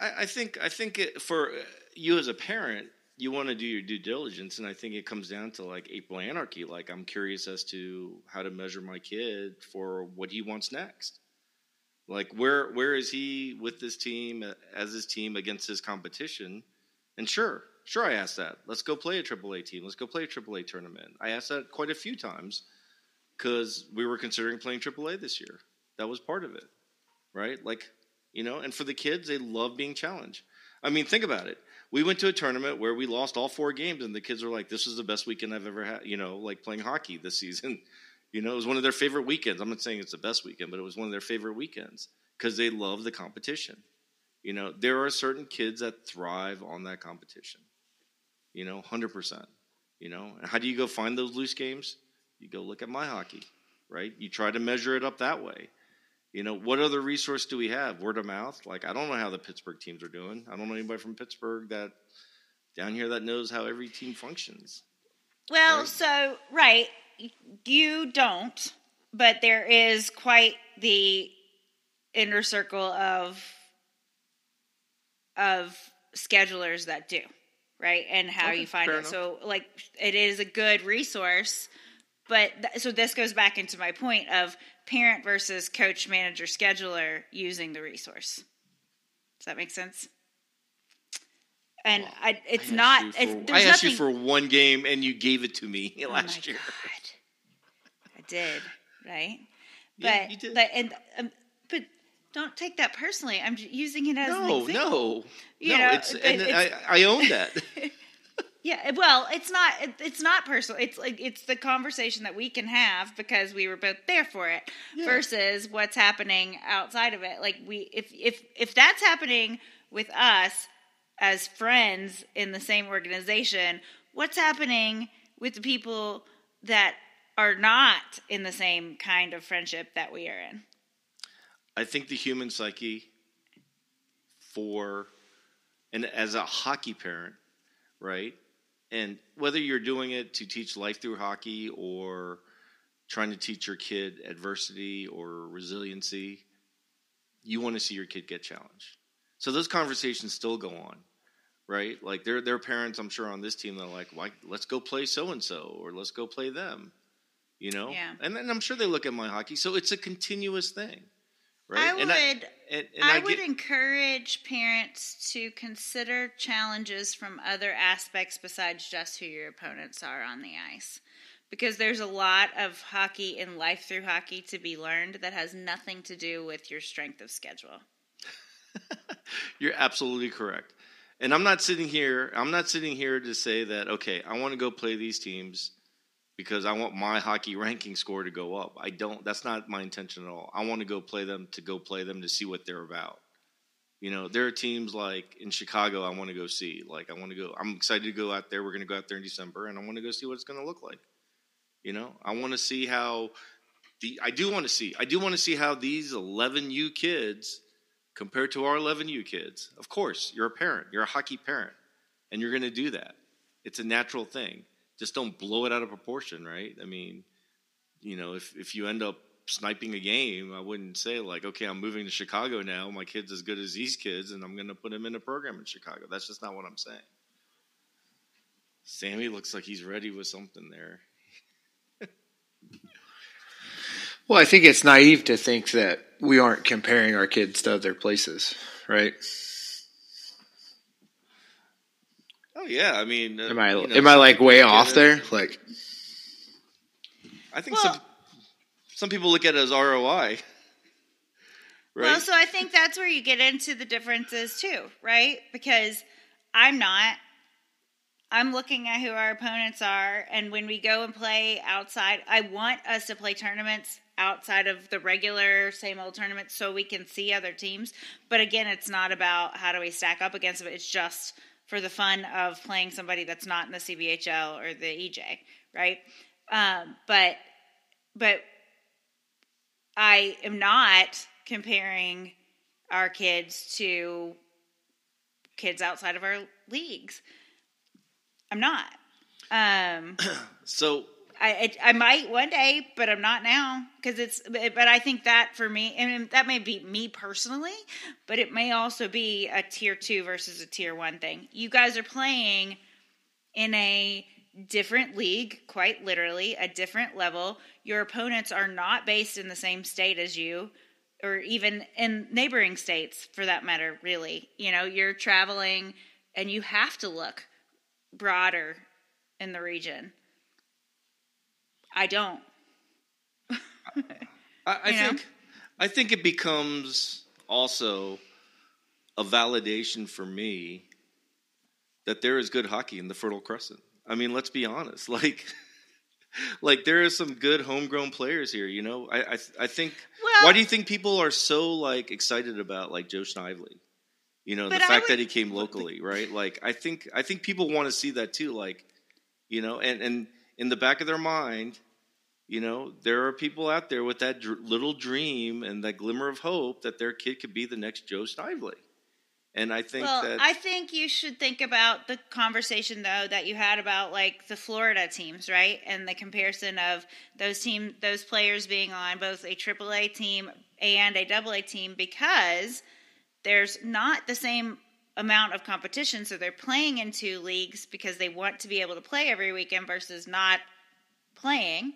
I 0.00 0.26
think 0.26 0.58
I 0.60 0.68
think 0.68 0.98
it, 0.98 1.22
for 1.22 1.50
uh, 1.50 1.54
you 1.94 2.18
as 2.18 2.28
a 2.28 2.34
parent, 2.34 2.88
you 3.16 3.30
want 3.30 3.48
to 3.48 3.54
do 3.54 3.64
your 3.64 3.82
due 3.82 3.98
diligence, 3.98 4.58
and 4.58 4.66
I 4.66 4.74
think 4.74 4.94
it 4.94 5.06
comes 5.06 5.28
down 5.28 5.52
to 5.52 5.64
like 5.64 5.88
April 5.90 6.18
Anarchy. 6.20 6.64
Like 6.64 6.90
I'm 6.90 7.04
curious 7.04 7.46
as 7.46 7.64
to 7.64 8.16
how 8.26 8.42
to 8.42 8.50
measure 8.50 8.80
my 8.80 8.98
kid 8.98 9.54
for 9.72 10.04
what 10.16 10.30
he 10.30 10.42
wants 10.42 10.72
next. 10.72 11.20
Like 12.08 12.32
where 12.34 12.72
where 12.72 12.94
is 12.94 13.10
he 13.10 13.58
with 13.60 13.78
this 13.78 13.96
team 13.96 14.42
uh, 14.42 14.54
as 14.74 14.92
his 14.92 15.06
team 15.06 15.36
against 15.36 15.68
his 15.68 15.80
competition? 15.80 16.62
And 17.18 17.28
sure, 17.28 17.64
sure, 17.84 18.04
I 18.04 18.14
asked 18.14 18.38
that. 18.38 18.56
Let's 18.66 18.82
go 18.82 18.96
play 18.96 19.18
a 19.18 19.22
AAA 19.22 19.66
team. 19.66 19.82
Let's 19.82 19.94
go 19.94 20.06
play 20.06 20.24
a 20.24 20.26
AAA 20.26 20.66
tournament. 20.66 21.12
I 21.20 21.30
asked 21.30 21.50
that 21.50 21.70
quite 21.70 21.90
a 21.90 21.94
few 21.94 22.16
times 22.16 22.62
because 23.36 23.86
we 23.94 24.06
were 24.06 24.16
considering 24.16 24.58
playing 24.58 24.80
AAA 24.80 25.20
this 25.20 25.38
year. 25.38 25.60
That 25.98 26.08
was 26.08 26.18
part 26.18 26.44
of 26.44 26.54
it, 26.54 26.64
right? 27.34 27.62
Like 27.62 27.84
you 28.32 28.42
know, 28.42 28.60
and 28.60 28.72
for 28.72 28.84
the 28.84 28.94
kids, 28.94 29.28
they 29.28 29.38
love 29.38 29.76
being 29.76 29.94
challenged. 29.94 30.42
I 30.82 30.90
mean, 30.90 31.04
think 31.04 31.24
about 31.24 31.46
it. 31.46 31.58
We 31.90 32.02
went 32.02 32.20
to 32.20 32.28
a 32.28 32.32
tournament 32.32 32.78
where 32.78 32.94
we 32.94 33.06
lost 33.06 33.36
all 33.36 33.48
four 33.48 33.72
games, 33.72 34.04
and 34.04 34.14
the 34.14 34.20
kids 34.20 34.42
were 34.42 34.50
like, 34.50 34.68
"This 34.70 34.86
is 34.86 34.96
the 34.96 35.02
best 35.02 35.26
weekend 35.26 35.54
I've 35.54 35.66
ever 35.66 35.84
had." 35.84 36.06
You 36.06 36.16
know, 36.16 36.38
like 36.38 36.62
playing 36.62 36.80
hockey 36.80 37.18
this 37.18 37.38
season. 37.40 37.80
You 38.32 38.42
know, 38.42 38.52
it 38.52 38.56
was 38.56 38.66
one 38.66 38.76
of 38.76 38.82
their 38.82 38.92
favorite 38.92 39.26
weekends. 39.26 39.60
I'm 39.60 39.70
not 39.70 39.80
saying 39.80 40.00
it's 40.00 40.12
the 40.12 40.18
best 40.18 40.44
weekend, 40.44 40.70
but 40.70 40.78
it 40.78 40.82
was 40.82 40.96
one 40.96 41.06
of 41.06 41.12
their 41.12 41.20
favorite 41.20 41.54
weekends 41.54 42.08
because 42.36 42.56
they 42.56 42.68
love 42.70 43.02
the 43.04 43.10
competition. 43.10 43.76
You 44.42 44.52
know, 44.52 44.72
there 44.78 45.02
are 45.02 45.10
certain 45.10 45.46
kids 45.46 45.80
that 45.80 46.06
thrive 46.06 46.62
on 46.62 46.84
that 46.84 47.00
competition. 47.00 47.60
You 48.52 48.64
know, 48.64 48.82
hundred 48.82 49.12
percent. 49.12 49.46
You 49.98 50.10
know, 50.10 50.32
and 50.38 50.46
how 50.48 50.58
do 50.58 50.68
you 50.68 50.76
go 50.76 50.86
find 50.86 51.16
those 51.18 51.34
loose 51.34 51.54
games? 51.54 51.96
You 52.38 52.48
go 52.48 52.62
look 52.62 52.82
at 52.82 52.88
my 52.88 53.06
hockey, 53.06 53.42
right? 53.88 54.12
You 54.18 54.28
try 54.28 54.50
to 54.50 54.60
measure 54.60 54.94
it 54.96 55.04
up 55.04 55.18
that 55.18 55.42
way. 55.42 55.68
You 56.32 56.42
know, 56.44 56.54
what 56.54 56.78
other 56.78 57.00
resource 57.00 57.46
do 57.46 57.56
we 57.56 57.68
have? 57.70 58.00
Word 58.00 58.18
of 58.18 58.26
mouth. 58.26 58.60
Like 58.66 58.84
I 58.84 58.92
don't 58.92 59.08
know 59.08 59.16
how 59.16 59.30
the 59.30 59.38
Pittsburgh 59.38 59.80
teams 59.80 60.02
are 60.02 60.08
doing. 60.08 60.44
I 60.50 60.56
don't 60.56 60.68
know 60.68 60.74
anybody 60.74 61.00
from 61.00 61.14
Pittsburgh 61.14 61.70
that 61.70 61.90
down 62.76 62.94
here 62.94 63.08
that 63.08 63.22
knows 63.24 63.50
how 63.50 63.64
every 63.64 63.88
team 63.88 64.14
functions. 64.14 64.82
Well, 65.50 65.78
Right. 65.78 65.88
so 65.88 66.36
right, 66.52 66.86
you 67.64 68.10
don't, 68.12 68.72
but 69.12 69.40
there 69.42 69.64
is 69.64 70.10
quite 70.10 70.54
the 70.78 71.30
inner 72.14 72.42
circle 72.42 72.80
of 72.92 73.42
of 75.36 75.76
schedulers 76.16 76.86
that 76.86 77.08
do, 77.08 77.20
right? 77.80 78.04
And 78.10 78.28
how 78.28 78.48
Okay, 78.48 78.60
you 78.60 78.66
find 78.66 78.90
it. 78.90 78.94
enough. 78.94 79.06
So 79.06 79.38
like 79.44 79.66
it 80.00 80.14
is 80.14 80.40
a 80.40 80.44
good 80.44 80.82
resource, 80.82 81.68
but 82.28 82.50
th- 82.60 82.82
so 82.82 82.90
this 82.92 83.14
goes 83.14 83.32
back 83.32 83.56
into 83.58 83.78
my 83.78 83.92
point 83.92 84.28
of 84.30 84.56
parent 84.86 85.22
versus 85.22 85.68
coach 85.68 86.08
manager 86.08 86.44
scheduler 86.44 87.22
using 87.30 87.72
the 87.72 87.82
resource. 87.82 88.36
Does 89.38 89.46
that 89.46 89.56
make 89.56 89.70
sense? 89.70 90.08
And 91.84 92.02
Well, 92.02 92.12
I, 92.20 92.40
it's 92.50 92.72
I 92.72 92.74
not. 92.74 93.04
It's, 93.16 93.16
for- 93.16 93.54
I 93.54 93.62
asked 93.62 93.84
nothing, 93.84 93.90
you 93.90 93.96
for 93.96 94.10
one 94.10 94.48
game 94.48 94.84
and 94.86 95.04
you 95.04 95.14
gave 95.14 95.44
it 95.44 95.54
to 95.56 95.68
me 95.68 95.94
Oh 96.04 96.10
last 96.10 96.46
my 96.46 96.52
year. 96.52 96.60
Did, 98.28 98.62
right? 99.06 99.38
Yeah, 99.98 100.22
but 100.22 100.30
you 100.30 100.36
did. 100.36 100.54
but 100.54 100.70
and 100.74 100.94
um, 101.18 101.30
but 101.70 101.82
don't 102.32 102.56
take 102.56 102.76
that 102.76 102.92
personally. 102.94 103.40
I'm 103.44 103.56
using 103.58 104.06
it 104.06 104.16
as 104.18 104.34
an 104.34 104.46
No, 104.46 104.66
example. 104.66 104.98
no, 105.00 105.24
You 105.58 105.78
no. 105.78 105.86
know, 105.86 105.92
it's 105.94 106.14
and 106.14 106.40
it's- 106.42 106.72
I, 106.88 107.00
I 107.00 107.04
own 107.04 107.28
that. 107.28 107.50
Yeah, 108.64 108.90
well, 108.90 109.26
it's 109.32 109.50
not 109.50 109.72
it, 109.80 109.94
it's 110.00 110.20
not 110.20 110.44
personal. 110.44 110.80
It's 110.82 110.98
like 110.98 111.18
it's 111.20 111.42
the 111.42 111.56
conversation 111.56 112.24
that 112.24 112.34
we 112.34 112.50
can 112.50 112.66
have 112.66 113.16
because 113.16 113.54
we 113.54 113.66
were 113.68 113.76
both 113.76 113.96
there 114.06 114.24
for 114.24 114.48
it 114.50 114.62
Yeah. 114.94 115.06
versus 115.06 115.68
what's 115.70 115.96
happening 115.96 116.58
outside 116.66 117.14
of 117.14 117.22
it. 117.22 117.40
Like 117.40 117.56
we 117.66 117.88
if 117.94 118.12
if 118.12 118.42
if 118.56 118.74
that's 118.74 119.00
happening 119.00 119.58
with 119.90 120.10
us 120.14 120.66
as 121.18 121.46
friends 121.46 122.24
in 122.34 122.50
the 122.52 122.60
same 122.60 122.88
organization, 122.88 123.80
what's 124.12 124.36
happening 124.36 125.08
with 125.40 125.54
the 125.54 125.60
people 125.62 126.24
that 126.64 126.94
are 127.38 127.54
not 127.54 128.18
in 128.28 128.42
the 128.42 128.52
same 128.52 128.96
kind 128.96 129.32
of 129.32 129.44
friendship 129.44 129.94
that 129.94 130.12
we 130.12 130.28
are 130.28 130.40
in? 130.50 130.62
I 131.76 131.84
think 131.84 132.08
the 132.08 132.16
human 132.16 132.50
psyche 132.50 133.04
for 134.52 135.06
and 135.92 136.04
as 136.04 136.34
a 136.34 136.42
hockey 136.42 136.92
parent, 136.92 137.34
right? 138.00 138.34
And 138.90 139.18
whether 139.36 139.58
you're 139.58 139.78
doing 139.78 140.10
it 140.10 140.34
to 140.34 140.46
teach 140.46 140.76
life 140.76 141.00
through 141.00 141.16
hockey 141.16 141.68
or 141.68 142.40
trying 143.08 143.30
to 143.30 143.36
teach 143.36 143.68
your 143.68 143.76
kid 143.76 144.20
adversity 144.26 145.06
or 145.06 145.46
resiliency, 145.48 146.40
you 147.44 147.60
want 147.60 147.76
to 147.76 147.80
see 147.80 147.94
your 147.94 148.06
kid 148.06 148.26
get 148.26 148.42
challenged. 148.42 148.98
So 149.38 149.52
those 149.52 149.68
conversations 149.68 150.34
still 150.34 150.58
go 150.58 150.70
on, 150.70 150.96
right? 151.68 152.02
Like 152.02 152.24
there, 152.24 152.42
are 152.44 152.58
parents 152.58 152.98
I'm 152.98 153.08
sure 153.08 153.28
on 153.28 153.40
this 153.40 153.54
team 153.54 153.76
that 153.76 153.84
are 153.84 153.86
like, 153.86 154.08
"Why? 154.12 154.30
Let's 154.42 154.66
go 154.66 154.80
play 154.80 155.06
so 155.06 155.30
and 155.30 155.42
so, 155.42 155.78
or 155.80 155.92
let's 155.92 156.10
go 156.10 156.26
play 156.26 156.50
them," 156.50 156.92
you 157.58 157.72
know. 157.72 157.90
Yeah. 157.90 158.12
And 158.20 158.36
then 158.36 158.50
I'm 158.50 158.60
sure 158.60 158.76
they 158.76 158.86
look 158.86 159.06
at 159.06 159.14
my 159.14 159.28
hockey. 159.28 159.56
So 159.56 159.74
it's 159.74 159.92
a 159.92 159.96
continuous 159.96 160.70
thing, 160.70 161.00
right? 161.68 161.88
I 161.88 161.92
would 161.94 162.02
And 162.02 162.10
and, 162.10 162.44
and 162.70 162.86
I, 163.02 163.16
I 163.16 163.18
would 163.20 163.36
get- 163.36 163.46
encourage 163.46 164.44
parents 164.44 165.30
to 165.32 165.50
consider 165.52 166.28
challenges 166.38 167.14
from 167.14 167.40
other 167.46 167.72
aspects 167.72 168.38
besides 168.40 168.88
just 168.88 169.18
who 169.18 169.26
your 169.26 169.48
opponents 169.48 170.02
are 170.02 170.22
on 170.22 170.42
the 170.42 170.52
ice. 170.74 171.00
Because 171.50 171.78
there's 171.78 172.00
a 172.00 172.06
lot 172.06 172.50
of 172.58 172.78
hockey 172.82 173.38
and 173.38 173.56
life 173.56 173.86
through 173.88 174.02
hockey 174.02 174.42
to 174.48 174.58
be 174.58 174.76
learned 174.76 175.14
that 175.22 175.32
has 175.32 175.54
nothing 175.54 176.02
to 176.02 176.14
do 176.14 176.44
with 176.44 176.70
your 176.70 176.82
strength 176.82 177.22
of 177.22 177.30
schedule. 177.30 177.78
You're 179.58 179.72
absolutely 179.76 180.28
correct. 180.28 180.74
And 181.20 181.32
I'm 181.32 181.42
not 181.42 181.62
sitting 181.62 181.88
here. 181.88 182.30
I'm 182.36 182.50
not 182.50 182.68
sitting 182.68 182.94
here 182.94 183.18
to 183.18 183.34
say 183.34 183.64
that 183.64 183.88
okay, 183.88 184.22
I 184.28 184.38
want 184.38 184.52
to 184.52 184.58
go 184.58 184.70
play 184.70 184.96
these 184.96 185.18
teams 185.18 185.72
because 186.38 186.64
I 186.64 186.72
want 186.72 186.94
my 186.94 187.18
hockey 187.18 187.56
ranking 187.56 187.96
score 187.96 188.22
to 188.22 188.30
go 188.30 188.54
up. 188.54 188.78
I 188.80 188.90
don't. 188.90 189.22
That's 189.24 189.44
not 189.44 189.68
my 189.68 189.82
intention 189.82 190.24
at 190.24 190.30
all. 190.30 190.50
I 190.54 190.64
want 190.64 190.80
to 190.80 190.86
go 190.86 191.00
play 191.00 191.24
them 191.24 191.48
to 191.52 191.60
go 191.60 191.78
play 191.78 192.04
them 192.04 192.22
to 192.22 192.28
see 192.28 192.46
what 192.46 192.64
they're 192.64 192.84
about. 192.84 193.18
You 194.00 194.12
know, 194.12 194.28
there 194.28 194.46
are 194.46 194.52
teams 194.52 194.94
like 194.94 195.36
in 195.40 195.50
Chicago 195.50 196.04
I 196.04 196.16
want 196.16 196.28
to 196.30 196.34
go 196.34 196.46
see. 196.46 196.84
Like 196.88 197.10
I 197.10 197.14
want 197.14 197.30
to 197.30 197.36
go. 197.36 197.52
I'm 197.58 197.74
excited 197.74 198.04
to 198.04 198.12
go 198.12 198.32
out 198.32 198.50
there. 198.50 198.62
We're 198.62 198.70
going 198.70 198.82
to 198.82 198.86
go 198.86 198.96
out 198.96 199.08
there 199.08 199.18
in 199.18 199.24
December, 199.24 199.66
and 199.66 199.76
I 199.76 199.84
want 199.84 199.96
to 199.96 200.02
go 200.02 200.12
see 200.12 200.26
what 200.26 200.34
it's 200.34 200.44
going 200.44 200.60
to 200.60 200.64
look 200.64 200.82
like. 200.82 201.00
You 201.82 201.92
know, 201.92 202.12
I 202.24 202.34
want 202.34 202.52
to 202.52 202.58
see 202.58 202.86
how 202.86 203.30
the. 204.00 204.20
I 204.22 204.30
do 204.30 204.50
want 204.50 204.64
to 204.64 204.70
see. 204.70 204.94
I 204.96 205.04
do 205.04 205.18
want 205.18 205.32
to 205.32 205.38
see 205.38 205.56
how 205.56 205.74
these 205.74 206.14
11U 206.14 206.94
kids 206.94 207.60
compared 208.14 208.52
to 208.52 208.64
our 208.64 208.76
11U 208.76 209.26
kids. 209.26 209.70
Of 209.76 209.88
course, 209.88 210.32
you're 210.36 210.46
a 210.46 210.50
parent, 210.50 210.86
you're 210.92 211.02
a 211.02 211.06
hockey 211.06 211.36
parent, 211.36 211.72
and 212.30 212.40
you're 212.40 212.52
going 212.52 212.62
to 212.62 212.70
do 212.70 212.92
that. 212.92 213.14
It's 213.64 213.80
a 213.80 213.84
natural 213.84 214.24
thing. 214.24 214.62
Just 214.98 215.14
don't 215.14 215.38
blow 215.38 215.64
it 215.64 215.72
out 215.72 215.82
of 215.82 215.88
proportion, 215.88 216.44
right? 216.44 216.76
I 216.82 216.84
mean, 216.84 217.24
you 218.02 218.16
know, 218.16 218.34
if 218.34 218.56
if 218.56 218.74
you 218.74 218.86
end 218.88 219.02
up 219.02 219.16
sniping 219.46 219.94
a 219.94 220.00
game, 220.00 220.52
I 220.52 220.60
wouldn't 220.60 220.96
say 220.96 221.20
like, 221.20 221.44
okay, 221.44 221.66
I'm 221.66 221.80
moving 221.80 222.04
to 222.04 222.10
Chicago 222.10 222.62
now. 222.62 222.90
My 222.90 223.04
kid's 223.04 223.32
as 223.32 223.42
good 223.42 223.58
as 223.58 223.72
these 223.72 223.96
kids, 223.96 224.32
and 224.32 224.44
I'm 224.44 224.54
going 224.54 224.68
to 224.68 224.74
put 224.74 224.92
him 224.92 225.06
in 225.06 225.14
a 225.14 225.20
program 225.20 225.58
in 225.58 225.64
Chicago. 225.64 226.06
That's 226.10 226.26
just 226.26 226.42
not 226.42 226.54
what 226.54 226.64
I'm 226.66 226.76
saying. 226.76 226.98
Sammy 228.84 229.28
looks 229.28 229.54
like 229.54 229.64
he's 229.64 229.84
ready 229.84 230.10
with 230.10 230.26
something 230.26 230.70
there. 230.70 231.00
Well, 234.28 234.38
I 234.38 234.44
think 234.44 234.64
it's 234.64 234.84
naive 234.84 235.24
to 235.24 235.38
think 235.38 235.70
that 235.70 236.00
we 236.20 236.38
aren't 236.38 236.64
comparing 236.64 237.14
our 237.14 237.26
kids 237.26 237.62
to 237.62 237.72
other 237.72 237.94
places, 237.94 238.54
right? 238.86 239.14
Oh 242.54 242.57
yeah, 242.68 242.92
I 242.94 243.04
mean, 243.04 243.40
uh, 243.40 243.48
Am 243.48 243.58
I 243.58 243.74
you 243.74 243.86
know, 243.88 243.94
am 243.94 244.06
I 244.06 244.14
like 244.16 244.40
way 244.40 244.62
look 244.62 244.70
at 244.70 244.74
off 244.74 244.90
it- 244.90 244.94
there? 244.94 245.22
Like, 245.30 245.58
I 247.52 247.60
think 247.60 247.76
Well- 247.82 247.94
some 247.94 248.02
some 248.94 249.08
people 249.10 249.30
look 249.30 249.44
at 249.44 249.54
it 249.54 249.58
as 249.58 249.70
ROI. 249.70 250.38
Right? 251.94 252.04
Well, 252.12 252.20
so 252.20 252.32
I 252.32 252.44
think 252.44 252.70
that's 252.70 252.96
where 252.96 253.08
you 253.08 253.20
get 253.22 253.40
into 253.40 253.74
the 253.74 253.84
differences 253.84 254.60
too, 254.60 254.84
right? 255.02 255.40
Because 255.52 256.04
I'm 256.54 256.78
not. 256.78 257.16
I'm 258.30 258.52
looking 258.52 258.86
at 258.86 259.00
who 259.00 259.10
our 259.10 259.30
opponents 259.32 259.82
are, 259.82 260.24
and 260.30 260.52
when 260.52 260.68
we 260.68 260.78
go 260.78 261.02
and 261.02 261.12
play 261.12 261.60
outside, 261.66 262.20
I 262.28 262.42
want 262.42 262.86
us 262.86 263.06
to 263.08 263.16
play 263.16 263.34
tournaments 263.34 263.98
outside 264.16 264.68
of 264.68 264.88
the 264.90 265.00
regular 265.00 265.72
same 265.72 265.98
old 265.98 266.14
tournaments 266.14 266.54
so 266.54 266.72
we 266.72 266.84
can 266.84 267.04
see 267.04 267.32
other 267.32 267.52
teams. 267.52 267.92
But 268.28 268.40
again, 268.40 268.68
it's 268.68 268.88
not 268.88 269.10
about 269.10 269.56
how 269.56 269.72
do 269.72 269.80
we 269.80 269.90
stack 269.90 270.22
up 270.22 270.34
against 270.34 270.62
them. 270.62 270.72
It's 270.72 270.88
just 270.88 271.34
for 271.68 271.80
the 271.80 271.90
fun 271.90 272.24
of 272.34 272.62
playing 272.64 272.90
somebody 272.90 273.24
that's 273.24 273.46
not 273.46 273.66
in 273.66 273.72
the 273.72 273.78
CBHL 273.78 274.58
or 274.58 274.74
the 274.74 274.86
EJ, 274.86 275.38
right? 275.74 275.98
Um, 276.50 276.96
but 277.06 277.36
but 278.16 278.40
I 279.96 280.36
am 280.42 280.58
not 280.58 281.26
comparing 281.46 282.32
our 282.90 283.08
kids 283.08 283.74
to 283.76 284.34
kids 285.56 285.82
outside 285.82 286.16
of 286.16 286.24
our 286.24 286.38
leagues. 286.70 287.20
I'm 288.50 288.60
not. 288.60 288.86
Um, 289.50 290.16
so 290.64 291.04
I 291.40 291.72
I 291.82 291.92
might 291.92 292.30
one 292.30 292.50
day, 292.50 292.86
but 292.96 293.08
I'm 293.08 293.20
not 293.20 293.42
now 293.42 293.86
because 293.96 294.18
it's. 294.18 294.42
But 294.48 294.88
I 294.88 294.98
think 294.98 295.24
that 295.24 295.50
for 295.54 295.68
me, 295.68 295.94
and 295.96 296.28
that 296.30 296.46
may 296.46 296.58
be 296.58 296.80
me 296.80 297.08
personally, 297.08 297.76
but 298.26 298.38
it 298.38 298.52
may 298.52 298.72
also 298.72 299.08
be 299.08 299.48
a 299.48 299.62
tier 299.62 299.94
two 299.94 300.24
versus 300.24 300.60
a 300.60 300.66
tier 300.66 300.94
one 300.94 301.18
thing. 301.18 301.48
You 301.52 301.68
guys 301.70 301.96
are 301.96 302.02
playing 302.02 302.76
in 303.54 303.74
a 303.74 304.26
different 304.68 305.16
league, 305.16 305.60
quite 305.66 306.04
literally, 306.04 306.54
a 306.56 306.68
different 306.68 307.16
level. 307.16 307.58
Your 307.84 308.00
opponents 308.00 308.52
are 308.52 308.68
not 308.68 309.06
based 309.06 309.38
in 309.38 309.48
the 309.48 309.56
same 309.56 309.84
state 309.84 310.18
as 310.18 310.36
you. 310.36 310.70
or 311.22 311.38
even 311.38 311.84
in 311.96 312.28
neighboring 312.30 312.76
states 312.76 313.28
for 313.32 313.44
that 313.46 313.64
matter, 313.64 313.98
really. 314.02 314.48
You 314.56 314.72
know, 314.72 314.84
you're 314.84 315.14
traveling 315.14 315.94
and 316.34 316.50
you 316.50 316.62
have 316.62 316.96
to 316.98 317.08
look 317.08 317.46
broader 318.12 318.76
in 319.40 319.52
the 319.52 319.60
region. 319.62 320.12
I 321.94 322.06
don't. 322.06 322.40
I, 323.50 323.56
I 324.66 324.88
You 324.90 324.96
know? 325.00 325.08
think 325.10 325.26
I 325.78 325.88
think 325.88 326.12
it 326.12 326.22
becomes 326.22 327.22
also 327.48 328.18
a 329.16 329.24
validation 329.24 330.08
for 330.08 330.26
me 330.26 330.84
that 332.06 332.22
there 332.22 332.38
is 332.38 332.50
good 332.50 332.66
hockey 332.66 332.98
in 332.98 333.08
the 333.08 333.14
Fertile 333.14 333.40
Crescent. 333.40 333.80
I 334.06 334.14
mean, 334.14 334.32
let's 334.32 334.50
be 334.50 334.66
honest. 334.66 335.08
Like, 335.18 335.44
like 336.60 336.84
there 336.84 337.02
are 337.04 337.10
some 337.10 337.34
good 337.34 337.62
homegrown 337.62 338.10
players 338.10 338.52
here. 338.52 338.66
You 338.66 338.82
know, 338.82 339.08
I 339.10 339.20
I, 339.34 339.38
I 339.60 339.66
think. 339.66 339.94
Well- 340.22 340.44
why 340.48 340.52
do 340.52 340.58
you 340.60 340.66
think 340.66 340.86
people 340.86 341.18
are 341.18 341.30
so 341.30 341.72
like 341.74 342.10
excited 342.10 342.60
about 342.60 342.92
like 342.92 343.08
Joe 343.08 343.24
Snively? 343.24 343.80
You 344.44 344.56
know, 344.56 344.68
the 344.68 344.78
fact 344.80 345.08
that 345.08 345.18
he 345.18 345.26
came 345.26 345.50
locally, 345.50 346.00
right? 346.00 346.30
Like, 346.30 346.58
I 346.62 346.72
think 346.72 347.08
I 347.14 347.22
think 347.22 347.42
people 347.42 347.70
want 347.70 347.86
to 347.86 347.92
see 347.92 348.12
that 348.12 348.32
too. 348.32 348.52
Like, 348.52 348.84
you 349.48 349.60
know, 349.62 349.80
and 349.80 350.00
and 350.00 350.26
in 350.58 350.68
the 350.68 350.76
back 350.76 351.00
of 351.00 351.06
their 351.06 351.18
mind, 351.18 351.78
you 352.48 352.60
know, 352.60 352.92
there 353.02 353.26
are 353.26 353.32
people 353.32 353.70
out 353.70 353.88
there 353.88 354.04
with 354.04 354.18
that 354.18 354.40
dr- 354.40 354.60
little 354.62 354.92
dream 354.92 355.62
and 355.62 355.84
that 355.84 355.96
glimmer 355.96 356.28
of 356.28 356.40
hope 356.40 356.82
that 356.82 356.98
their 356.98 357.12
kid 357.12 357.40
could 357.40 357.54
be 357.54 357.66
the 357.66 357.76
next 357.76 358.08
Joe 358.08 358.24
Snively. 358.24 358.74
And 359.54 359.72
I 359.72 359.82
think 359.82 360.04
well, 360.04 360.22
that 360.22 360.40
I 360.40 360.52
think 360.52 360.92
you 360.92 361.08
should 361.08 361.40
think 361.40 361.60
about 361.60 362.06
the 362.06 362.18
conversation 362.30 363.02
though 363.02 363.26
that 363.28 363.46
you 363.46 363.54
had 363.54 363.78
about 363.78 364.12
like 364.12 364.46
the 364.46 364.56
Florida 364.56 365.08
teams, 365.08 365.48
right? 365.48 365.80
And 365.86 366.06
the 366.06 366.14
comparison 366.14 366.78
of 366.78 367.04
those 367.36 367.58
team 367.60 367.94
those 368.00 368.22
players 368.22 368.66
being 368.66 368.92
on 368.92 369.18
both 369.18 369.44
a 369.44 369.56
AAA 369.56 370.14
team 370.14 370.50
and 370.80 371.16
a 371.16 371.26
AA 371.32 371.62
team 371.66 371.94
because 371.96 372.82
there's 373.42 373.78
not 373.82 374.26
the 374.26 374.34
same 374.34 374.78
amount 375.18 375.52
of 375.52 375.64
competition 375.64 376.24
so 376.24 376.36
they're 376.36 376.52
playing 376.52 376.98
in 376.98 377.10
two 377.10 377.40
leagues 377.40 377.86
because 377.86 378.16
they 378.16 378.28
want 378.28 378.60
to 378.60 378.68
be 378.68 378.80
able 378.80 378.94
to 378.94 379.00
play 379.00 379.28
every 379.28 379.52
weekend 379.52 379.86
versus 379.86 380.26
not 380.26 380.60
playing. 381.34 381.92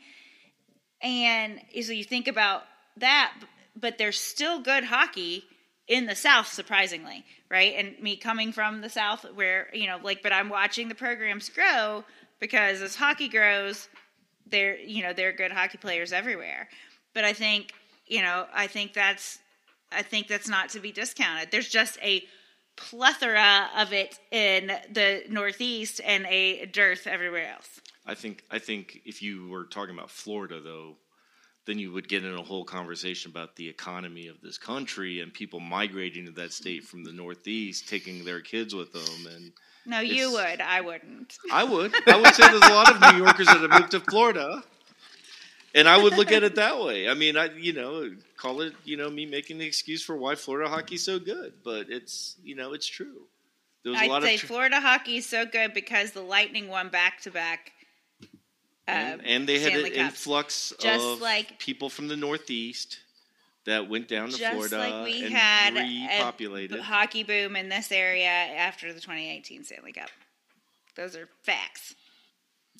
And 1.00 1.60
so 1.82 1.92
you 1.92 2.04
think 2.04 2.28
about 2.28 2.64
that, 2.98 3.32
but 3.74 3.96
there's 3.96 4.18
still 4.18 4.60
good 4.60 4.84
hockey 4.84 5.44
in 5.88 6.06
the 6.06 6.14
South, 6.14 6.46
surprisingly, 6.46 7.24
right? 7.50 7.74
And 7.76 7.98
me 8.00 8.16
coming 8.16 8.52
from 8.52 8.80
the 8.80 8.88
South, 8.88 9.24
where 9.34 9.68
you 9.72 9.86
know, 9.86 9.98
like, 10.02 10.22
but 10.22 10.32
I'm 10.32 10.48
watching 10.48 10.88
the 10.88 10.94
programs 10.94 11.48
grow 11.48 12.04
because 12.40 12.82
as 12.82 12.96
hockey 12.96 13.28
grows, 13.28 13.88
there, 14.46 14.78
you 14.78 15.02
know, 15.02 15.12
there 15.12 15.28
are 15.28 15.32
good 15.32 15.52
hockey 15.52 15.78
players 15.78 16.12
everywhere. 16.12 16.68
But 17.14 17.24
I 17.24 17.32
think, 17.32 17.72
you 18.06 18.22
know, 18.22 18.46
I 18.52 18.66
think 18.66 18.94
that's, 18.94 19.38
I 19.90 20.02
think 20.02 20.28
that's 20.28 20.48
not 20.48 20.70
to 20.70 20.80
be 20.80 20.92
discounted. 20.92 21.50
There's 21.50 21.68
just 21.68 21.98
a 22.02 22.22
plethora 22.76 23.68
of 23.76 23.92
it 23.92 24.18
in 24.30 24.72
the 24.90 25.22
Northeast 25.28 26.00
and 26.04 26.26
a 26.26 26.66
dearth 26.66 27.06
everywhere 27.06 27.52
else. 27.52 27.80
I 28.06 28.14
think 28.14 28.42
I 28.50 28.58
think 28.58 29.00
if 29.04 29.22
you 29.22 29.48
were 29.48 29.64
talking 29.64 29.94
about 29.94 30.10
Florida 30.10 30.60
though, 30.60 30.96
then 31.66 31.78
you 31.78 31.92
would 31.92 32.08
get 32.08 32.24
in 32.24 32.34
a 32.34 32.42
whole 32.42 32.64
conversation 32.64 33.30
about 33.30 33.54
the 33.56 33.68
economy 33.68 34.26
of 34.26 34.40
this 34.40 34.58
country 34.58 35.20
and 35.20 35.32
people 35.32 35.60
migrating 35.60 36.26
to 36.26 36.32
that 36.32 36.52
state 36.52 36.82
from 36.84 37.04
the 37.04 37.12
Northeast, 37.12 37.88
taking 37.88 38.24
their 38.24 38.40
kids 38.40 38.74
with 38.74 38.92
them 38.92 39.26
and 39.32 39.52
No, 39.86 40.00
you 40.00 40.32
would. 40.32 40.60
I 40.60 40.80
wouldn't. 40.80 41.36
I 41.52 41.64
would. 41.64 41.94
I 42.08 42.16
would 42.20 42.34
say 42.34 42.48
there's 42.48 42.62
a 42.62 42.74
lot 42.74 42.90
of 42.94 43.14
New 43.14 43.24
Yorkers 43.24 43.46
that 43.46 43.60
have 43.60 43.80
moved 43.80 43.92
to 43.92 44.00
Florida. 44.00 44.62
And 45.74 45.88
I 45.88 45.96
would 46.02 46.14
look 46.16 46.30
at 46.32 46.42
it 46.42 46.54
that 46.56 46.80
way. 46.82 47.08
I 47.08 47.14
mean, 47.14 47.36
I 47.36 47.46
you 47.56 47.72
know, 47.72 48.10
call 48.36 48.60
it, 48.60 48.74
you 48.84 48.96
know, 48.96 49.08
me 49.08 49.24
making 49.26 49.58
the 49.58 49.66
excuse 49.66 50.02
for 50.02 50.16
why 50.16 50.34
Florida 50.34 50.68
hockey's 50.68 51.02
so 51.02 51.18
good, 51.18 51.54
but 51.64 51.88
it's, 51.88 52.36
you 52.44 52.54
know, 52.54 52.72
it's 52.74 52.86
true. 52.86 53.26
There 53.82 53.92
was 53.92 54.00
a 54.00 54.04
I'd 54.04 54.10
lot 54.10 54.22
say 54.22 54.34
of 54.34 54.40
tr- 54.40 54.46
Florida 54.46 54.80
hockey 54.80 55.16
is 55.16 55.26
so 55.26 55.44
good 55.46 55.72
because 55.74 56.12
the 56.12 56.20
Lightning 56.22 56.68
won 56.68 56.88
back 56.90 57.20
to 57.22 57.30
back. 57.30 57.72
and, 58.86 59.20
um, 59.20 59.26
and 59.26 59.48
they 59.48 59.58
had 59.60 59.72
an 59.72 59.84
Cups. 59.86 59.96
influx 59.96 60.72
Just 60.78 61.04
of 61.04 61.20
like- 61.20 61.58
people 61.58 61.88
from 61.88 62.08
the 62.08 62.16
Northeast 62.16 62.98
that 63.64 63.88
went 63.88 64.08
down 64.08 64.28
to 64.28 64.36
Just 64.36 64.52
Florida 64.52 64.76
like 64.78 65.04
we 65.04 65.24
and 65.24 65.32
had 65.34 65.74
repopulated. 65.74 66.78
a 66.78 66.82
hockey 66.82 67.22
boom 67.22 67.56
in 67.56 67.68
this 67.68 67.90
area 67.92 68.26
after 68.28 68.92
the 68.92 69.00
2018 69.00 69.64
Stanley 69.64 69.92
Cup. 69.92 70.10
Those 70.96 71.16
are 71.16 71.28
facts. 71.44 71.94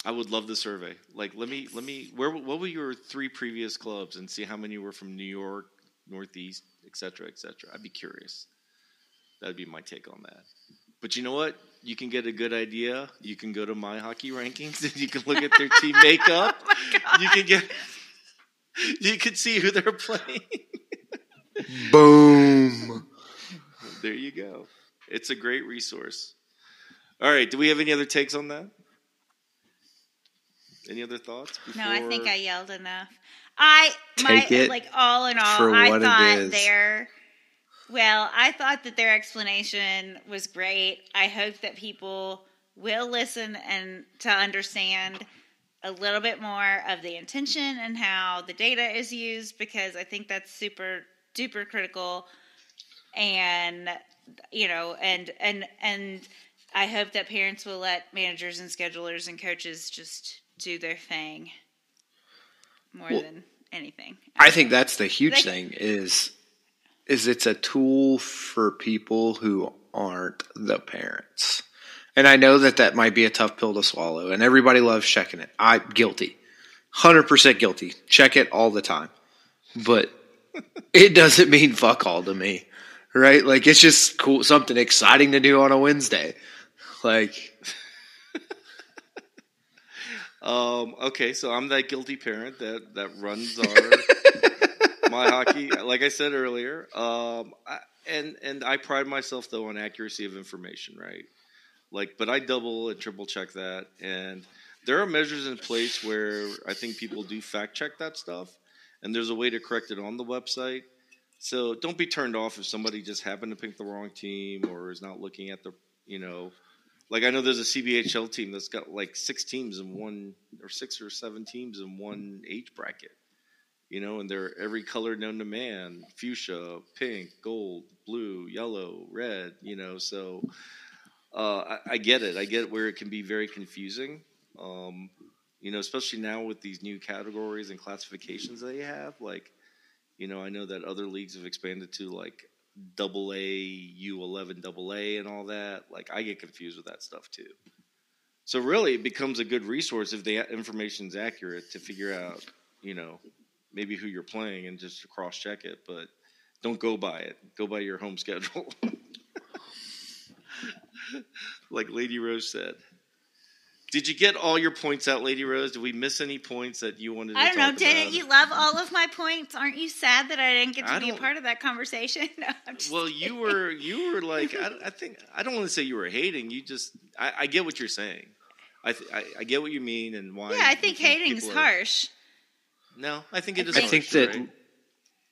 I 0.05 0.11
would 0.11 0.31
love 0.31 0.47
the 0.47 0.57
survey. 0.57 0.95
Like, 1.15 1.33
let 1.35 1.49
me, 1.49 1.69
let 1.73 1.85
me. 1.85 2.11
Where, 2.17 2.31
what 2.31 2.59
were 2.59 2.67
your 2.67 2.93
three 2.93 3.29
previous 3.29 3.77
clubs, 3.77 4.17
and 4.17 4.29
see 4.29 4.45
how 4.45 4.57
many 4.57 4.79
were 4.79 4.93
from 4.93 5.17
New 5.17 5.25
York, 5.25 5.67
Northeast, 6.09 6.65
et 6.85 6.97
cetera, 6.97 7.29
et 7.29 7.39
cetera. 7.39 7.71
I'd 7.73 7.83
be 7.83 7.89
curious. 7.89 8.47
That'd 9.41 9.57
be 9.57 9.65
my 9.65 9.81
take 9.81 10.09
on 10.09 10.21
that. 10.25 10.43
But 11.01 11.17
you 11.17 11.23
know 11.23 11.33
what? 11.33 11.57
You 11.83 11.97
can 11.97 12.11
get 12.11 12.27
a 12.27 12.33
good 12.33 12.53
idea. 12.53 13.09
You 13.21 13.35
can 13.35 13.53
go 13.53 13.65
to 13.65 13.75
my 13.75 13.99
hockey 13.99 14.31
rankings, 14.31 14.83
and 14.83 14.97
you 14.97 15.09
can 15.09 15.23
look 15.27 15.43
at 15.43 15.51
their 15.59 15.69
team 15.81 15.95
makeup. 16.03 16.57
Oh 16.65 17.19
you 17.21 17.29
can 17.29 17.47
get. 17.47 17.65
You 19.01 19.19
can 19.19 19.35
see 19.35 19.59
who 19.59 19.71
they're 19.71 19.93
playing. 19.93 20.41
Boom. 21.91 23.07
There 24.01 24.15
you 24.15 24.33
go. 24.33 24.67
It's 25.09 25.31
a 25.31 25.35
great 25.35 25.67
resource. 25.67 26.35
All 27.21 27.31
right. 27.31 27.51
Do 27.51 27.59
we 27.59 27.69
have 27.69 27.81
any 27.81 27.93
other 27.93 28.07
takes 28.07 28.35
on 28.35 28.49
that? 28.49 28.71
Any 30.93 31.03
other 31.03 31.19
thoughts? 31.19 31.59
No, 31.75 31.85
I 31.87 32.01
think 32.01 32.29
I 32.29 32.35
yelled 32.35 32.71
enough. 32.71 33.09
I 33.57 33.93
my 34.23 34.41
Take 34.41 34.53
it 34.53 34.69
like 34.69 34.87
all 34.95 35.27
in 35.27 35.39
all, 35.39 35.75
I 35.75 35.99
thought 35.99 36.51
their 36.51 37.09
well, 37.91 38.31
I 38.35 38.53
thought 38.53 38.85
that 38.85 38.97
their 38.97 39.15
explanation 39.15 40.19
was 40.29 40.47
great. 40.47 41.01
I 41.15 41.29
hope 41.29 41.61
that 41.61 41.77
people 41.77 42.43
will 42.77 43.11
listen 43.11 43.57
and 43.57 44.05
to 44.21 44.31
understand 44.31 45.27
a 45.83 45.93
little 45.93 46.21
bit 46.21 46.41
more 46.41 46.83
of 46.89 47.03
the 47.03 47.17
intention 47.17 47.79
and 47.79 47.97
how 47.97 48.43
the 48.47 48.53
data 48.53 48.83
is 48.83 49.13
used 49.13 49.59
because 49.59 49.97
I 49.97 50.05
think 50.05 50.29
that's 50.29 50.51
super 50.51 51.03
duper 51.35 51.69
critical 51.69 52.27
and 53.15 53.89
you 54.51 54.69
know 54.69 54.95
and 55.01 55.31
and 55.41 55.65
and 55.81 56.21
I 56.75 56.87
hope 56.87 57.13
that 57.13 57.29
parents 57.29 57.67
will 57.67 57.79
let 57.79 58.13
managers 58.15 58.61
and 58.61 58.71
schedulers 58.71 59.29
and 59.29 59.41
coaches 59.41 59.91
just 59.91 60.41
do 60.63 60.79
their 60.79 60.97
thing 60.97 61.51
more 62.93 63.09
Well, 63.11 63.23
than 63.23 63.45
anything. 63.73 64.17
I 64.39 64.51
think 64.51 64.71
that's 64.71 64.97
the 64.97 65.07
huge 65.07 65.35
Like- 65.35 65.45
thing 65.45 65.73
is 65.73 66.33
is 67.07 67.27
it's 67.27 67.47
a 67.47 67.55
tool 67.55 68.19
for 68.19 68.71
people 68.71 69.35
who 69.35 69.73
aren't 69.93 70.45
the 70.55 70.79
parents. 70.79 71.63
And 72.15 72.29
I 72.29 72.37
know 72.37 72.59
that 72.59 72.77
that 72.77 72.95
might 72.95 73.15
be 73.15 73.25
a 73.25 73.31
tough 73.31 73.57
pill 73.57 73.75
to 73.75 73.83
swallow 73.83 74.31
and 74.31 74.43
everybody 74.43 74.81
loves 74.81 75.07
checking 75.09 75.41
it. 75.41 75.51
I 75.59 75.79
guilty. 75.79 76.37
100% 76.99 77.59
guilty. 77.59 77.95
Check 78.07 78.37
it 78.37 78.51
all 78.53 78.71
the 78.71 78.83
time. 78.83 79.09
But 79.75 80.11
it 80.93 81.15
doesn't 81.15 81.51
mean 81.51 81.73
fuck 81.73 82.07
all 82.07 82.23
to 82.23 82.35
me. 82.35 82.67
Right? 83.15 83.45
Like 83.45 83.67
it's 83.67 83.81
just 83.81 84.17
cool 84.19 84.45
something 84.45 84.77
exciting 84.77 85.33
to 85.33 85.41
do 85.41 85.61
on 85.63 85.73
a 85.73 85.79
Wednesday. 85.79 86.35
Like 87.03 87.35
Um, 90.43 90.97
okay, 91.01 91.33
so 91.33 91.53
I'm 91.53 91.69
that 91.69 91.89
guilty 91.89 92.17
parent 92.17 92.59
that 92.59 92.95
that 92.95 93.11
runs 93.19 93.59
our 93.59 95.11
my 95.11 95.29
hockey. 95.29 95.71
Like 95.71 96.03
I 96.03 96.09
said 96.09 96.33
earlier, 96.33 96.89
um, 96.95 97.55
I, 97.67 97.79
and 98.09 98.37
and 98.43 98.65
I 98.65 98.77
pride 98.77 99.07
myself 99.07 99.49
though 99.51 99.69
on 99.69 99.79
accuracy 99.79 100.25
of 100.25 100.37
information, 100.37 100.97
right? 100.99 101.25
Like, 101.93 102.17
but 102.19 102.29
I 102.29 102.41
double 102.41 102.89
and 102.89 102.99
triple 102.99 103.27
check 103.27 103.53
that, 103.53 103.87
and 104.01 104.45
there 104.85 105.01
are 105.01 105.07
measures 105.07 105.47
in 105.47 105.59
place 105.59 106.03
where 106.03 106.49
I 106.67 106.75
think 106.75 106.97
people 106.97 107.23
do 107.23 107.41
fact 107.41 107.77
check 107.77 107.99
that 107.99 108.17
stuff, 108.17 108.49
and 109.03 109.15
there's 109.15 109.31
a 109.31 109.35
way 109.35 109.51
to 109.51 109.61
correct 109.61 109.93
it 109.93 110.01
on 110.01 110.17
the 110.17 110.25
website. 110.25 110.83
So 111.39 111.75
don't 111.75 111.99
be 111.99 112.07
turned 112.07 112.35
off 112.35 112.59
if 112.59 112.67
somebody 112.67 113.03
just 113.03 113.23
happened 113.23 113.51
to 113.51 113.57
pick 113.57 113.77
the 113.77 113.85
wrong 113.85 114.11
team 114.11 114.65
or 114.71 114.91
is 114.91 115.03
not 115.03 115.21
looking 115.21 115.51
at 115.51 115.65
the, 115.65 115.73
you 116.07 116.21
know, 116.21 116.53
like 117.13 117.25
I 117.25 117.31
know 117.31 117.43
there's 117.43 117.61
a 117.61 117.63
CBHL 117.63 118.33
team 118.33 118.53
that's 118.53 118.69
got 118.69 118.91
like 118.91 119.15
six 119.15 119.45
teams 119.45 119.79
in 119.79 119.95
one, 119.95 120.33
or 120.63 120.71
six 120.71 121.03
or 121.03 121.11
seven 121.11 121.45
teams 121.45 121.79
in 121.79 121.99
one 121.99 122.41
age 122.49 122.75
bracket. 122.75 123.11
You 123.91 124.01
know, 124.01 124.21
and 124.21 124.31
they're 124.31 124.59
every 124.59 124.83
color 124.83 125.15
known 125.15 125.39
to 125.39 125.45
man: 125.45 126.05
fuchsia, 126.17 126.79
pink, 126.99 127.29
gold, 127.43 127.85
blue, 128.07 128.47
yellow, 128.47 129.07
red. 129.13 129.53
You 129.61 129.77
know, 129.77 129.99
so 129.99 130.43
uh, 131.35 131.59
I, 131.59 131.79
I 131.91 131.97
get 131.99 132.23
it. 132.23 132.39
I 132.39 132.47
get 132.47 132.73
where 132.73 132.89
it 132.89 132.97
can 132.97 133.11
be 133.11 133.21
very 133.21 133.47
confusing. 133.47 134.23
Um, 134.59 135.11
you 135.61 135.71
know, 135.71 135.81
especially 135.81 136.21
now 136.21 136.41
with 136.41 136.63
these 136.63 136.83
new 136.83 136.99
categories 136.99 137.69
and 137.69 137.79
classifications 137.79 138.61
that 138.61 138.69
they 138.69 138.79
have. 138.79 139.21
Like, 139.21 139.51
you 140.17 140.29
know, 140.29 140.43
I 140.43 140.49
know 140.49 140.65
that 140.65 140.83
other 140.85 141.05
leagues 141.05 141.37
have 141.37 141.45
expanded 141.45 141.93
to 141.95 142.11
like 142.11 142.49
double 142.97 143.33
A, 143.33 143.41
U 143.41 144.23
eleven 144.23 144.61
double 144.61 144.93
A 144.95 145.19
and 145.19 145.29
all 145.29 145.47
that. 145.47 145.85
Like 145.91 146.11
I 146.13 146.23
get 146.23 146.41
confused 146.41 146.77
with 146.77 146.87
that 146.87 147.03
stuff 147.03 147.31
too. 147.31 147.49
So 148.45 148.59
really 148.61 148.95
it 148.95 149.03
becomes 149.03 149.39
a 149.39 149.45
good 149.45 149.65
resource 149.65 150.13
if 150.13 150.25
the 150.25 150.39
information 150.53 151.07
is 151.07 151.17
accurate 151.17 151.71
to 151.73 151.79
figure 151.79 152.13
out, 152.13 152.45
you 152.83 152.95
know, 152.95 153.21
maybe 153.73 153.97
who 153.97 154.07
you're 154.09 154.23
playing 154.23 154.67
and 154.67 154.79
just 154.79 155.09
cross 155.09 155.37
check 155.37 155.65
it. 155.65 155.79
But 155.87 156.09
Don't 156.63 156.79
go 156.79 156.97
by 156.97 157.21
it. 157.21 157.37
Go 157.57 157.67
by 157.67 157.81
your 157.81 157.99
home 157.99 158.17
schedule. 158.25 158.73
like 161.71 161.89
Lady 161.91 162.19
Rose 162.19 162.51
said. 162.51 162.75
Did 163.93 164.09
you 164.09 164.15
get 164.15 164.37
all 164.37 164.59
your 164.59 164.71
points 164.71 165.07
out, 165.07 165.23
Lady 165.23 165.45
Rose? 165.45 165.73
Did 165.73 165.83
we 165.83 165.93
miss 165.93 166.23
any 166.23 166.39
points 166.39 166.81
that 166.81 166.99
you 166.99 167.13
wanted 167.13 167.35
to 167.35 167.39
I 167.39 167.49
don't 167.51 167.59
know. 167.59 167.73
Didn't 167.77 168.03
about? 168.05 168.13
you 168.15 168.27
love 168.27 168.49
all 168.51 168.79
of 168.79 168.91
my 168.91 169.07
points? 169.15 169.55
Aren't 169.55 169.77
you 169.77 169.91
sad 169.91 170.31
that 170.31 170.41
I 170.41 170.55
didn't 170.55 170.75
get 170.75 170.87
to 170.87 170.95
I 170.95 170.99
be 170.99 171.11
a 171.11 171.15
part 171.15 171.37
of 171.37 171.43
that 171.43 171.61
conversation? 171.61 172.29
No, 172.39 172.47
I'm 172.67 172.79
just 172.79 172.91
Well, 172.91 173.07
you 173.07 173.37
were 173.37 173.71
you 173.71 174.15
were 174.15 174.23
like 174.37 174.55
I, 174.55 174.71
I 174.87 174.91
think 174.91 175.19
I 175.37 175.43
don't 175.43 175.55
want 175.55 175.67
to 175.67 175.73
say 175.73 175.83
you 175.83 175.97
were 175.97 176.09
hating. 176.09 176.51
You 176.51 176.63
just 176.63 176.93
I, 177.19 177.33
I 177.41 177.47
get 177.47 177.67
what 177.67 177.79
you're 177.79 177.89
saying. 177.89 178.27
I, 178.83 178.93
th- 178.95 179.11
I 179.13 179.25
I 179.41 179.45
get 179.45 179.61
what 179.61 179.71
you 179.73 179.81
mean 179.81 180.15
and 180.15 180.35
why. 180.35 180.55
Yeah, 180.55 180.65
I 180.65 180.71
you 180.71 180.77
think 180.77 180.97
hating 180.97 181.37
is 181.37 181.53
harsh. 181.53 182.09
No, 182.97 183.21
I 183.31 183.41
think 183.41 183.59
it 183.59 183.69
is. 183.69 183.77
I 183.77 183.81
harsh, 183.81 183.91
think 183.91 184.09
that 184.11 184.29
right? 184.35 184.49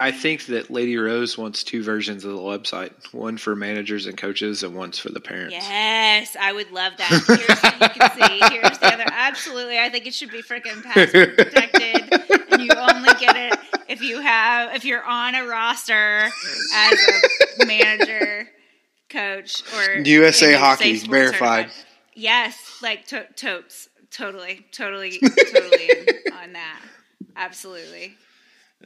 I 0.01 0.13
think 0.13 0.47
that 0.47 0.71
Lady 0.71 0.97
Rose 0.97 1.37
wants 1.37 1.63
two 1.63 1.83
versions 1.83 2.25
of 2.25 2.33
the 2.33 2.39
website: 2.41 2.93
one 3.13 3.37
for 3.37 3.55
managers 3.55 4.07
and 4.07 4.17
coaches, 4.17 4.63
and 4.63 4.75
one's 4.75 4.99
for 4.99 5.11
the 5.11 5.21
parents. 5.21 5.55
Yes, 5.55 6.37
I 6.41 6.53
would 6.53 6.71
love 6.73 6.95
that. 6.97 7.11
Here's 7.27 7.61
what 7.61 7.95
you 7.95 8.01
can 8.01 8.29
see. 8.51 8.55
Here's 8.55 8.79
the 8.79 8.87
other. 8.95 9.05
Absolutely, 9.07 9.79
I 9.79 9.91
think 9.91 10.07
it 10.07 10.15
should 10.15 10.31
be 10.31 10.43
freaking 10.43 10.83
password 10.83 11.37
protected, 11.37 12.13
and 12.51 12.63
you 12.63 12.71
only 12.73 13.11
get 13.21 13.37
it 13.37 13.59
if 13.89 14.01
you 14.03 14.21
have 14.21 14.75
if 14.75 14.85
you're 14.85 15.05
on 15.05 15.35
a 15.35 15.47
roster 15.47 16.29
as 16.75 16.99
a 17.61 17.67
manager, 17.67 18.49
coach, 19.11 19.63
or 19.75 19.99
USA 19.99 20.55
and 20.55 20.63
Hockey, 20.63 20.97
Safe 20.97 21.11
verified. 21.11 21.67
certified. 21.67 21.71
Yes, 22.15 22.57
like 22.83 23.07
to- 23.09 23.27
totes, 23.37 23.89
totally, 24.11 24.67
totally, 24.73 25.19
totally 25.21 25.91
on 26.43 26.55
that. 26.55 26.81
Absolutely, 27.37 28.15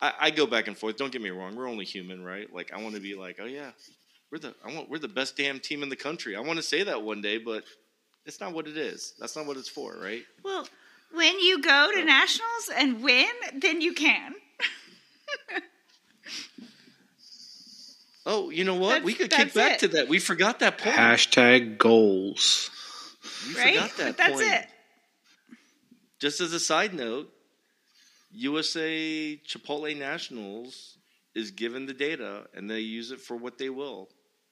I, 0.00 0.12
I 0.18 0.30
go 0.30 0.46
back 0.46 0.66
and 0.66 0.78
forth. 0.78 0.96
Don't 0.96 1.12
get 1.12 1.20
me 1.20 1.28
wrong. 1.28 1.54
We're 1.54 1.68
only 1.68 1.84
human, 1.84 2.24
right? 2.24 2.52
Like 2.54 2.72
I 2.72 2.80
want 2.82 2.94
to 2.94 3.02
be 3.02 3.14
like, 3.14 3.36
oh 3.38 3.44
yeah, 3.44 3.72
we're 4.32 4.38
the 4.38 4.54
I 4.64 4.72
want 4.74 4.88
we're 4.88 4.98
the 4.98 5.08
best 5.08 5.36
damn 5.36 5.60
team 5.60 5.82
in 5.82 5.90
the 5.90 5.96
country. 5.96 6.34
I 6.34 6.40
want 6.40 6.56
to 6.56 6.62
say 6.62 6.84
that 6.84 7.02
one 7.02 7.20
day, 7.20 7.36
but 7.36 7.64
it's 8.24 8.40
not 8.40 8.54
what 8.54 8.66
it 8.66 8.78
is. 8.78 9.12
That's 9.20 9.36
not 9.36 9.44
what 9.44 9.58
it's 9.58 9.68
for, 9.68 9.94
right? 10.02 10.22
Well, 10.42 10.66
when 11.12 11.38
you 11.38 11.60
go 11.60 11.90
to 11.94 12.02
nationals 12.02 12.70
and 12.74 13.02
win, 13.02 13.28
then 13.60 13.82
you 13.82 13.92
can. 13.92 14.32
Oh, 18.26 18.50
you 18.50 18.64
know 18.64 18.74
what? 18.76 18.88
That's- 18.88 19.04
we 19.04 19.14
could 19.14 19.30
kick 19.30 19.52
back 19.54 19.72
it. 19.74 19.78
to 19.80 19.88
that. 19.88 20.08
We 20.08 20.18
forgot 20.18 20.60
that 20.60 20.78
point. 20.78 20.96
Hashtag 20.96 21.76
goals. 21.78 22.70
we 23.48 23.54
right? 23.60 23.74
forgot 23.74 23.96
that 23.98 24.06
But 24.06 24.16
that's 24.16 24.32
point. 24.32 24.46
it. 24.52 24.66
Just 26.20 26.40
as 26.40 26.52
a 26.52 26.60
side 26.60 26.94
note, 26.94 27.30
USA 28.32 29.36
Chipotle 29.46 29.96
Nationals 29.96 30.96
is 31.34 31.50
given 31.50 31.86
the 31.86 31.92
data 31.92 32.46
and 32.54 32.70
they 32.70 32.80
use 32.80 33.10
it 33.10 33.20
for 33.20 33.36
what 33.36 33.58
they 33.58 33.68
will 33.70 34.08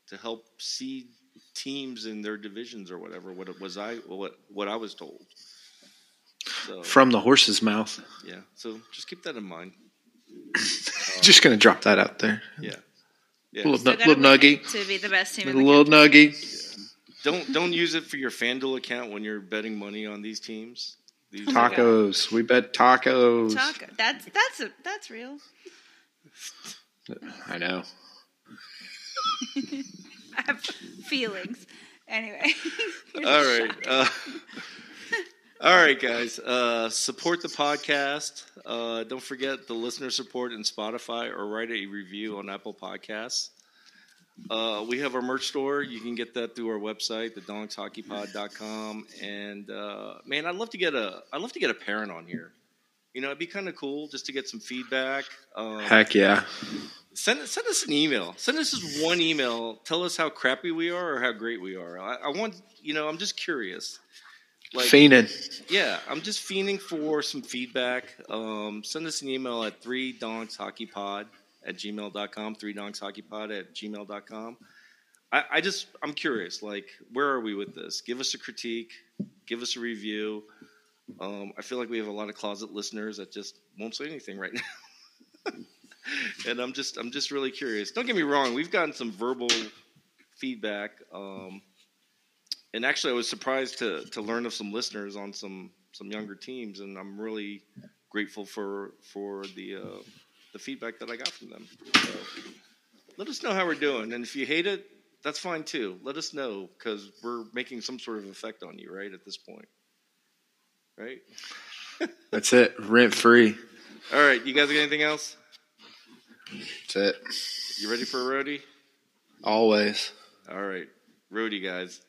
to 0.08 0.16
help 0.16 0.46
seed 0.58 1.06
teams 1.54 2.06
in 2.06 2.22
their 2.22 2.36
divisions 2.36 2.90
or 2.90 2.98
whatever. 2.98 3.32
What 3.32 3.48
it 3.48 3.60
was 3.60 3.78
I 3.78 3.96
what 4.06 4.32
what 4.48 4.68
I 4.68 4.76
was 4.76 4.94
told. 4.94 5.20
So 6.66 6.82
From 6.82 7.10
the 7.10 7.20
horse's 7.20 7.62
mouth. 7.62 8.00
yeah, 8.24 8.40
so 8.54 8.80
just 8.92 9.08
keep 9.08 9.22
that 9.22 9.36
in 9.36 9.44
mind. 9.44 9.72
Just 11.20 11.42
gonna 11.42 11.56
drop 11.56 11.82
that 11.82 11.98
out 11.98 12.18
there. 12.18 12.42
Yeah, 12.60 12.76
yeah. 13.52 13.62
Little, 13.64 13.78
Still 13.78 13.92
gotta 13.96 14.08
little 14.08 14.30
win 14.30 14.60
to 14.60 14.84
be 14.86 14.96
the 14.98 15.08
best 15.08 15.34
team 15.34 15.48
A 15.48 15.50
in 15.50 15.56
the 15.58 15.64
little 15.64 15.84
nuggie. 15.84 16.34
Don't 17.22 17.52
don't 17.52 17.72
use 17.72 17.94
it 17.94 18.04
for 18.04 18.16
your 18.16 18.30
FanDuel 18.30 18.78
account 18.78 19.12
when 19.12 19.22
you're 19.22 19.40
betting 19.40 19.78
money 19.78 20.06
on 20.06 20.22
these 20.22 20.40
teams. 20.40 20.96
These, 21.30 21.48
Oh. 21.48 21.52
Tacos. 21.52 22.30
We 22.30 22.42
bet 22.42 22.74
tacos. 22.74 23.54
Taco. 23.54 23.86
That's 23.96 24.24
that's 24.26 24.60
a, 24.60 24.70
that's 24.84 25.10
real. 25.10 25.38
I 27.48 27.58
know. 27.58 27.82
I 29.56 30.42
have 30.46 30.60
feelings. 30.60 31.66
Anyway. 32.08 32.52
All 33.16 33.22
right. 33.22 33.70
Uh, 33.86 34.06
all 35.62 35.76
right, 35.76 35.98
guys. 35.98 36.38
Uh, 36.38 36.90
support 36.90 37.40
the 37.40 37.48
podcast. 37.48 38.44
Uh, 38.64 39.04
don't 39.04 39.22
forget 39.22 39.66
the 39.66 39.74
listener 39.74 40.10
support 40.10 40.52
in 40.52 40.62
Spotify 40.62 41.30
or 41.30 41.46
write 41.48 41.70
a 41.70 41.86
review 41.86 42.38
on 42.38 42.48
Apple 42.48 42.74
Podcasts. 42.74 43.50
Uh, 44.50 44.84
we 44.88 44.98
have 45.00 45.14
our 45.14 45.22
merch 45.22 45.46
store. 45.46 45.82
You 45.82 46.00
can 46.00 46.14
get 46.14 46.34
that 46.34 46.56
through 46.56 46.70
our 46.70 46.78
website, 46.78 47.34
thedonkshockeypod.com. 47.36 49.06
And 49.22 49.70
uh, 49.70 50.14
man, 50.26 50.46
I'd 50.46 50.54
love 50.54 50.70
to 50.70 50.78
get 50.78 50.94
a 50.94 51.22
I'd 51.32 51.40
love 51.40 51.52
to 51.52 51.60
get 51.60 51.70
a 51.70 51.74
parent 51.74 52.10
on 52.10 52.26
here. 52.26 52.52
You 53.14 53.20
know, 53.20 53.28
it'd 53.28 53.38
be 53.38 53.46
kind 53.46 53.68
of 53.68 53.76
cool 53.76 54.08
just 54.08 54.26
to 54.26 54.32
get 54.32 54.48
some 54.48 54.58
feedback. 54.58 55.24
Um, 55.54 55.80
Heck 55.80 56.14
yeah. 56.14 56.44
send 57.12 57.46
send 57.46 57.66
us 57.66 57.84
an 57.86 57.92
email. 57.92 58.34
Send 58.38 58.58
us 58.58 58.70
just 58.70 59.04
one 59.04 59.20
email. 59.20 59.76
Tell 59.84 60.02
us 60.02 60.16
how 60.16 60.30
crappy 60.30 60.70
we 60.70 60.90
are 60.90 61.14
or 61.14 61.20
how 61.20 61.32
great 61.32 61.60
we 61.60 61.76
are. 61.76 61.98
I, 61.98 62.14
I 62.14 62.28
want 62.28 62.60
you 62.82 62.94
know. 62.94 63.08
I'm 63.08 63.18
just 63.18 63.36
curious. 63.36 63.98
Like, 64.74 64.86
Fiending. 64.86 65.62
yeah, 65.70 65.98
I'm 66.08 66.22
just 66.22 66.40
fiending 66.48 66.80
for 66.80 67.20
some 67.22 67.42
feedback. 67.42 68.04
Um, 68.30 68.82
send 68.84 69.06
us 69.06 69.20
an 69.20 69.28
email 69.28 69.64
at 69.64 69.82
three 69.82 70.12
donks 70.12 70.56
hockey 70.56 70.86
pod 70.86 71.26
at 71.64 71.76
gmail.com, 71.76 72.54
three 72.54 72.72
donks 72.72 72.98
hockey 72.98 73.22
pod 73.22 73.50
at 73.50 73.74
gmail.com. 73.74 74.56
I, 75.30 75.44
I 75.50 75.60
just, 75.60 75.88
I'm 76.02 76.14
curious, 76.14 76.62
like, 76.62 76.86
where 77.12 77.28
are 77.28 77.40
we 77.40 77.54
with 77.54 77.74
this? 77.74 78.00
Give 78.00 78.18
us 78.20 78.32
a 78.34 78.38
critique, 78.38 78.92
give 79.46 79.60
us 79.62 79.76
a 79.76 79.80
review. 79.80 80.42
Um, 81.20 81.52
I 81.58 81.62
feel 81.62 81.78
like 81.78 81.90
we 81.90 81.98
have 81.98 82.06
a 82.06 82.12
lot 82.12 82.28
of 82.30 82.34
closet 82.34 82.72
listeners 82.72 83.18
that 83.18 83.30
just 83.30 83.58
won't 83.78 83.94
say 83.94 84.06
anything 84.06 84.38
right 84.38 84.52
now. 85.46 85.52
and 86.48 86.60
I'm 86.60 86.72
just, 86.72 86.96
I'm 86.96 87.10
just 87.10 87.30
really 87.30 87.50
curious. 87.50 87.90
Don't 87.92 88.06
get 88.06 88.16
me 88.16 88.22
wrong, 88.22 88.54
we've 88.54 88.70
gotten 88.70 88.94
some 88.94 89.12
verbal 89.12 89.48
feedback. 90.36 90.92
Um, 91.12 91.60
and 92.74 92.84
actually, 92.84 93.12
I 93.12 93.16
was 93.16 93.28
surprised 93.28 93.78
to 93.78 94.04
to 94.06 94.20
learn 94.20 94.46
of 94.46 94.54
some 94.54 94.72
listeners 94.72 95.16
on 95.16 95.32
some 95.32 95.70
some 95.92 96.10
younger 96.10 96.34
teams, 96.34 96.80
and 96.80 96.98
I'm 96.98 97.20
really 97.20 97.62
grateful 98.10 98.44
for 98.44 98.94
for 99.12 99.44
the 99.54 99.76
uh, 99.76 100.02
the 100.52 100.58
feedback 100.58 100.98
that 101.00 101.10
I 101.10 101.16
got 101.16 101.28
from 101.28 101.50
them. 101.50 101.66
So, 101.94 102.10
let 103.18 103.28
us 103.28 103.42
know 103.42 103.52
how 103.52 103.66
we're 103.66 103.74
doing, 103.74 104.12
and 104.12 104.24
if 104.24 104.34
you 104.34 104.46
hate 104.46 104.66
it, 104.66 104.86
that's 105.22 105.38
fine 105.38 105.64
too. 105.64 105.98
Let 106.02 106.16
us 106.16 106.32
know 106.32 106.68
because 106.78 107.10
we're 107.22 107.44
making 107.52 107.82
some 107.82 107.98
sort 107.98 108.18
of 108.18 108.26
effect 108.26 108.62
on 108.62 108.78
you, 108.78 108.94
right? 108.94 109.12
At 109.12 109.24
this 109.24 109.36
point, 109.36 109.68
right? 110.98 111.18
That's 112.30 112.52
it. 112.52 112.74
Rent 112.80 113.14
free. 113.14 113.56
All 114.12 114.20
right, 114.20 114.44
you 114.44 114.52
guys 114.52 114.66
got 114.66 114.76
anything 114.76 115.02
else? 115.02 115.36
That's 116.50 116.96
it. 116.96 117.16
You 117.80 117.90
ready 117.90 118.04
for 118.04 118.18
a 118.18 118.44
roadie? 118.44 118.60
Always. 119.44 120.10
All 120.50 120.62
right, 120.62 120.88
roadie 121.32 121.62
guys. 121.62 122.00